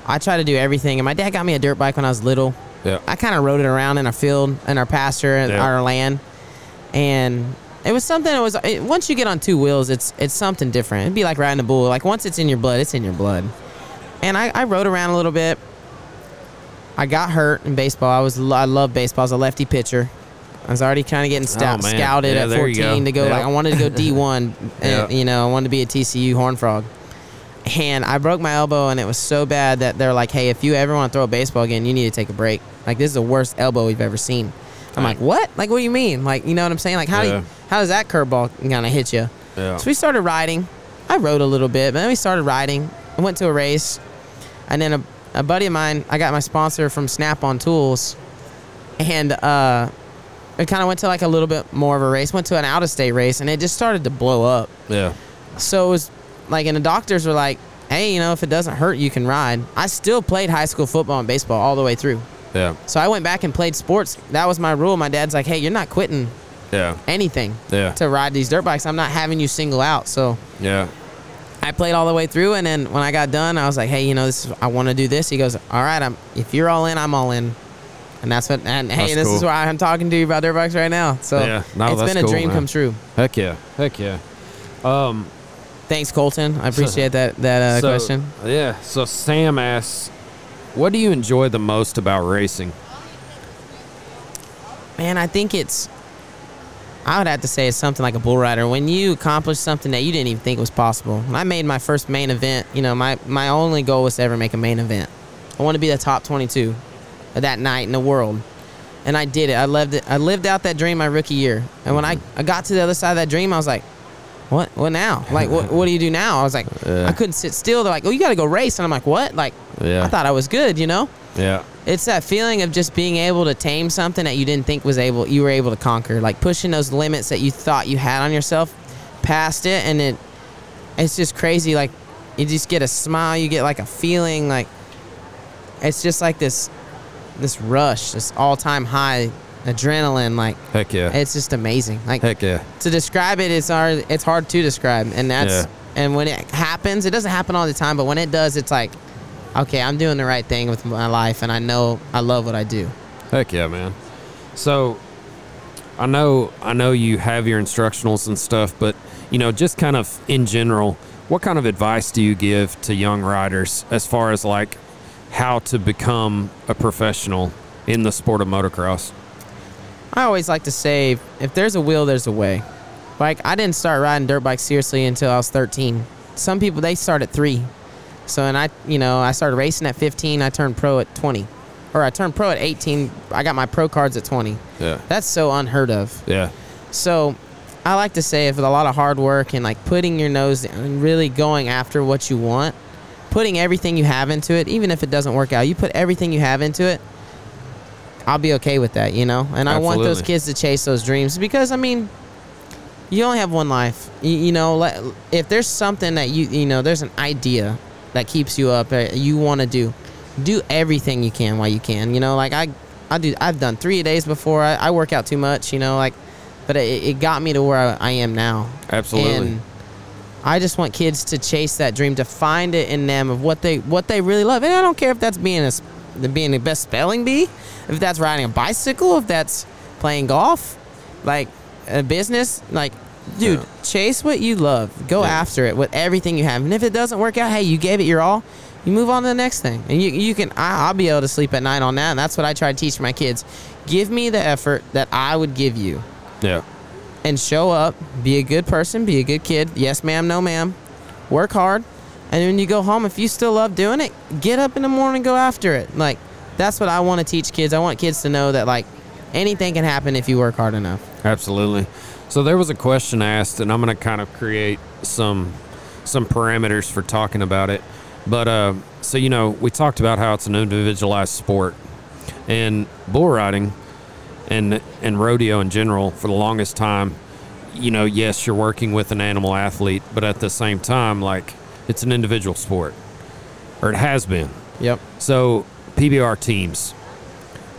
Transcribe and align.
I 0.08 0.18
tried 0.18 0.38
to 0.38 0.44
do 0.44 0.56
everything. 0.58 1.00
And 1.00 1.06
my 1.06 1.14
dad 1.14 1.30
got 1.32 1.46
me 1.46 1.54
a 1.54 1.60
dirt 1.60 1.76
bike 1.76 1.96
when 1.96 2.06
I 2.06 2.10
was 2.10 2.24
little. 2.24 2.54
Yeah. 2.84 2.98
I 3.08 3.16
kind 3.16 3.36
of 3.36 3.44
rode 3.44 3.60
it 3.60 3.66
around 3.68 4.00
in 4.00 4.08
our 4.08 4.12
field, 4.12 4.56
in 4.68 4.78
our 4.80 4.86
pasture, 4.88 5.38
in 5.38 5.52
Yeah. 5.52 5.64
our 5.64 5.82
land. 5.84 6.20
And 6.94 7.56
it 7.86 7.92
was 7.92 8.04
something 8.04 8.32
that 8.32 8.40
was, 8.40 8.56
it, 8.64 8.82
once 8.84 9.10
you 9.10 9.16
get 9.16 9.28
on 9.28 9.40
two 9.40 9.58
wheels, 9.58 9.90
it's 9.90 10.14
it's 10.18 10.34
something 10.34 10.72
different. 10.72 11.04
It'd 11.04 11.16
be 11.16 11.24
like 11.24 11.38
riding 11.38 11.60
a 11.60 11.64
bull. 11.64 11.88
Like 11.90 12.06
once 12.06 12.26
it's 12.26 12.40
in 12.40 12.48
your 12.50 12.58
blood, 12.60 12.80
it's 12.80 12.94
in 12.94 13.04
your 13.04 13.14
blood. 13.14 13.44
And 14.22 14.38
I, 14.38 14.50
I 14.54 14.64
rode 14.66 14.88
around 14.88 15.10
a 15.10 15.16
little 15.16 15.32
bit. 15.32 15.58
I 16.96 17.08
got 17.08 17.32
hurt 17.32 17.66
in 17.66 17.76
baseball. 17.76 18.10
I 18.10 18.20
was 18.22 18.40
I 18.40 18.66
love 18.66 18.94
baseball. 18.94 19.24
I 19.24 19.26
was 19.26 19.32
a 19.32 19.38
lefty 19.38 19.66
pitcher. 19.66 20.10
I 20.68 20.72
was 20.72 20.82
already 20.82 21.04
kind 21.04 21.26
of 21.26 21.30
getting 21.30 21.48
stout, 21.48 21.84
Oh, 21.84 21.88
scouted 21.88 22.36
Yeah, 22.36 22.44
at 22.44 22.50
14 22.58 22.76
go. 22.76 23.04
to 23.06 23.12
go. 23.12 23.26
Yeah. 23.26 23.32
Like 23.32 23.44
I 23.44 23.48
wanted 23.48 23.78
to 23.78 23.90
go 23.90 23.90
D1. 24.02 24.54
Yeah. 24.82 25.04
and, 25.06 25.12
you 25.14 25.26
know, 25.26 25.48
I 25.50 25.52
wanted 25.52 25.66
to 25.66 25.70
be 25.72 25.82
a 25.82 25.86
TCU 25.86 26.36
Horn 26.36 26.56
Frog. 26.56 26.86
And 27.78 28.06
I 28.06 28.18
broke 28.18 28.40
my 28.42 28.54
elbow, 28.56 28.90
and 28.90 29.00
it 29.00 29.06
was 29.06 29.18
so 29.18 29.46
bad 29.46 29.80
that 29.80 29.98
they're 29.98 30.14
like, 30.14 30.32
"Hey, 30.32 30.50
if 30.50 30.66
you 30.66 30.74
ever 30.74 30.94
want 30.94 31.14
to 31.14 31.18
throw 31.18 31.24
a 31.24 31.28
baseball 31.28 31.64
again, 31.64 31.86
you 31.86 31.94
need 31.94 32.04
to 32.04 32.12
take 32.12 32.28
a 32.30 32.34
break. 32.34 32.62
Like 32.86 32.98
this 32.98 33.08
is 33.12 33.14
the 33.14 33.22
worst 33.22 33.56
elbow 33.58 33.88
we've 33.88 34.02
ever 34.02 34.18
seen." 34.18 34.52
I'm 34.96 35.04
like, 35.04 35.18
"What? 35.20 35.50
Like, 35.58 35.70
what 35.70 35.78
do 35.78 35.84
you 35.84 35.92
mean? 35.92 36.24
Like, 36.24 36.46
you 36.46 36.54
know 36.54 36.64
what 36.64 36.72
I'm 36.72 36.78
saying? 36.78 36.98
Like, 36.98 37.10
how 37.10 37.22
do 37.24 37.28
Yeah. 37.28 37.40
you, 37.40 37.46
how 37.70 37.80
does 37.80 37.90
that 37.90 38.08
curveball 38.08 38.50
kind 38.70 38.86
of 38.86 38.92
hit 38.92 39.12
you?" 39.14 39.30
Yeah. 39.58 39.78
So 39.78 39.86
we 39.88 39.94
started 39.94 40.22
riding. 40.22 40.68
I 41.10 41.18
rode 41.18 41.42
a 41.42 41.46
little 41.46 41.68
bit, 41.68 41.94
but 41.94 42.00
then 42.00 42.10
we 42.10 42.16
started 42.16 42.44
riding. 42.44 42.90
I 43.18 43.22
went 43.22 43.38
to 43.38 43.48
a 43.48 43.54
race, 43.54 44.00
and 44.70 44.82
then 44.82 44.94
a, 44.94 45.04
a 45.40 45.44
buddy 45.44 45.66
of 45.66 45.74
mine, 45.74 46.06
I 46.10 46.18
got 46.18 46.32
my 46.34 46.40
sponsor 46.40 46.90
from 46.90 47.08
Snap 47.08 47.44
on 47.44 47.60
Tools, 47.60 48.16
and 49.00 49.32
uh, 49.32 49.90
it 50.58 50.68
kind 50.68 50.82
of 50.82 50.88
went 50.88 51.00
to 51.00 51.08
like 51.08 51.22
a 51.24 51.28
little 51.28 51.48
bit 51.48 51.72
more 51.74 51.96
of 51.96 52.02
a 52.02 52.10
race. 52.10 52.32
Went 52.34 52.46
to 52.48 52.58
an 52.58 52.66
out 52.66 52.84
of 52.84 52.90
state 52.90 53.12
race, 53.12 53.42
and 53.42 53.50
it 53.50 53.60
just 53.60 53.76
started 53.76 54.04
to 54.06 54.10
blow 54.10 54.44
up. 54.44 54.70
Yeah. 54.90 55.14
So 55.58 55.88
it 55.88 55.90
was 55.92 56.12
like, 56.50 56.66
and 56.68 56.76
the 56.76 56.82
doctors 56.82 57.26
were 57.28 57.34
like, 57.34 57.58
"Hey, 57.90 58.14
you 58.14 58.20
know, 58.20 58.32
if 58.34 58.44
it 58.44 58.50
doesn't 58.50 58.76
hurt, 58.76 58.98
you 58.98 59.10
can 59.10 59.28
ride." 59.28 59.62
I 59.76 59.88
still 59.88 60.22
played 60.22 60.50
high 60.50 60.66
school 60.66 60.88
football 60.88 61.20
and 61.20 61.28
baseball 61.28 61.60
all 61.62 61.76
the 61.76 61.84
way 61.84 61.96
through. 61.96 62.22
Yeah. 62.54 62.76
So 62.86 63.00
I 63.00 63.08
went 63.08 63.24
back 63.24 63.44
and 63.44 63.54
played 63.54 63.76
sports. 63.76 64.18
That 64.32 64.48
was 64.48 64.60
my 64.60 64.72
rule. 64.74 64.96
My 64.98 65.10
dad's 65.10 65.34
like, 65.34 65.46
"Hey, 65.48 65.58
you're 65.58 65.72
not 65.72 65.90
quitting 65.90 66.28
Yeah. 66.72 66.96
anything 67.08 67.56
Yeah. 67.72 67.92
to 67.94 68.08
ride 68.10 68.34
these 68.34 68.50
dirt 68.50 68.64
bikes. 68.64 68.86
I'm 68.86 68.96
not 68.96 69.12
having 69.12 69.40
you 69.40 69.48
single 69.48 69.82
out." 69.82 70.08
So 70.08 70.38
Yeah. 70.60 70.88
I 71.62 71.72
played 71.72 71.94
all 71.94 72.06
the 72.06 72.14
way 72.14 72.28
through, 72.28 72.56
and 72.56 72.68
then 72.68 72.92
when 72.92 73.02
I 73.04 73.12
got 73.12 73.32
done, 73.32 73.58
I 73.58 73.66
was 73.68 73.78
like, 73.78 73.90
"Hey, 73.90 74.04
you 74.06 74.14
know, 74.14 74.26
this 74.26 74.46
is, 74.46 74.52
I 74.62 74.68
want 74.68 74.90
to 74.90 74.94
do 74.94 75.08
this." 75.08 75.30
He 75.30 75.38
goes, 75.38 75.56
"All 75.56 75.82
right, 75.84 76.02
I'm 76.02 76.18
if 76.36 76.54
you're 76.54 76.70
all 76.70 76.86
in, 76.88 76.98
I'm 76.98 77.14
all 77.16 77.32
in." 77.32 77.56
And 78.22 78.32
that's 78.32 78.48
what. 78.50 78.62
And 78.66 78.92
hey, 78.92 79.14
That's 79.16 79.28
this 79.28 79.28
is 79.38 79.44
why 79.44 79.66
I'm 79.68 79.78
talking 79.78 80.10
to 80.10 80.16
you 80.16 80.26
about 80.26 80.44
dirt 80.44 80.54
bikes 80.54 80.76
right 80.76 80.90
now. 80.92 81.18
So 81.22 81.40
Yeah. 81.40 81.64
No, 81.76 81.88
it's 81.92 82.02
been 82.04 82.18
a 82.18 82.22
cool, 82.22 82.32
dream 82.32 82.48
man. 82.50 82.58
come 82.58 82.68
true. 82.68 82.94
Heck 83.18 83.36
yeah. 83.38 83.56
Heck 83.78 83.98
yeah. 84.00 84.18
Um, 84.86 85.26
Thanks, 85.90 86.12
Colton. 86.12 86.60
I 86.62 86.70
appreciate 86.70 87.12
that 87.20 87.36
that 87.38 87.62
uh, 87.62 87.82
so- 87.82 87.90
question. 87.90 88.24
Yeah. 88.46 88.76
So 88.82 89.06
Sam 89.06 89.60
asks, 89.60 90.10
"What 90.76 90.94
do 90.94 91.00
you 91.00 91.12
enjoy 91.12 91.50
the 91.50 91.60
most 91.60 91.98
about 91.98 92.22
racing?" 92.22 92.72
Man, 94.98 95.18
I 95.18 95.28
think 95.28 95.54
it's 95.54 95.90
I 97.06 97.18
would 97.18 97.28
have 97.28 97.42
to 97.42 97.48
say 97.48 97.68
it's 97.68 97.76
something 97.76 98.02
like 98.02 98.16
a 98.16 98.20
bull 98.20 98.38
rider. 98.38 98.68
When 98.68 98.88
you 98.88 99.12
accomplish 99.12 99.60
something 99.60 99.92
that 99.92 100.04
you 100.04 100.12
didn't 100.12 100.28
even 100.28 100.42
think 100.42 100.60
was 100.60 100.70
possible. 100.70 101.20
When 101.22 101.36
I 101.36 101.44
made 101.44 101.66
my 101.66 101.80
first 101.80 102.08
main 102.08 102.30
event, 102.30 102.66
you 102.74 102.82
know, 102.82 102.96
my, 102.96 103.20
my 103.28 103.50
only 103.50 103.84
goal 103.84 104.04
was 104.04 104.16
to 104.16 104.24
ever 104.24 104.38
make 104.38 104.54
a 104.54 104.58
main 104.58 104.80
event. 104.80 105.10
I 105.60 105.64
want 105.64 105.76
to 105.76 105.80
be 105.80 105.90
the 105.90 105.98
top 105.98 106.24
22 106.24 106.74
of 107.36 107.42
that 107.42 107.60
night 107.60 107.82
in 107.82 107.92
the 107.92 108.00
world. 108.00 108.42
And 109.06 109.18
I 109.18 109.26
did 109.26 109.50
it. 109.50 109.54
I 109.54 109.66
lived 109.66 109.96
it. 109.96 110.10
I 110.10 110.16
lived 110.16 110.46
out 110.46 110.64
that 110.64 110.78
dream 110.78 111.00
my 111.00 111.06
rookie 111.06 111.34
year. 111.34 111.64
And 111.86 111.94
when 111.94 112.06
I, 112.06 112.16
mm-hmm. 112.16 112.40
I 112.40 112.44
got 112.44 112.66
to 112.66 112.74
the 112.74 112.80
other 112.80 112.94
side 112.94 113.12
of 113.12 113.16
that 113.18 113.28
dream, 113.28 113.52
I 113.52 113.58
was 113.58 113.68
like, 113.68 113.84
what? 114.54 114.70
What 114.78 114.92
now? 114.92 115.26
Like, 115.32 115.50
what, 115.50 115.72
what 115.72 115.86
do 115.86 115.92
you 115.92 116.00
do 116.00 116.10
now? 116.12 116.40
I 116.40 116.44
was 116.44 116.54
like, 116.54 116.68
Yeah. 116.86 117.08
I 117.08 117.12
couldn't 117.12 117.34
sit 117.34 117.54
still. 117.54 117.84
They're 117.84 117.92
like, 117.92 118.06
oh, 118.06 118.10
you 118.10 118.20
got 118.20 118.30
to 118.30 118.36
go 118.36 118.46
race. 118.46 118.80
And 118.80 118.84
I'm 118.84 118.90
like, 118.92 119.06
what? 119.06 119.36
Like, 119.36 119.54
Yeah. 119.82 120.04
I 120.04 120.08
thought 120.08 120.26
I 120.26 120.32
was 120.32 120.48
good, 120.48 120.78
you 120.80 120.88
know? 120.88 121.10
Yeah. 121.36 121.64
It's 121.86 122.06
that 122.06 122.24
feeling 122.24 122.62
of 122.62 122.72
just 122.72 122.94
being 122.96 123.18
able 123.18 123.46
to 123.46 123.54
tame 123.54 123.90
something 123.90 124.24
that 124.26 124.38
you 124.38 124.46
didn't 124.46 124.66
think 124.66 124.86
was 124.86 124.98
able 124.98 125.28
you 125.28 125.42
were 125.42 125.50
able 125.50 125.72
to 125.72 125.76
conquer, 125.78 126.22
like 126.22 126.40
pushing 126.40 126.72
those 126.72 126.94
limits 126.94 127.30
that 127.30 127.40
you 127.42 127.52
thought 127.52 127.88
you 127.88 127.98
had 127.98 128.22
on 128.24 128.32
yourself, 128.32 128.74
past 129.22 129.66
it, 129.66 129.84
and 129.86 130.00
it 130.00 130.16
it's 130.98 131.18
just 131.18 131.36
crazy. 131.36 131.76
Like 131.76 131.92
you 132.38 132.46
just 132.46 132.70
get 132.70 132.82
a 132.84 132.88
smile, 132.88 133.36
you 133.36 133.50
get 133.50 133.64
like 133.64 133.80
a 133.80 133.86
feeling, 133.86 134.48
like 134.48 134.68
it's 135.82 136.02
just 136.02 136.22
like 136.22 136.38
this 136.38 136.70
this 137.40 137.60
rush, 137.60 138.12
this 138.12 138.32
all 138.38 138.56
time 138.56 138.86
high 138.86 139.30
adrenaline. 139.64 140.36
Like 140.36 140.58
Heck 140.72 140.94
yeah. 140.94 141.12
it's 141.12 141.34
just 141.34 141.54
amazing. 141.54 142.00
Like 142.06 142.22
Heck 142.22 142.42
yeah. 142.42 142.64
to 142.82 142.90
describe 142.90 143.40
it, 143.40 143.52
it's 143.52 143.70
hard. 143.70 144.06
It's 144.10 144.24
hard 144.24 144.50
to 144.50 144.62
describe, 144.62 145.12
and 145.16 145.30
that's 145.30 145.64
Yeah. 145.66 145.68
and 145.96 146.16
when 146.16 146.28
it 146.28 146.50
happens, 146.52 147.06
it 147.06 147.12
doesn't 147.12 147.32
happen 147.32 147.56
all 147.56 147.68
the 147.68 147.74
time, 147.74 147.98
but 147.98 148.06
when 148.06 148.18
it 148.18 148.32
does, 148.32 148.58
it's 148.58 148.72
like, 148.72 148.92
okay, 149.56 149.82
I'm 149.82 149.98
doing 149.98 150.18
the 150.18 150.26
right 150.26 150.46
thing 150.46 150.70
with 150.70 150.86
my 150.86 151.08
life, 151.08 151.42
and 151.44 151.52
I 151.52 151.60
know 151.60 152.00
I 152.14 152.20
love 152.22 152.46
what 152.46 152.56
I 152.56 152.64
do. 152.64 152.90
Heck 153.32 153.52
yeah, 153.54 153.68
man. 153.68 153.94
So 154.56 154.98
I 155.98 156.06
know 156.06 156.52
I 156.62 156.74
know 156.74 156.92
you 156.92 157.18
have 157.18 157.48
your 157.48 157.62
instructionals 157.62 158.28
and 158.28 158.38
stuff, 158.38 158.74
but 158.80 158.96
you 159.32 159.40
know, 159.40 159.52
just 159.52 159.78
kind 159.78 159.96
of 159.96 160.20
in 160.28 160.46
general, 160.46 160.94
what 161.30 161.42
kind 161.42 161.58
of 161.58 161.66
advice 161.66 162.12
do 162.12 162.22
you 162.22 162.36
give 162.36 162.80
to 162.82 162.94
young 162.94 163.22
riders 163.22 163.86
as 163.90 164.06
far 164.06 164.32
as 164.32 164.44
like 164.46 164.78
how 165.32 165.58
to 165.60 165.80
become 165.80 166.52
a 166.68 166.76
professional 166.76 167.52
in 167.88 168.04
the 168.04 168.12
sport 168.12 168.42
of 168.42 168.48
motocross? 168.48 169.12
I 170.14 170.24
always 170.24 170.48
like 170.48 170.64
to 170.64 170.72
say, 170.72 171.18
if 171.40 171.54
there's 171.54 171.76
a 171.76 171.82
will, 171.82 172.06
there's 172.06 172.28
a 172.28 172.32
way. 172.32 172.62
Like 173.20 173.46
I 173.46 173.56
didn't 173.56 173.76
start 173.76 174.02
riding 174.02 174.28
dirt 174.28 174.42
bikes 174.42 174.62
seriously 174.62 175.06
until 175.06 175.32
I 175.32 175.38
was 175.38 175.50
13. 175.50 176.06
Some 176.36 176.60
people 176.60 176.82
they 176.82 176.96
start 176.96 177.22
at 177.22 177.30
three. 177.30 177.64
So 178.26 178.44
and 178.44 178.58
I, 178.58 178.70
you 178.88 179.00
know, 179.00 179.20
I 179.20 179.32
started 179.32 179.56
racing 179.56 179.88
at 179.88 179.96
15. 179.96 180.42
I 180.42 180.50
turned 180.50 180.78
pro 180.78 181.00
at 181.00 181.14
20, 181.16 181.48
or 181.94 182.04
I 182.04 182.10
turned 182.10 182.36
pro 182.36 182.52
at 182.52 182.58
18. 182.58 183.12
I 183.32 183.44
got 183.44 183.56
my 183.56 183.66
pro 183.66 183.90
cards 183.90 184.18
at 184.18 184.26
20. 184.26 184.58
Yeah. 184.80 185.00
That's 185.10 185.28
so 185.28 185.52
unheard 185.52 185.90
of. 185.92 186.24
Yeah. 186.28 186.50
So 186.92 187.36
I 187.86 187.96
like 187.96 188.14
to 188.14 188.22
say 188.22 188.48
if 188.48 188.56
with 188.56 188.66
a 188.66 188.70
lot 188.70 188.86
of 188.86 188.96
hard 188.96 189.20
work 189.20 189.54
and 189.54 189.64
like 189.64 189.84
putting 189.86 190.20
your 190.20 190.30
nose 190.30 190.64
and 190.64 191.02
really 191.02 191.28
going 191.30 191.68
after 191.68 192.04
what 192.04 192.30
you 192.30 192.38
want, 192.38 192.76
putting 193.30 193.60
everything 193.60 193.98
you 193.98 194.06
have 194.06 194.30
into 194.30 194.54
it, 194.54 194.68
even 194.68 194.90
if 194.90 195.04
it 195.04 195.10
doesn't 195.10 195.34
work 195.34 195.52
out, 195.52 195.62
you 195.62 195.76
put 195.76 195.92
everything 195.92 196.32
you 196.32 196.40
have 196.40 196.62
into 196.62 196.84
it, 196.84 197.02
I'll 198.26 198.38
be 198.38 198.54
okay 198.54 198.80
with 198.80 198.94
that, 198.94 199.14
you 199.14 199.26
know? 199.26 199.48
And 199.54 199.68
I 199.68 199.80
want 199.80 200.02
those 200.02 200.22
kids 200.22 200.46
to 200.46 200.54
chase 200.54 200.86
those 200.86 201.04
dreams 201.04 201.38
because 201.38 201.72
I 201.72 201.76
mean, 201.76 202.10
you 203.10 203.24
only 203.24 203.40
have 203.40 203.52
one 203.52 203.70
life. 203.70 204.10
You, 204.22 204.32
you 204.32 204.52
know, 204.52 205.14
if 205.32 205.50
there's 205.50 205.68
something 205.68 206.16
that 206.16 206.30
you 206.30 206.48
you 206.48 206.66
know, 206.66 206.82
there's 206.82 207.02
an 207.02 207.12
idea 207.18 207.78
that 208.14 208.28
keeps 208.28 208.58
you 208.58 208.70
up, 208.70 208.92
uh, 208.92 209.10
you 209.14 209.38
want 209.38 209.62
to 209.62 209.68
do, 209.68 209.94
do 210.42 210.62
everything 210.70 211.24
you 211.24 211.32
can 211.32 211.58
while 211.58 211.68
you 211.68 211.80
can. 211.80 212.14
You 212.14 212.20
know, 212.20 212.36
like 212.36 212.54
I, 212.54 212.70
I 213.10 213.18
do. 213.18 213.36
I've 213.40 213.60
done 213.60 213.76
three 213.76 214.02
days 214.04 214.26
before. 214.26 214.64
I, 214.64 214.76
I 214.76 214.92
work 214.92 215.14
out 215.14 215.26
too 215.26 215.38
much. 215.38 215.74
You 215.74 215.80
know, 215.80 215.98
like, 215.98 216.14
but 216.66 216.76
it, 216.76 217.04
it 217.04 217.20
got 217.20 217.42
me 217.42 217.54
to 217.54 217.62
where 217.62 217.78
I, 217.78 217.98
I 218.00 218.12
am 218.12 218.34
now. 218.34 218.70
Absolutely. 218.90 219.48
And 219.48 219.62
I 220.44 220.60
just 220.60 220.78
want 220.78 220.94
kids 220.94 221.24
to 221.26 221.38
chase 221.38 221.78
that 221.78 221.96
dream, 221.96 222.16
to 222.16 222.26
find 222.26 222.76
it 222.76 222.90
in 222.90 223.08
them 223.08 223.30
of 223.30 223.42
what 223.42 223.62
they 223.62 223.78
what 223.80 224.08
they 224.08 224.22
really 224.22 224.44
love. 224.44 224.64
And 224.64 224.74
I 224.74 224.82
don't 224.82 224.98
care 224.98 225.12
if 225.12 225.20
that's 225.20 225.38
being 225.38 225.64
a, 225.64 226.28
being 226.28 226.52
the 226.52 226.58
best 226.58 226.84
spelling 226.84 227.24
bee, 227.24 227.48
if 227.90 228.00
that's 228.00 228.20
riding 228.20 228.46
a 228.46 228.50
bicycle, 228.50 229.18
if 229.18 229.28
that's 229.28 229.66
playing 230.00 230.28
golf, 230.28 230.78
like 231.24 231.48
a 231.90 232.04
business, 232.04 232.62
like 232.72 232.94
dude, 233.40 233.60
Yeah. 233.60 233.66
chase 233.84 234.24
what 234.24 234.40
you 234.40 234.56
love. 234.56 234.90
Go 235.08 235.22
Yeah. 235.24 235.30
after 235.30 235.66
it 235.66 235.78
with 235.78 235.90
everything 235.94 236.38
you 236.38 236.44
have. 236.44 236.62
And 236.64 236.74
if 236.74 236.84
it 236.84 236.94
doesn't 236.94 237.18
work 237.20 237.38
out, 237.38 237.52
hey, 237.52 237.62
you 237.64 237.78
gave 237.78 238.00
it 238.00 238.04
your 238.04 238.22
all. 238.22 238.44
You 238.86 238.92
move 238.92 239.10
on 239.10 239.22
to 239.24 239.30
the 239.30 239.34
next 239.34 239.62
thing, 239.62 239.82
and 239.88 240.02
you 240.02 240.10
you 240.12 240.36
can. 240.36 240.52
I, 240.58 240.88
I'll 240.88 240.94
be 240.94 241.08
able 241.08 241.22
to 241.22 241.28
sleep 241.30 241.54
at 241.54 241.64
night 241.64 241.82
on 241.82 241.96
that. 241.96 242.10
And 242.12 242.20
that's 242.20 242.36
what 242.38 242.46
I 242.46 242.54
try 242.54 242.74
to 242.74 242.78
teach 242.78 243.00
my 243.00 243.14
kids. 243.14 243.46
Give 243.88 244.10
me 244.10 244.30
the 244.30 244.40
effort 244.40 244.84
that 244.92 245.08
I 245.12 245.38
would 245.38 245.54
give 245.56 245.78
you 245.78 246.04
Yeah. 246.42 246.62
and 247.24 247.40
show 247.40 247.72
up, 247.72 247.96
be 248.24 248.38
a 248.38 248.44
good 248.44 248.66
person, 248.68 249.06
be 249.06 249.20
a 249.20 249.24
good 249.24 249.44
kid. 249.44 249.70
Yes, 249.76 250.04
ma'am, 250.04 250.28
no, 250.28 250.42
ma'am. 250.42 250.76
Work 251.30 251.54
hard. 251.54 251.86
And 252.32 252.44
when 252.46 252.60
you 252.60 252.66
go 252.66 252.82
home, 252.82 253.06
if 253.06 253.18
you 253.18 253.30
still 253.30 253.54
love 253.54 253.74
doing 253.76 254.02
it, 254.02 254.12
get 254.42 254.60
up 254.60 254.76
in 254.76 254.82
the 254.82 254.90
morning 254.90 255.18
and 255.18 255.24
go 255.26 255.36
after 255.38 255.74
it. 255.76 255.96
Like, 255.98 256.18
that's 256.58 256.80
what 256.80 256.90
I 256.90 257.00
want 257.02 257.20
to 257.20 257.26
teach 257.26 257.52
kids. 257.52 257.74
I 257.74 257.80
want 257.80 258.00
kids 258.00 258.22
to 258.24 258.30
know 258.30 258.52
that, 258.52 258.68
like, 258.68 258.86
anything 259.34 259.74
can 259.74 259.84
happen 259.84 260.16
if 260.16 260.30
you 260.30 260.38
work 260.38 260.56
hard 260.56 260.74
enough. 260.74 261.26
Absolutely. 261.26 261.88
So 262.30 262.44
there 262.44 262.58
was 262.58 262.70
a 262.70 262.76
question 262.76 263.22
asked, 263.22 263.60
and 263.60 263.72
I'm 263.72 263.82
going 263.82 263.96
to 263.96 264.02
kind 264.02 264.22
of 264.22 264.32
create 264.34 264.80
some 265.02 265.54
some 266.04 266.26
parameters 266.26 266.92
for 266.92 267.02
talking 267.02 267.42
about 267.42 267.70
it. 267.70 267.82
But 268.26 268.48
uh, 268.48 268.74
so 269.02 269.18
you 269.18 269.30
know, 269.30 269.52
we 269.52 269.70
talked 269.70 270.00
about 270.00 270.20
how 270.20 270.34
it's 270.34 270.48
an 270.48 270.56
individualized 270.56 271.34
sport, 271.34 271.76
and 272.48 272.88
bull 273.08 273.30
riding, 273.30 273.74
and 274.48 274.82
and 275.02 275.20
rodeo 275.20 275.60
in 275.60 275.70
general 275.70 276.12
for 276.12 276.28
the 276.28 276.34
longest 276.34 276.76
time. 276.76 277.16
You 277.74 277.92
know, 277.92 278.06
yes, 278.06 278.46
you're 278.46 278.56
working 278.56 278.94
with 278.94 279.12
an 279.12 279.22
animal 279.22 279.56
athlete, 279.56 280.04
but 280.14 280.24
at 280.24 280.40
the 280.40 280.50
same 280.50 280.80
time, 280.80 281.22
like 281.22 281.54
it's 281.88 282.04
an 282.04 282.12
individual 282.12 282.56
sport, 282.56 282.94
or 283.82 283.92
it 283.92 283.98
has 283.98 284.26
been. 284.26 284.50
Yep. 284.80 285.00
So 285.20 285.66
PBR 285.96 286.40
teams, 286.40 286.94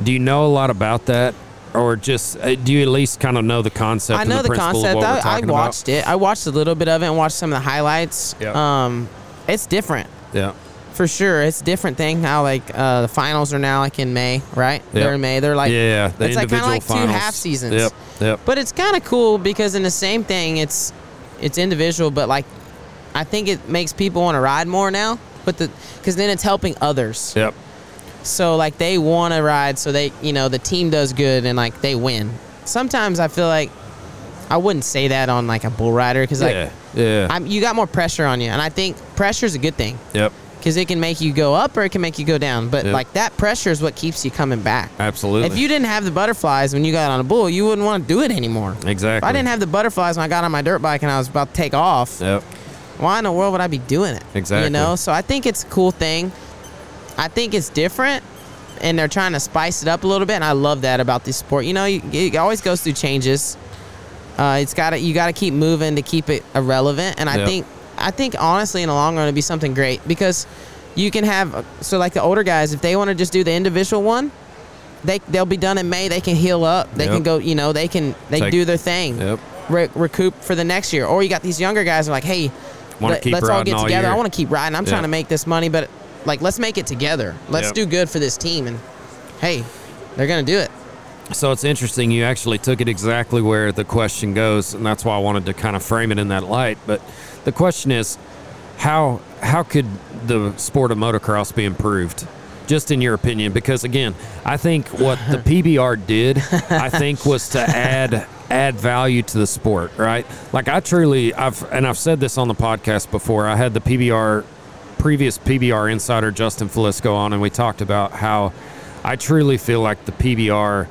do 0.03 0.13
you 0.13 0.19
know 0.19 0.47
a 0.47 0.49
lot 0.49 0.71
about 0.71 1.07
that, 1.07 1.35
or 1.73 1.97
just 1.97 2.37
uh, 2.39 2.55
do 2.55 2.73
you 2.73 2.83
at 2.83 2.89
least 2.89 3.21
kind 3.21 3.37
of 3.39 3.45
know 3.45 3.63
the 3.63 3.71
concept? 3.71 4.19
I 4.19 4.23
and 4.23 4.31
know 4.31 4.43
the, 4.43 4.49
principle 4.49 4.83
concept. 4.83 4.97
Of 4.97 5.03
what 5.03 5.25
we're 5.25 5.31
I, 5.31 5.39
I 5.39 5.47
watched 5.47 5.89
it. 5.89 6.07
I 6.07 6.17
watched 6.17 6.47
a 6.47 6.51
little 6.51 6.75
bit 6.75 6.89
of 6.89 7.03
it 7.03 7.07
and 7.07 7.17
watched 7.17 7.37
some 7.37 7.53
of 7.53 7.57
the 7.57 7.69
highlights. 7.69 8.35
Yep. 8.41 8.55
Um, 8.55 9.09
it's 9.47 9.67
different. 9.67 10.09
Yeah, 10.33 10.53
For 10.95 11.07
sure. 11.07 11.43
It's 11.43 11.61
a 11.61 11.65
different 11.65 11.97
thing 11.97 12.21
how, 12.21 12.43
like, 12.43 12.63
uh, 12.75 13.03
the 13.03 13.09
finals 13.09 13.55
are 13.55 13.59
now, 13.61 13.81
like, 13.81 14.01
in 14.01 14.13
May, 14.15 14.43
right? 14.57 14.83
They're 14.93 15.15
in 15.15 15.21
May. 15.21 15.39
They're 15.39 15.55
like, 15.55 15.71
yeah. 15.71 16.09
The 16.09 16.27
it's 16.27 16.35
like 16.37 16.49
kind 16.49 16.63
of 16.63 16.69
like 16.69 16.85
two 16.85 16.95
half 16.95 17.35
seasons. 17.35 17.75
Yep, 17.75 17.93
yep. 18.21 18.41
But 18.45 18.59
it's 18.59 18.73
kind 18.73 18.97
of 18.97 19.05
cool 19.05 19.39
because 19.39 19.77
in 19.77 19.85
the 19.85 19.93
same 19.93 20.25
thing, 20.25 20.57
it's 20.57 20.93
it's 21.41 21.59
individual, 21.59 22.11
but 22.11 22.29
like 22.29 22.47
I 23.15 23.23
think 23.23 23.49
it 23.49 23.69
makes 23.69 23.93
people 23.93 24.23
want 24.23 24.35
to 24.35 24.41
ride 24.41 24.67
more 24.67 24.91
now. 24.91 25.19
But 25.45 25.59
the 25.59 25.71
because 25.99 26.17
then 26.17 26.31
it's 26.31 26.43
helping 26.43 26.75
others. 26.81 27.33
Yep. 27.37 27.55
So 28.25 28.57
like 28.57 28.79
they 28.79 28.99
want 28.99 29.35
to 29.35 29.43
ride, 29.43 29.79
so 29.79 29.93
they 29.93 30.13
you 30.23 30.33
know 30.33 30.49
the 30.49 30.59
team 30.59 30.91
does 30.91 31.13
good 31.13 31.45
and 31.45 31.57
like 31.57 31.81
they 31.81 31.95
win. 31.95 32.31
Sometimes 32.65 33.21
I 33.21 33.29
feel 33.29 33.47
like 33.47 33.71
I 34.51 34.57
wouldn't 34.57 34.85
say 34.85 35.09
that 35.09 35.29
on 35.29 35.47
like 35.47 35.65
a 35.65 35.71
bull 35.71 35.93
rider 35.93 36.23
because 36.23 36.41
like 36.43 36.55
yeah. 36.55 36.71
Yeah. 36.95 37.27
I'm, 37.31 37.47
you 37.47 37.61
got 37.61 37.77
more 37.77 37.87
pressure 37.87 38.25
on 38.25 38.41
you, 38.41 38.49
and 38.51 38.61
I 38.63 38.69
think 38.69 38.97
pressure 39.17 39.47
is 39.47 39.55
a 39.55 39.59
good 39.59 39.75
thing 39.75 39.99
yep. 40.15 40.33
because 40.59 40.77
it 40.77 40.87
can 40.89 41.01
make 41.01 41.21
you 41.21 41.33
go 41.33 41.55
up 41.55 41.77
or 41.77 41.83
it 41.83 41.91
can 41.91 42.01
make 42.01 42.19
you 42.19 42.25
go 42.25 42.39
down. 42.39 42.69
But 42.71 42.85
Yep. 42.85 42.95
like 42.95 43.13
that 43.15 43.37
pressure 43.37 43.71
is 43.71 43.83
what 43.83 43.97
keeps 43.97 44.25
you 44.25 44.31
coming 44.31 44.61
back. 44.61 44.91
Absolutely. 44.99 45.49
If 45.49 45.59
you 45.59 45.67
didn't 45.69 45.87
have 45.89 46.05
the 46.05 46.11
butterflies 46.13 46.73
when 46.73 46.85
you 46.85 46.93
got 46.93 47.11
on 47.11 47.21
a 47.21 47.25
bull, 47.25 47.51
you 47.51 47.65
wouldn't 47.67 47.85
want 47.85 48.05
to 48.05 48.09
do 48.09 48.21
it 48.23 48.31
anymore. 48.31 48.77
exactly. 48.87 49.17
If 49.19 49.25
I 49.25 49.33
didn't 49.33 49.49
have 49.49 49.61
the 49.61 49.67
butterflies 49.67 50.17
when 50.17 50.25
I 50.25 50.29
got 50.29 50.45
on 50.45 50.53
my 50.53 50.63
dirt 50.63 50.81
bike 50.81 51.03
and 51.03 51.11
I 51.11 51.19
was 51.19 51.29
about 51.29 51.49
to 51.49 51.55
take 51.55 51.75
off, 51.75 52.21
Yep. 52.21 52.43
why 52.99 53.19
in 53.19 53.25
the 53.25 53.33
world 53.33 53.53
would 53.53 53.61
I 53.61 53.67
be 53.67 53.79
doing 53.79 54.15
it? 54.15 54.23
Exactly. 54.35 54.65
You 54.65 54.71
know, 54.71 54.95
so 54.97 55.11
I 55.13 55.21
think 55.21 55.47
it's 55.47 55.65
a 55.65 55.67
cool 55.67 55.91
thing. 55.91 56.31
I 57.17 57.29
think 57.29 57.55
it's 57.55 57.69
different, 57.69 58.25
and 58.81 58.99
they're 58.99 59.09
trying 59.09 59.33
to 59.33 59.41
spice 59.41 59.83
it 59.83 59.89
up 59.89 60.05
a 60.05 60.07
little 60.07 60.27
bit, 60.27 60.35
and 60.35 60.45
I 60.45 60.53
love 60.53 60.83
that 60.83 61.01
about 61.01 61.25
this 61.25 61.37
sport. 61.37 61.65
You 61.65 61.73
know, 61.73 61.85
you, 61.85 62.03
it 62.13 62.37
always 62.37 62.61
goes 62.61 62.81
through 62.83 62.95
changes. 62.95 63.57
Uh, 64.37 64.59
it's 64.61 64.75
got 64.75 64.91
to 64.91 64.99
you 64.99 65.15
got 65.15 65.27
to 65.27 65.33
keep 65.33 65.55
moving 65.55 65.95
to 65.97 66.03
keep 66.03 66.29
it 66.29 66.45
irrelevant, 66.55 67.21
and 67.21 67.29
I 67.31 67.37
Yep. 67.39 67.49
think 67.49 67.67
I 67.97 68.11
think 68.11 68.35
honestly 68.39 68.83
in 68.83 68.89
the 68.89 68.95
long 68.95 69.15
run 69.15 69.25
it'd 69.27 69.35
be 69.37 69.41
something 69.41 69.75
great 69.75 70.07
because 70.09 70.47
you 70.97 71.11
can 71.13 71.23
have 71.25 71.65
so 71.81 71.99
like 71.99 72.15
the 72.15 72.23
older 72.23 72.43
guys 72.43 72.73
if 72.73 72.81
they 72.81 72.97
want 72.97 73.09
to 73.09 73.15
just 73.15 73.33
do 73.33 73.45
the 73.45 73.53
individual 73.53 74.03
one. 74.03 74.33
They, 75.05 75.19
they'll 75.29 75.45
be 75.45 75.59
done 75.59 75.77
in 75.77 75.91
May. 75.91 76.09
They 76.09 76.23
can 76.23 76.35
heal 76.35 76.65
up. 76.65 76.91
They 76.95 77.07
can 77.07 77.23
go. 77.23 77.37
You 77.37 77.55
know, 77.55 77.75
they 77.75 77.89
can 77.89 78.15
they 78.31 78.41
Take- 78.41 78.53
do 78.53 78.65
their 78.65 78.79
thing 78.79 79.19
Yep. 79.19 79.41
re- 79.69 79.89
recoup 79.95 80.35
for 80.43 80.55
the 80.55 80.65
next 80.65 80.95
year. 80.95 81.05
Or 81.05 81.23
you 81.23 81.29
got 81.29 81.43
these 81.43 81.61
younger 81.61 81.85
guys 81.85 82.07
who 82.07 82.13
are 82.13 82.17
like, 82.17 82.25
hey, 82.25 82.51
let, 83.03 83.25
us 83.27 83.49
all 83.51 83.63
get 83.65 83.79
together. 83.79 84.09
I 84.09 84.15
want 84.15 84.33
to 84.33 84.37
keep 84.37 84.51
riding. 84.51 84.75
I'm 84.75 84.85
Yeah. 84.85 84.91
trying 84.91 85.03
to 85.03 85.09
make 85.09 85.29
this 85.29 85.47
money, 85.47 85.69
but 85.69 85.91
like, 86.25 86.41
let's 86.43 86.59
make 86.59 86.79
it 86.79 86.87
together. 86.87 87.35
Let's 87.49 87.69
Yep. 87.69 87.75
do 87.75 87.87
good 87.87 88.11
for 88.11 88.19
this 88.19 88.37
team. 88.37 88.67
And 88.67 88.79
hey, 89.41 89.65
they're 90.17 90.27
gonna 90.27 90.43
do 90.43 90.59
it. 90.59 90.71
So 91.33 91.53
it's 91.53 91.65
interesting. 91.65 92.11
You 92.11 92.25
actually 92.25 92.59
took 92.59 92.81
it 92.83 92.89
exactly 92.89 93.41
where 93.41 93.73
the 93.73 93.85
question 93.85 94.35
goes, 94.35 94.75
and 94.75 94.85
that's 94.85 95.05
why 95.05 95.15
I 95.17 95.19
wanted 95.19 95.47
to 95.47 95.55
kind 95.55 95.75
of 95.75 95.83
frame 95.83 96.13
it 96.13 96.19
in 96.19 96.29
that 96.29 96.45
light. 96.45 96.77
But 96.87 97.01
the 97.45 97.53
question 97.53 97.91
is, 97.93 98.19
how 98.77 99.21
how 99.41 99.63
could 99.63 99.87
the 100.27 100.53
sport 100.57 100.91
of 100.91 100.99
motocross 100.99 101.55
be 101.55 101.65
improved? 101.65 102.27
Just 102.67 102.91
in 102.91 103.03
your 103.03 103.13
opinion, 103.15 103.53
because 103.53 103.85
again, 103.85 104.15
I 104.45 104.57
think 104.57 104.89
what 104.89 105.19
the 105.31 105.37
PBR 105.63 106.07
did, 106.07 106.39
I 106.71 106.89
think 106.89 107.25
was 107.27 107.49
to 107.51 107.61
add 107.61 108.27
add 108.51 108.75
value 108.77 109.23
to 109.23 109.39
the 109.39 109.47
sport, 109.47 109.93
right? 109.97 110.27
Like 110.53 110.69
I 110.69 110.81
truly, 110.81 111.33
I've 111.35 111.63
and 111.73 111.87
I've 111.87 111.99
said 111.99 112.21
this 112.21 112.37
on 112.39 112.49
the 112.49 112.55
podcast 112.55 113.11
before. 113.11 113.47
I 113.47 113.57
had 113.57 113.73
the 113.75 113.81
PBR 113.81 114.45
previous 115.05 115.37
PBR 115.37 115.93
insider 115.93 116.31
Justin 116.31 116.67
Felisko 116.67 117.15
on, 117.15 117.35
and 117.35 117.43
we 117.43 117.51
talked 117.51 117.83
about 117.83 118.13
how 118.13 118.55
I 119.05 119.17
truly 119.17 119.59
feel 119.59 119.83
like 119.83 120.03
the 120.07 120.13
PBR 120.13 120.89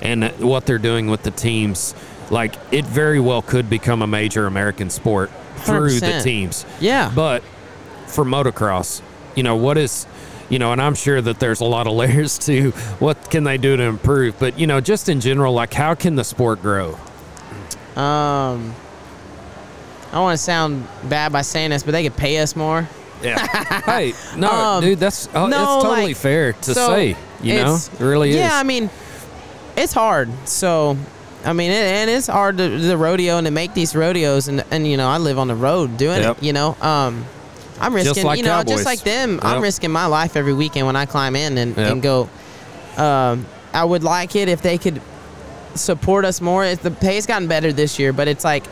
and 0.00 0.26
what 0.38 0.66
they're 0.66 0.78
doing 0.78 1.08
with 1.08 1.24
the 1.24 1.32
teams, 1.32 1.92
like 2.30 2.54
it 2.70 2.84
very 2.84 3.18
well 3.18 3.42
could 3.42 3.68
become 3.68 4.02
a 4.02 4.06
major 4.06 4.46
American 4.46 4.88
sport 4.88 5.32
through 5.56 5.98
the 5.98 6.06
100%. 6.06 6.22
teams. 6.22 6.64
Yeah. 6.78 7.10
But 7.12 7.42
for 8.06 8.24
motocross, 8.24 9.02
you 9.34 9.42
know, 9.42 9.56
what 9.56 9.76
is, 9.78 10.06
you 10.48 10.60
know, 10.60 10.70
and 10.70 10.80
I'm 10.80 10.94
sure 10.94 11.20
that 11.20 11.40
there's 11.40 11.58
a 11.60 11.64
lot 11.64 11.88
of 11.88 11.92
layers 11.96 12.38
to 12.46 12.70
what 13.00 13.32
can 13.32 13.42
they 13.42 13.58
do 13.58 13.76
to 13.76 13.82
improve. 13.82 14.38
But, 14.38 14.60
you 14.60 14.68
know, 14.68 14.80
just 14.80 15.08
in 15.08 15.20
general, 15.20 15.52
like 15.52 15.74
how 15.74 15.96
can 15.96 16.14
the 16.14 16.22
sport 16.22 16.62
grow? 16.62 16.90
Um, 17.96 18.72
I 20.06 20.12
don't 20.12 20.22
want 20.22 20.38
to 20.38 20.44
sound 20.44 20.86
bad 21.08 21.32
by 21.32 21.42
saying 21.42 21.70
this, 21.70 21.82
but 21.82 21.90
they 21.90 22.04
could 22.04 22.16
pay 22.16 22.38
us 22.38 22.54
more. 22.54 22.88
Yeah. 23.22 23.38
hey, 23.86 24.12
no, 24.36 24.50
Um, 24.50 24.82
dude, 24.84 24.98
that's 24.98 25.28
oh, 25.34 25.46
no, 25.46 25.76
it's 25.76 25.84
totally 25.84 26.06
like, 26.08 26.16
fair 26.16 26.52
to 26.52 26.74
so 26.74 26.88
say. 26.88 27.16
You 27.42 27.54
know, 27.56 27.74
it 27.76 28.00
really 28.00 28.30
is. 28.30 28.36
Yeah, 28.36 28.50
I 28.58 28.62
mean, 28.62 28.90
it's 29.76 29.92
hard. 29.92 30.28
So, 30.48 30.96
I 31.44 31.52
mean, 31.52 31.70
it, 31.70 31.74
and 31.74 32.10
it's 32.10 32.26
hard 32.26 32.58
to 32.58 32.68
the 32.68 32.96
rodeo 32.96 33.36
and 33.38 33.46
to 33.46 33.50
make 33.50 33.74
these 33.74 33.94
rodeos, 33.94 34.48
and 34.48 34.64
and 34.70 34.86
you 34.86 34.96
know, 34.96 35.08
I 35.08 35.18
live 35.18 35.38
on 35.38 35.48
the 35.48 35.54
road 35.54 35.96
doing 35.96 36.22
Yep. 36.22 36.38
it. 36.38 36.42
You 36.44 36.52
know, 36.52 36.76
um, 36.80 37.24
I'm 37.80 37.94
risking, 37.94 38.24
like 38.24 38.38
you 38.38 38.44
know, 38.44 38.50
cowboys. 38.50 38.72
just 38.74 38.84
like 38.86 39.00
them. 39.02 39.34
Yep. 39.34 39.44
I'm 39.44 39.62
risking 39.62 39.90
my 39.90 40.06
life 40.06 40.36
every 40.36 40.54
weekend 40.54 40.86
when 40.86 40.96
I 40.96 41.06
climb 41.06 41.36
in 41.36 41.58
and, 41.58 41.76
Yep. 41.76 41.92
and 41.92 42.02
go. 42.02 42.28
Um, 42.96 43.46
I 43.72 43.84
would 43.84 44.02
like 44.02 44.34
it 44.36 44.48
if 44.48 44.62
they 44.62 44.78
could 44.78 45.00
support 45.74 46.24
us 46.24 46.40
more. 46.40 46.64
If 46.64 46.82
the 46.82 46.90
pay's 46.90 47.26
gotten 47.26 47.48
better 47.48 47.72
this 47.72 47.98
year, 47.98 48.12
but 48.14 48.28
it's 48.28 48.44
like 48.44 48.64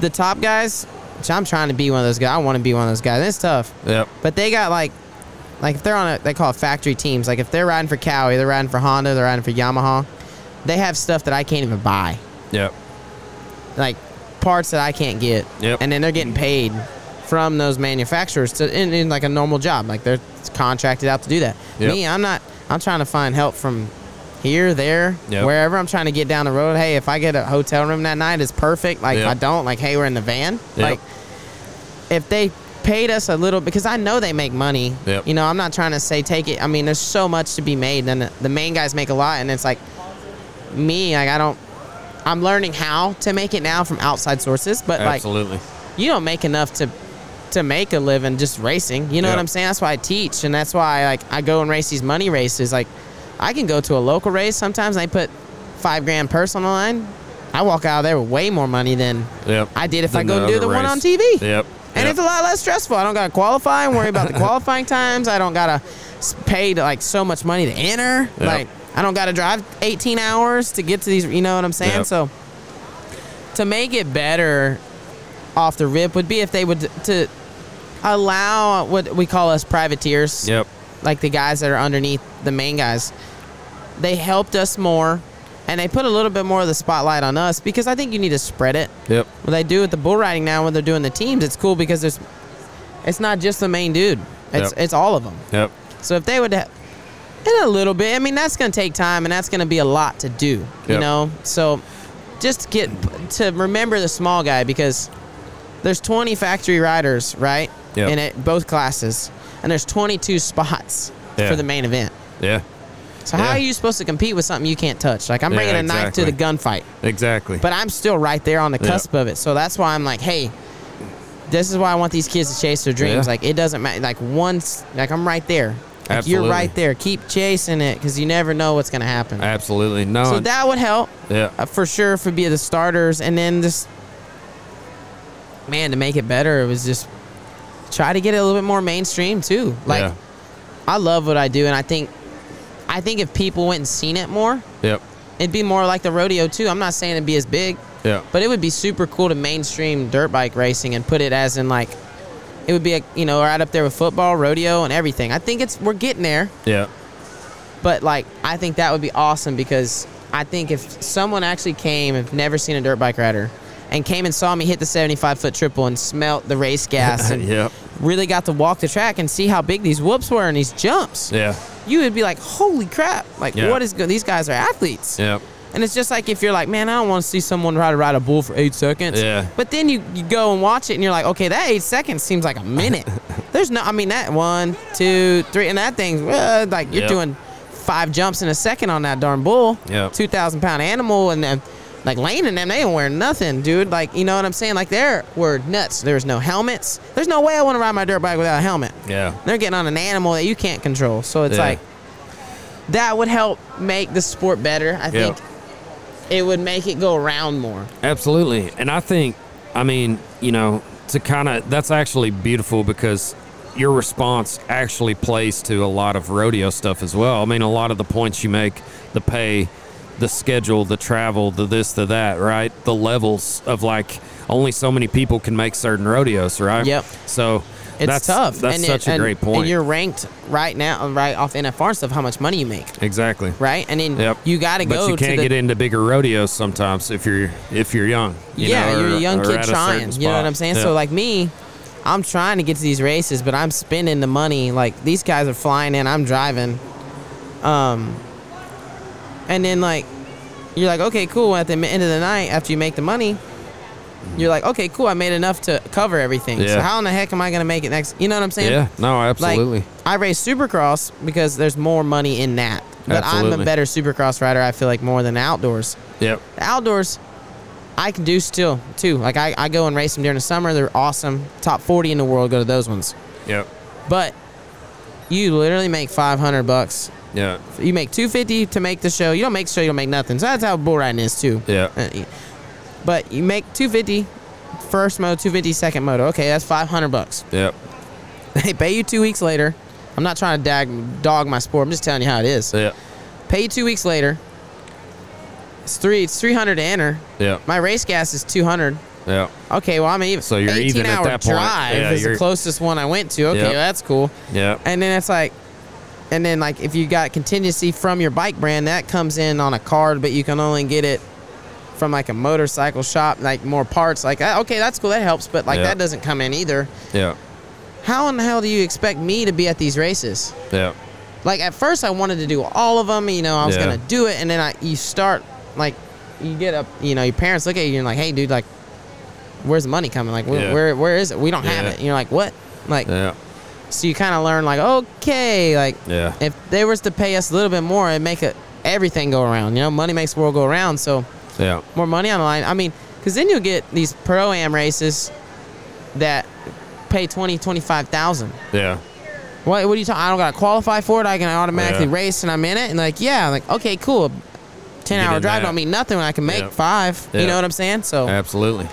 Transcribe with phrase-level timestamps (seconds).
[0.00, 0.86] the top guys.
[1.20, 2.30] Which I'm trying to be one of those guys.
[2.30, 3.26] I want to be one of those guys.
[3.26, 3.72] It's tough.
[3.86, 4.08] Yep.
[4.22, 4.90] But they got like,
[5.60, 7.28] like if they're on a, they call it factory teams.
[7.28, 10.06] Like if they're riding for Kawi, they're riding for Honda, they're riding for Yamaha.
[10.64, 12.18] They have stuff that I can't even buy,
[12.52, 12.72] Yep.
[13.76, 13.96] like
[14.40, 15.46] parts that I can't get.
[15.60, 15.78] Yep.
[15.82, 16.72] And then they're getting paid
[17.26, 19.86] from those manufacturers to in, in like a normal job.
[19.86, 20.18] Like they're
[20.54, 21.56] contracted out to do that.
[21.78, 21.92] Yep.
[21.92, 22.42] Me, I'm not.
[22.70, 23.88] I'm trying to find help from
[24.42, 25.44] here, there, Yep.
[25.44, 25.76] wherever.
[25.76, 26.76] I'm trying to get down the road.
[26.76, 29.02] Hey, if I get a hotel room that night, it's perfect.
[29.02, 29.28] Like Yep.
[29.28, 30.58] I don't, like hey, we're in the van.
[30.76, 30.90] Yep.
[30.90, 31.00] Like
[32.10, 32.50] if they
[32.82, 34.94] paid us a little because I know they make money.
[35.06, 35.26] Yep.
[35.26, 36.62] You know, I'm not trying to say take it.
[36.62, 39.14] I mean, there's so much to be made, and the, the main guys make a
[39.14, 39.78] lot, and it's like
[40.74, 41.58] me, like I don't.
[42.24, 45.58] I'm learning how to make it now from outside sources, but like Absolutely.
[45.96, 46.88] you don't make enough to
[47.52, 49.10] to make a living just racing.
[49.10, 49.66] You know what I'm saying?
[49.66, 52.72] That's why I teach, and that's why like I go and race these money races.
[52.72, 52.86] Like
[53.40, 54.94] I can go to a local race sometimes.
[54.96, 55.30] And I put
[55.78, 57.08] five grand purse on the line.
[57.52, 59.70] I walk out of there with way more money than Yep.
[59.74, 61.18] I did if I go do the one on TV.
[61.40, 61.66] Yep.
[61.96, 62.10] And Yep.
[62.10, 62.96] it's a lot less stressful.
[62.96, 65.26] I don't got to qualify and worry about the qualifying times.
[65.26, 68.30] I don't got to pay like so much money to enter.
[68.38, 68.40] Yep.
[68.40, 71.24] Like I don't got to drive 18 hours to get to these.
[71.24, 72.04] You know what I'm saying?
[72.04, 72.28] So
[73.54, 74.78] to make it better
[75.56, 77.26] off the rip would be if they would to
[78.04, 80.66] allow what we call us privateers, Yep.
[81.02, 83.12] like the guys that are underneath the main guys.
[84.00, 85.20] They helped us more,
[85.68, 88.12] and they put a little bit more of the spotlight on us because I think
[88.12, 89.26] you need to spread it Yep.
[89.44, 91.76] what they do with the bull riding now when they're doing the teams it's cool
[91.76, 92.18] because there's
[93.04, 94.18] it's not just the main dude
[94.52, 94.80] it's Yep.
[94.80, 95.70] it's all of them Yep.
[96.02, 96.64] so if they would in
[97.62, 99.78] a little bit i mean that's going to take time and that's going to be
[99.78, 101.80] a lot to do you know so
[102.40, 102.90] just get
[103.30, 105.08] to remember the small guy because
[105.82, 108.08] there's 20 factory riders right Yep.
[108.10, 109.30] in it both classes
[109.62, 111.48] and there's 22 spots Yeah.
[111.48, 112.60] for the main event Yeah.
[113.24, 113.56] So how Yeah.
[113.56, 115.82] are you supposed to compete with something you can't touch like i'm Yeah, bringing a
[115.82, 117.58] knife to the gunfight Exactly.
[117.58, 119.36] but I'm still right there on the cusp of it.
[119.36, 120.50] So that's why I'm like, hey,
[121.50, 123.26] this is why I want these kids to chase their dreams.
[123.26, 123.32] Yeah.
[123.32, 124.00] Like it doesn't matter.
[124.00, 125.74] Like once, like I'm right there.
[126.08, 126.44] Like Absolutely.
[126.46, 126.94] you're right there.
[126.94, 129.40] Keep chasing it because you never know what's gonna happen.
[129.40, 130.04] Absolutely.
[130.04, 130.24] No.
[130.24, 131.50] so that would help yeah.
[131.58, 133.88] uh, for sure for be the starters, and then just
[135.68, 136.60] man to make it better.
[136.60, 137.08] It was just
[137.90, 139.74] try to get it a little bit more mainstream too.
[139.86, 140.14] Like yeah.
[140.88, 142.10] I love what I do, and I think
[142.90, 145.00] I think if people went and seen it more, Yep.
[145.38, 146.68] it'd be more like the rodeo too.
[146.68, 147.76] I'm not saying it'd be as big.
[148.04, 148.20] Yeah.
[148.32, 151.56] But it would be super cool to mainstream dirt bike racing and put it as
[151.56, 151.88] in like,
[152.66, 155.32] it would be a, you know right up there with football, rodeo, and everything.
[155.32, 156.86] I think it's we're getting there, Yeah.
[157.82, 162.14] but like I think that would be awesome because I think if someone actually came,
[162.14, 163.50] have never seen a dirt bike rider,
[163.90, 167.30] and came and saw me hit the 75 foot triple and smelt the race gas
[167.30, 167.72] and Yep.
[168.00, 170.72] really got to walk the track and see how big these whoops were and these
[170.72, 171.54] jumps, Yeah.
[171.86, 173.26] You would be like, holy crap!
[173.38, 173.70] Like Yeah.
[173.70, 174.08] what is good?
[174.08, 175.18] These guys are athletes.
[175.18, 175.42] Yep.
[175.72, 177.90] And it's just like if you're like, man, I don't want to see someone try
[177.92, 179.22] to ride a bull for eight seconds.
[179.22, 179.46] Yeah.
[179.56, 182.24] But then you, you go and watch it and you're like, okay, that eight seconds
[182.24, 183.08] seems like a minute.
[183.52, 187.08] There's no, I mean, that one, two, three, and that thing's uh, like you're Yep.
[187.08, 187.34] doing
[187.70, 189.78] five jumps in a second on that darn bull.
[189.88, 190.12] Yep.
[190.12, 191.30] 2,000 pound animal.
[191.30, 191.62] And then
[192.04, 193.90] like Lane and them, they ain't wearing nothing, dude.
[193.90, 194.74] Like, you know what I'm saying?
[194.74, 196.02] Like, they're were nuts.
[196.02, 196.98] There's no helmets.
[197.14, 198.92] There's no way I want to ride my dirt bike without a helmet.
[199.08, 199.34] Yeah.
[199.44, 201.22] They're getting on an animal that you can't control.
[201.22, 201.64] So it's Yeah.
[201.64, 201.78] like
[202.90, 204.98] that would help make the sport better.
[205.00, 205.10] I Yeah.
[205.10, 205.36] think
[206.30, 207.86] it would make it go around more.
[208.02, 208.70] Absolutely.
[208.78, 209.36] And I think,
[209.74, 213.34] I mean, you know, to kind of, that's actually beautiful because
[213.76, 217.42] your response actually plays to a lot of rodeo stuff as well.
[217.42, 218.74] I mean, a lot of the points you make,
[219.12, 219.68] the pay,
[220.20, 222.72] the schedule, the travel, the this, the that, right?
[222.84, 226.86] The levels of like only so many people can make certain rodeos, right?
[226.86, 227.04] Yep.
[227.26, 227.62] So,
[227.98, 228.56] it's That's- tough.
[228.56, 229.58] that's and such a and, great point.
[229.60, 233.52] And you're ranked right now, right off NFR stuff, how much money you make, Exactly.
[233.58, 233.84] right?
[233.90, 234.38] And then Yep.
[234.44, 235.04] you got to go.
[235.06, 238.36] But you can't the, get into bigger rodeos sometimes if you're if you're young.
[238.56, 240.12] you yeah, know, you're or- a young kid trying.
[240.12, 240.46] You know what.
[240.46, 240.76] I'm saying?
[240.76, 240.82] Yeah.
[240.82, 241.50] So like me,
[242.04, 244.72] I'm trying to get to these races, but I'm spending the money.
[244.72, 246.78] Like these guys are flying in, I'm driving.
[247.62, 248.16] Um,
[249.50, 250.06] and then like
[250.74, 251.54] you're like, okay, cool.
[251.56, 253.36] At the end of the night, after you make the money,
[254.38, 255.08] you're like, okay, cool.
[255.08, 256.60] I made enough to cover everything.
[256.60, 256.68] Yeah.
[256.76, 258.18] So how in the heck am I gonna make it next?
[258.18, 258.72] You know what I'm saying?
[258.72, 259.80] yeah, no, absolutely.
[259.80, 262.82] Like I race Supercross because there's more money in that.
[263.06, 263.62] But I'm Absolutely.
[263.62, 264.60] a better Supercross rider.
[264.60, 265.96] I feel like more than outdoors.
[266.20, 266.40] yep.
[266.56, 267.18] The outdoors,
[267.98, 269.16] I can do still too.
[269.16, 270.72] Like I, I go and race them during the summer.
[270.74, 271.46] They're awesome.
[271.60, 273.14] Top 40 in the world go to those ones.
[273.48, 273.66] Yep.
[274.08, 274.34] But
[275.28, 277.10] you literally make 500 bucks.
[277.34, 277.58] Yeah.
[277.78, 279.32] You make 250 to make the show.
[279.32, 279.80] You don't make the show.
[279.80, 280.38] You don't make nothing.
[280.38, 281.62] So that's how bull riding is too.
[281.66, 281.90] Yeah.
[281.96, 282.08] Uh,
[283.04, 284.26] But you make 250
[284.90, 286.24] first moto, 250 second moto.
[286.26, 287.44] Okay, that's 500 bucks.
[287.52, 287.74] Yep.
[288.64, 289.74] They pay you two weeks later.
[290.16, 291.86] I'm not trying to dag, dog my sport.
[291.86, 292.74] I'm just telling you how it is.
[292.74, 292.96] Yep.
[293.48, 294.38] Pay you two weeks later.
[295.84, 296.24] It's three.
[296.24, 297.18] It's 300 to enter.
[297.38, 297.66] Yep.
[297.66, 298.96] My race gas is 200.
[299.26, 299.48] Yeah.
[299.70, 300.42] Okay, well I'm even.
[300.42, 301.54] So you're 18 even at hour that point.
[301.54, 303.46] drive Yeah, is the closest one I went to.
[303.48, 303.66] Okay, Yep.
[303.72, 304.30] well, that's cool.
[304.52, 304.78] Yeah.
[304.84, 305.52] And then it's like,
[306.30, 309.74] and then like if you got contingency from your bike brand, that comes in on
[309.74, 311.20] a card, but you can only get it
[311.96, 314.24] from like a motorcycle shop, like more parts.
[314.24, 315.84] Like uh, okay, that's cool, that helps, but like Yeah.
[315.84, 316.88] that doesn't come in either.
[317.12, 317.34] Yeah.
[318.04, 320.54] How in the hell do you expect me to be at these races?
[320.72, 320.94] Yeah.
[321.44, 323.84] Like at first I wanted to do all of them, you know, I was Yeah.
[323.84, 325.42] gonna do it, and then I you start
[325.76, 325.94] like
[326.40, 328.64] you get up, you know, your parents look at you and like, hey, dude, like,
[329.64, 330.32] where's the money coming?
[330.32, 330.72] Like, where Yeah.
[330.72, 331.38] where, where is it?
[331.38, 331.96] We don't have it.
[331.96, 332.54] And you're like, what?
[332.88, 333.34] Like, Yeah.
[333.90, 336.32] So you kind of learn like, okay, like Yeah.
[336.40, 339.42] if they was to pay us a little bit more, it'd make it everything go
[339.42, 339.76] around.
[339.76, 340.98] You know, money makes the world go around.
[340.98, 341.24] So
[341.58, 341.80] Yeah.
[341.94, 342.64] more money on the line.
[342.64, 345.30] I mean, because then you'll get these pro am races
[346.16, 346.46] that
[347.10, 348.52] pay 20, 25,000.
[348.72, 348.96] Yeah.
[349.64, 350.22] What, what are you talking?
[350.22, 351.26] I don't got to qualify for it.
[351.26, 352.12] I can automatically Yeah.
[352.14, 352.88] race and I'm in it.
[352.90, 354.30] And like, yeah, I'm like, okay, cool.
[355.04, 355.66] Ten hour drive that.
[355.66, 356.68] don't mean nothing when I can make Yeah.
[356.68, 357.26] five.
[357.32, 357.40] Yeah.
[357.42, 358.04] You know what I'm saying?
[358.04, 358.88] So Absolutely.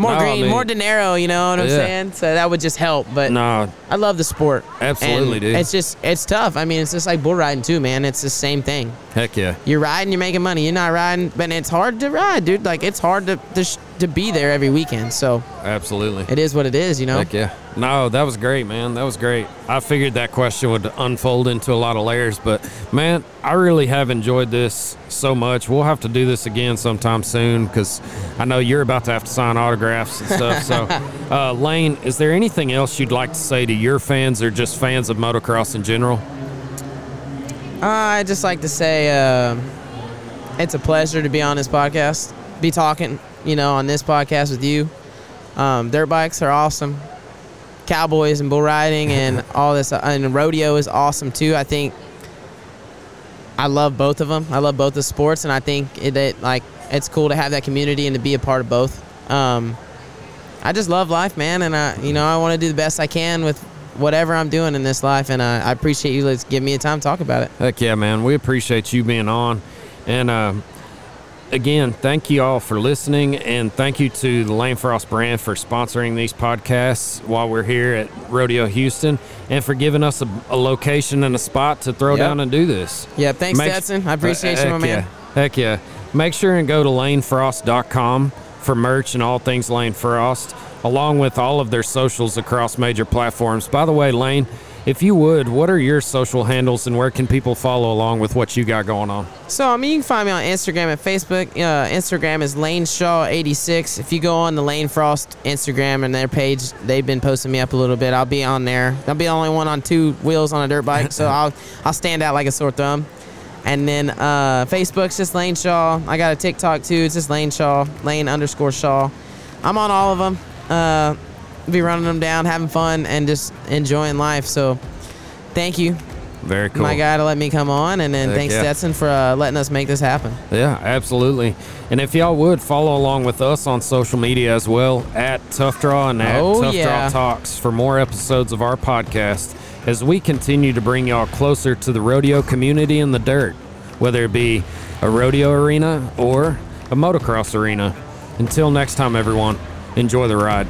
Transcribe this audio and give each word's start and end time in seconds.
More 0.00 0.12
No, 0.12 0.18
I 0.18 0.20
green, 0.22 0.42
mean- 0.42 0.50
more 0.50 0.64
dinero, 0.64 1.14
you 1.14 1.28
know 1.28 1.50
what 1.50 1.60
I'm 1.60 1.68
Yeah. 1.68 1.76
saying? 1.76 2.12
So 2.12 2.34
that 2.34 2.48
would 2.50 2.60
just 2.60 2.76
help. 2.76 3.06
But 3.14 3.30
No. 3.32 3.70
I 3.90 3.96
love 3.96 4.16
the 4.18 4.24
sport. 4.24 4.64
Absolutely, 4.80 5.32
And 5.34 5.40
dude. 5.40 5.56
It's 5.56 5.70
just, 5.70 5.96
it's 6.02 6.24
tough. 6.24 6.56
I 6.56 6.64
mean, 6.64 6.80
it's 6.80 6.92
just 6.92 7.06
like 7.06 7.22
bull 7.22 7.34
riding 7.34 7.62
too, 7.62 7.80
man. 7.80 8.04
It's 8.04 8.22
the 8.22 8.30
same 8.30 8.62
thing. 8.62 8.92
Heck 9.14 9.36
yeah. 9.36 9.54
You're 9.64 9.80
riding, 9.80 10.12
you're 10.12 10.18
making 10.18 10.42
money. 10.42 10.64
You're 10.64 10.72
not 10.72 10.92
riding, 10.92 11.30
but 11.36 11.50
it's 11.52 11.68
hard 11.68 12.00
to 12.00 12.10
ride, 12.10 12.44
dude. 12.44 12.64
Like 12.64 12.82
it's 12.82 12.98
hard 12.98 13.26
to 13.26 13.38
to, 13.54 13.64
sh- 13.64 13.76
to 13.98 14.06
be 14.08 14.30
there 14.32 14.50
every 14.52 14.70
weekend. 14.70 15.12
So 15.12 15.42
Absolutely. 15.64 16.24
it 16.28 16.38
is 16.38 16.54
what 16.54 16.66
it 16.66 16.74
is, 16.74 17.00
you 17.00 17.06
know. 17.06 17.18
Heck 17.18 17.32
yeah. 17.32 17.50
No, 17.76 18.08
that 18.08 18.22
was 18.22 18.36
great, 18.36 18.66
man. 18.66 18.94
That 18.94 19.04
was 19.04 19.16
great. 19.16 19.46
I 19.68 19.78
figured 19.78 20.14
that 20.14 20.32
question 20.32 20.70
would 20.70 20.90
unfold 20.98 21.46
into 21.46 21.72
a 21.72 21.74
lot 21.74 21.96
of 21.96 22.04
layers, 22.04 22.38
but 22.38 22.68
man, 22.92 23.24
I 23.44 23.52
really 23.52 23.86
have 23.86 24.10
enjoyed 24.10 24.50
this 24.50 24.96
so 25.08 25.36
much. 25.36 25.68
We'll 25.68 25.84
have 25.84 26.00
to 26.00 26.08
do 26.08 26.26
this 26.26 26.46
again 26.46 26.76
sometime 26.76 27.22
soon 27.22 27.66
because 27.66 28.02
I 28.38 28.44
know 28.44 28.58
you're 28.58 28.82
about 28.82 29.04
to 29.04 29.12
have 29.12 29.22
to 29.22 29.30
sign 29.30 29.56
autographs 29.56 30.20
and 30.20 30.30
stuff. 30.30 30.62
So, 30.64 30.86
uh, 31.30 31.52
Lane, 31.52 31.96
is 32.02 32.18
there 32.18 32.32
anything 32.32 32.72
else 32.72 32.98
you'd 32.98 33.12
like 33.12 33.30
to 33.30 33.38
say 33.38 33.64
to 33.64 33.72
your 33.72 34.00
fans 34.00 34.42
or 34.42 34.50
just 34.50 34.78
fans 34.78 35.08
of 35.08 35.16
motocross 35.16 35.76
in 35.76 35.84
general? 35.84 36.18
Uh, 37.80 37.86
I 37.86 38.24
just 38.24 38.42
like 38.42 38.62
to 38.62 38.68
say 38.68 39.10
uh, 39.10 39.56
it's 40.58 40.74
a 40.74 40.78
pleasure 40.78 41.22
to 41.22 41.28
be 41.28 41.40
on 41.40 41.56
this 41.56 41.68
podcast, 41.68 42.34
be 42.60 42.72
talking, 42.72 43.20
you 43.44 43.54
know, 43.54 43.74
on 43.74 43.86
this 43.86 44.02
podcast 44.02 44.50
with 44.50 44.64
you. 44.64 44.90
Um, 45.56 45.90
dirt 45.90 46.06
bikes 46.06 46.42
are 46.42 46.50
awesome. 46.50 47.00
Cowboys 47.90 48.40
and 48.40 48.48
bull 48.48 48.62
riding 48.62 49.10
and 49.10 49.44
all 49.54 49.74
this, 49.74 49.92
uh, 49.92 50.00
and 50.02 50.32
rodeo 50.32 50.76
is 50.76 50.86
awesome 50.86 51.32
too. 51.32 51.56
I 51.56 51.64
think 51.64 51.92
I 53.58 53.66
love 53.66 53.98
both 53.98 54.20
of 54.20 54.28
them. 54.28 54.46
I 54.50 54.58
love 54.58 54.76
both 54.76 54.94
the 54.94 55.02
sports, 55.02 55.44
and 55.44 55.52
I 55.52 55.58
think 55.58 56.02
it, 56.02 56.16
it 56.16 56.40
like 56.40 56.62
it's 56.90 57.08
cool 57.08 57.28
to 57.30 57.36
have 57.36 57.50
that 57.50 57.64
community 57.64 58.06
and 58.06 58.14
to 58.14 58.22
be 58.22 58.34
a 58.34 58.38
part 58.38 58.60
of 58.60 58.68
both. 58.68 59.30
Um, 59.30 59.76
I 60.62 60.72
just 60.72 60.88
love 60.88 61.10
life, 61.10 61.36
man, 61.36 61.62
and 61.62 61.74
I, 61.74 61.96
you 62.00 62.12
know, 62.12 62.24
I 62.24 62.36
want 62.36 62.52
to 62.52 62.58
do 62.58 62.68
the 62.68 62.76
best 62.76 63.00
I 63.00 63.08
can 63.08 63.44
with 63.44 63.60
whatever 63.96 64.34
I'm 64.34 64.50
doing 64.50 64.74
in 64.76 64.84
this 64.84 65.02
life, 65.02 65.28
and 65.28 65.42
uh, 65.42 65.62
I 65.64 65.72
appreciate 65.72 66.14
you. 66.14 66.24
Let's 66.24 66.44
give 66.44 66.62
me 66.62 66.74
a 66.74 66.78
time 66.78 67.00
to 67.00 67.02
talk 67.02 67.20
about 67.20 67.42
it. 67.42 67.50
Heck 67.58 67.80
yeah, 67.80 67.96
man. 67.96 68.22
We 68.22 68.34
appreciate 68.34 68.92
you 68.92 69.02
being 69.02 69.28
on. 69.28 69.62
And 70.06 70.30
uh, 70.30 70.54
again, 71.52 71.92
thank 71.92 72.30
you 72.30 72.42
all 72.42 72.60
for 72.60 72.78
listening. 72.80 73.36
And 73.36 73.72
thank 73.72 74.00
you 74.00 74.08
to 74.08 74.44
the 74.44 74.52
Lane 74.52 74.76
Frost 74.76 75.08
brand 75.10 75.40
for 75.40 75.54
sponsoring 75.54 76.14
these 76.16 76.32
podcasts 76.32 77.22
while 77.26 77.48
we're 77.48 77.62
here 77.62 77.94
at 77.94 78.30
Rodeo 78.30 78.66
Houston 78.66 79.18
and 79.48 79.64
for 79.64 79.74
giving 79.74 80.02
us 80.02 80.22
a, 80.22 80.28
a 80.48 80.56
location 80.56 81.24
and 81.24 81.34
a 81.34 81.38
spot 81.38 81.82
to 81.82 81.92
throw 81.92 82.14
Yep. 82.16 82.18
down 82.18 82.40
and 82.40 82.50
do 82.50 82.66
this. 82.66 83.06
Yeah, 83.16 83.32
thanks, 83.32 83.58
Make- 83.58 83.70
Stetson. 83.72 84.06
I 84.06 84.12
uh, 84.12 84.14
appreciate 84.14 84.58
you, 84.58 84.64
my 84.66 84.70
Heck 84.72 84.80
man. 84.80 84.88
Yeah. 84.88 85.32
Heck 85.34 85.56
yeah. 85.56 85.78
Make 86.12 86.34
sure 86.34 86.56
and 86.56 86.66
go 86.66 86.82
to 86.82 86.88
lanefrost.com 86.88 88.30
for 88.60 88.74
merch 88.74 89.14
and 89.14 89.22
all 89.22 89.38
things 89.38 89.70
Lane 89.70 89.92
Frost, 89.92 90.54
along 90.84 91.18
with 91.18 91.38
all 91.38 91.60
of 91.60 91.70
their 91.70 91.82
socials 91.82 92.36
across 92.36 92.78
major 92.78 93.04
platforms. 93.04 93.68
By 93.68 93.84
the 93.86 93.92
way, 93.92 94.12
Lane, 94.12 94.46
if 94.86 95.02
you 95.02 95.14
would, 95.14 95.48
what 95.48 95.68
are 95.68 95.78
your 95.78 96.00
social 96.00 96.44
handles 96.44 96.86
and 96.86 96.96
where 96.96 97.10
can 97.10 97.26
people 97.26 97.54
follow 97.54 97.92
along 97.92 98.20
with 98.20 98.34
what 98.34 98.56
you 98.56 98.64
got 98.64 98.86
going 98.86 99.10
on? 99.10 99.26
So, 99.48 99.68
I 99.68 99.76
mean, 99.76 99.90
you 99.90 99.96
can 99.98 100.04
find 100.04 100.26
me 100.26 100.32
on 100.32 100.42
Instagram 100.42 100.86
and 100.86 101.00
Facebook. 101.00 101.50
Uh, 101.52 101.88
Instagram 101.88 102.40
is 102.40 102.56
Lane 102.56 102.84
Shaw86. 102.84 103.98
If 103.98 104.12
you 104.12 104.20
go 104.20 104.36
on 104.36 104.54
the 104.54 104.62
Lane 104.62 104.88
Frost 104.88 105.36
Instagram 105.44 106.04
and 106.04 106.14
their 106.14 106.28
page, 106.28 106.72
they've 106.84 107.04
been 107.04 107.20
posting 107.20 107.52
me 107.52 107.60
up 107.60 107.72
a 107.72 107.76
little 107.76 107.96
bit. 107.96 108.14
I'll 108.14 108.24
be 108.24 108.42
on 108.42 108.64
there. 108.64 108.96
I'll 109.06 109.14
be 109.14 109.24
the 109.24 109.30
only 109.30 109.50
one 109.50 109.68
on 109.68 109.82
two 109.82 110.12
wheels 110.22 110.52
on 110.52 110.64
a 110.64 110.68
dirt 110.68 110.82
bike, 110.82 111.12
so 111.12 111.26
I'll 111.28 111.52
I'll 111.84 111.92
stand 111.92 112.22
out 112.22 112.34
like 112.34 112.46
a 112.46 112.52
sore 112.52 112.70
thumb. 112.70 113.06
And 113.64 113.86
then 113.86 114.10
uh, 114.10 114.64
Facebook's 114.68 115.18
just 115.18 115.34
Lane 115.34 115.54
Shaw. 115.54 116.00
I 116.06 116.16
got 116.16 116.32
a 116.32 116.36
TikTok 116.36 116.82
too. 116.82 116.94
It's 116.94 117.14
just 117.14 117.28
Lane 117.28 117.50
Shaw, 117.50 117.86
Lane 118.02 118.28
underscore 118.28 118.72
Shaw. 118.72 119.10
I'm 119.62 119.76
on 119.76 119.90
all 119.90 120.12
of 120.12 120.18
them. 120.18 120.38
Uh, 120.70 121.14
be 121.70 121.82
running 121.82 122.04
them 122.04 122.20
down, 122.20 122.44
having 122.46 122.68
fun, 122.68 123.06
and 123.06 123.26
just 123.26 123.52
enjoying 123.68 124.18
life. 124.18 124.44
So, 124.46 124.78
thank 125.54 125.78
you, 125.78 125.96
Very 126.42 126.70
cool. 126.70 126.82
my 126.82 126.96
guy, 126.96 127.16
to 127.16 127.24
let 127.24 127.36
me 127.38 127.50
come 127.50 127.68
on, 127.70 128.00
and 128.00 128.12
then 128.14 128.28
Heck 128.28 128.38
thanks 128.38 128.54
yeah. 128.54 128.60
Stetson 128.60 128.92
for 128.92 129.08
uh, 129.08 129.36
letting 129.36 129.56
us 129.56 129.70
make 129.70 129.88
this 129.88 130.00
happen. 130.00 130.32
Yeah, 130.50 130.78
absolutely. 130.80 131.54
And 131.90 132.00
if 132.00 132.14
y'all 132.14 132.36
would 132.36 132.60
follow 132.60 132.96
along 132.96 133.24
with 133.24 133.40
us 133.40 133.66
on 133.66 133.80
social 133.80 134.18
media 134.18 134.54
as 134.54 134.68
well 134.68 135.04
at 135.14 135.40
Tough 135.50 135.80
Draw 135.80 136.10
and 136.10 136.22
at 136.22 136.40
Oh, 136.40 136.62
Tough 136.62 136.74
yeah. 136.74 136.84
Draw 136.84 137.08
Talks 137.10 137.58
for 137.58 137.72
more 137.72 137.98
episodes 137.98 138.52
of 138.52 138.62
our 138.62 138.76
podcast 138.76 139.56
as 139.86 140.04
we 140.04 140.20
continue 140.20 140.72
to 140.72 140.80
bring 140.80 141.08
y'all 141.08 141.26
closer 141.26 141.74
to 141.74 141.90
the 141.92 142.00
rodeo 142.00 142.42
community 142.42 143.00
in 143.00 143.10
the 143.12 143.18
dirt, 143.18 143.54
whether 143.98 144.24
it 144.24 144.32
be 144.32 144.62
a 145.02 145.10
rodeo 145.10 145.50
arena 145.50 146.12
or 146.16 146.58
a 146.90 146.94
motocross 146.94 147.54
arena. 147.58 147.96
Until 148.38 148.70
next 148.70 148.94
time, 148.94 149.16
everyone, 149.16 149.58
enjoy 149.96 150.28
the 150.28 150.36
ride. 150.36 150.66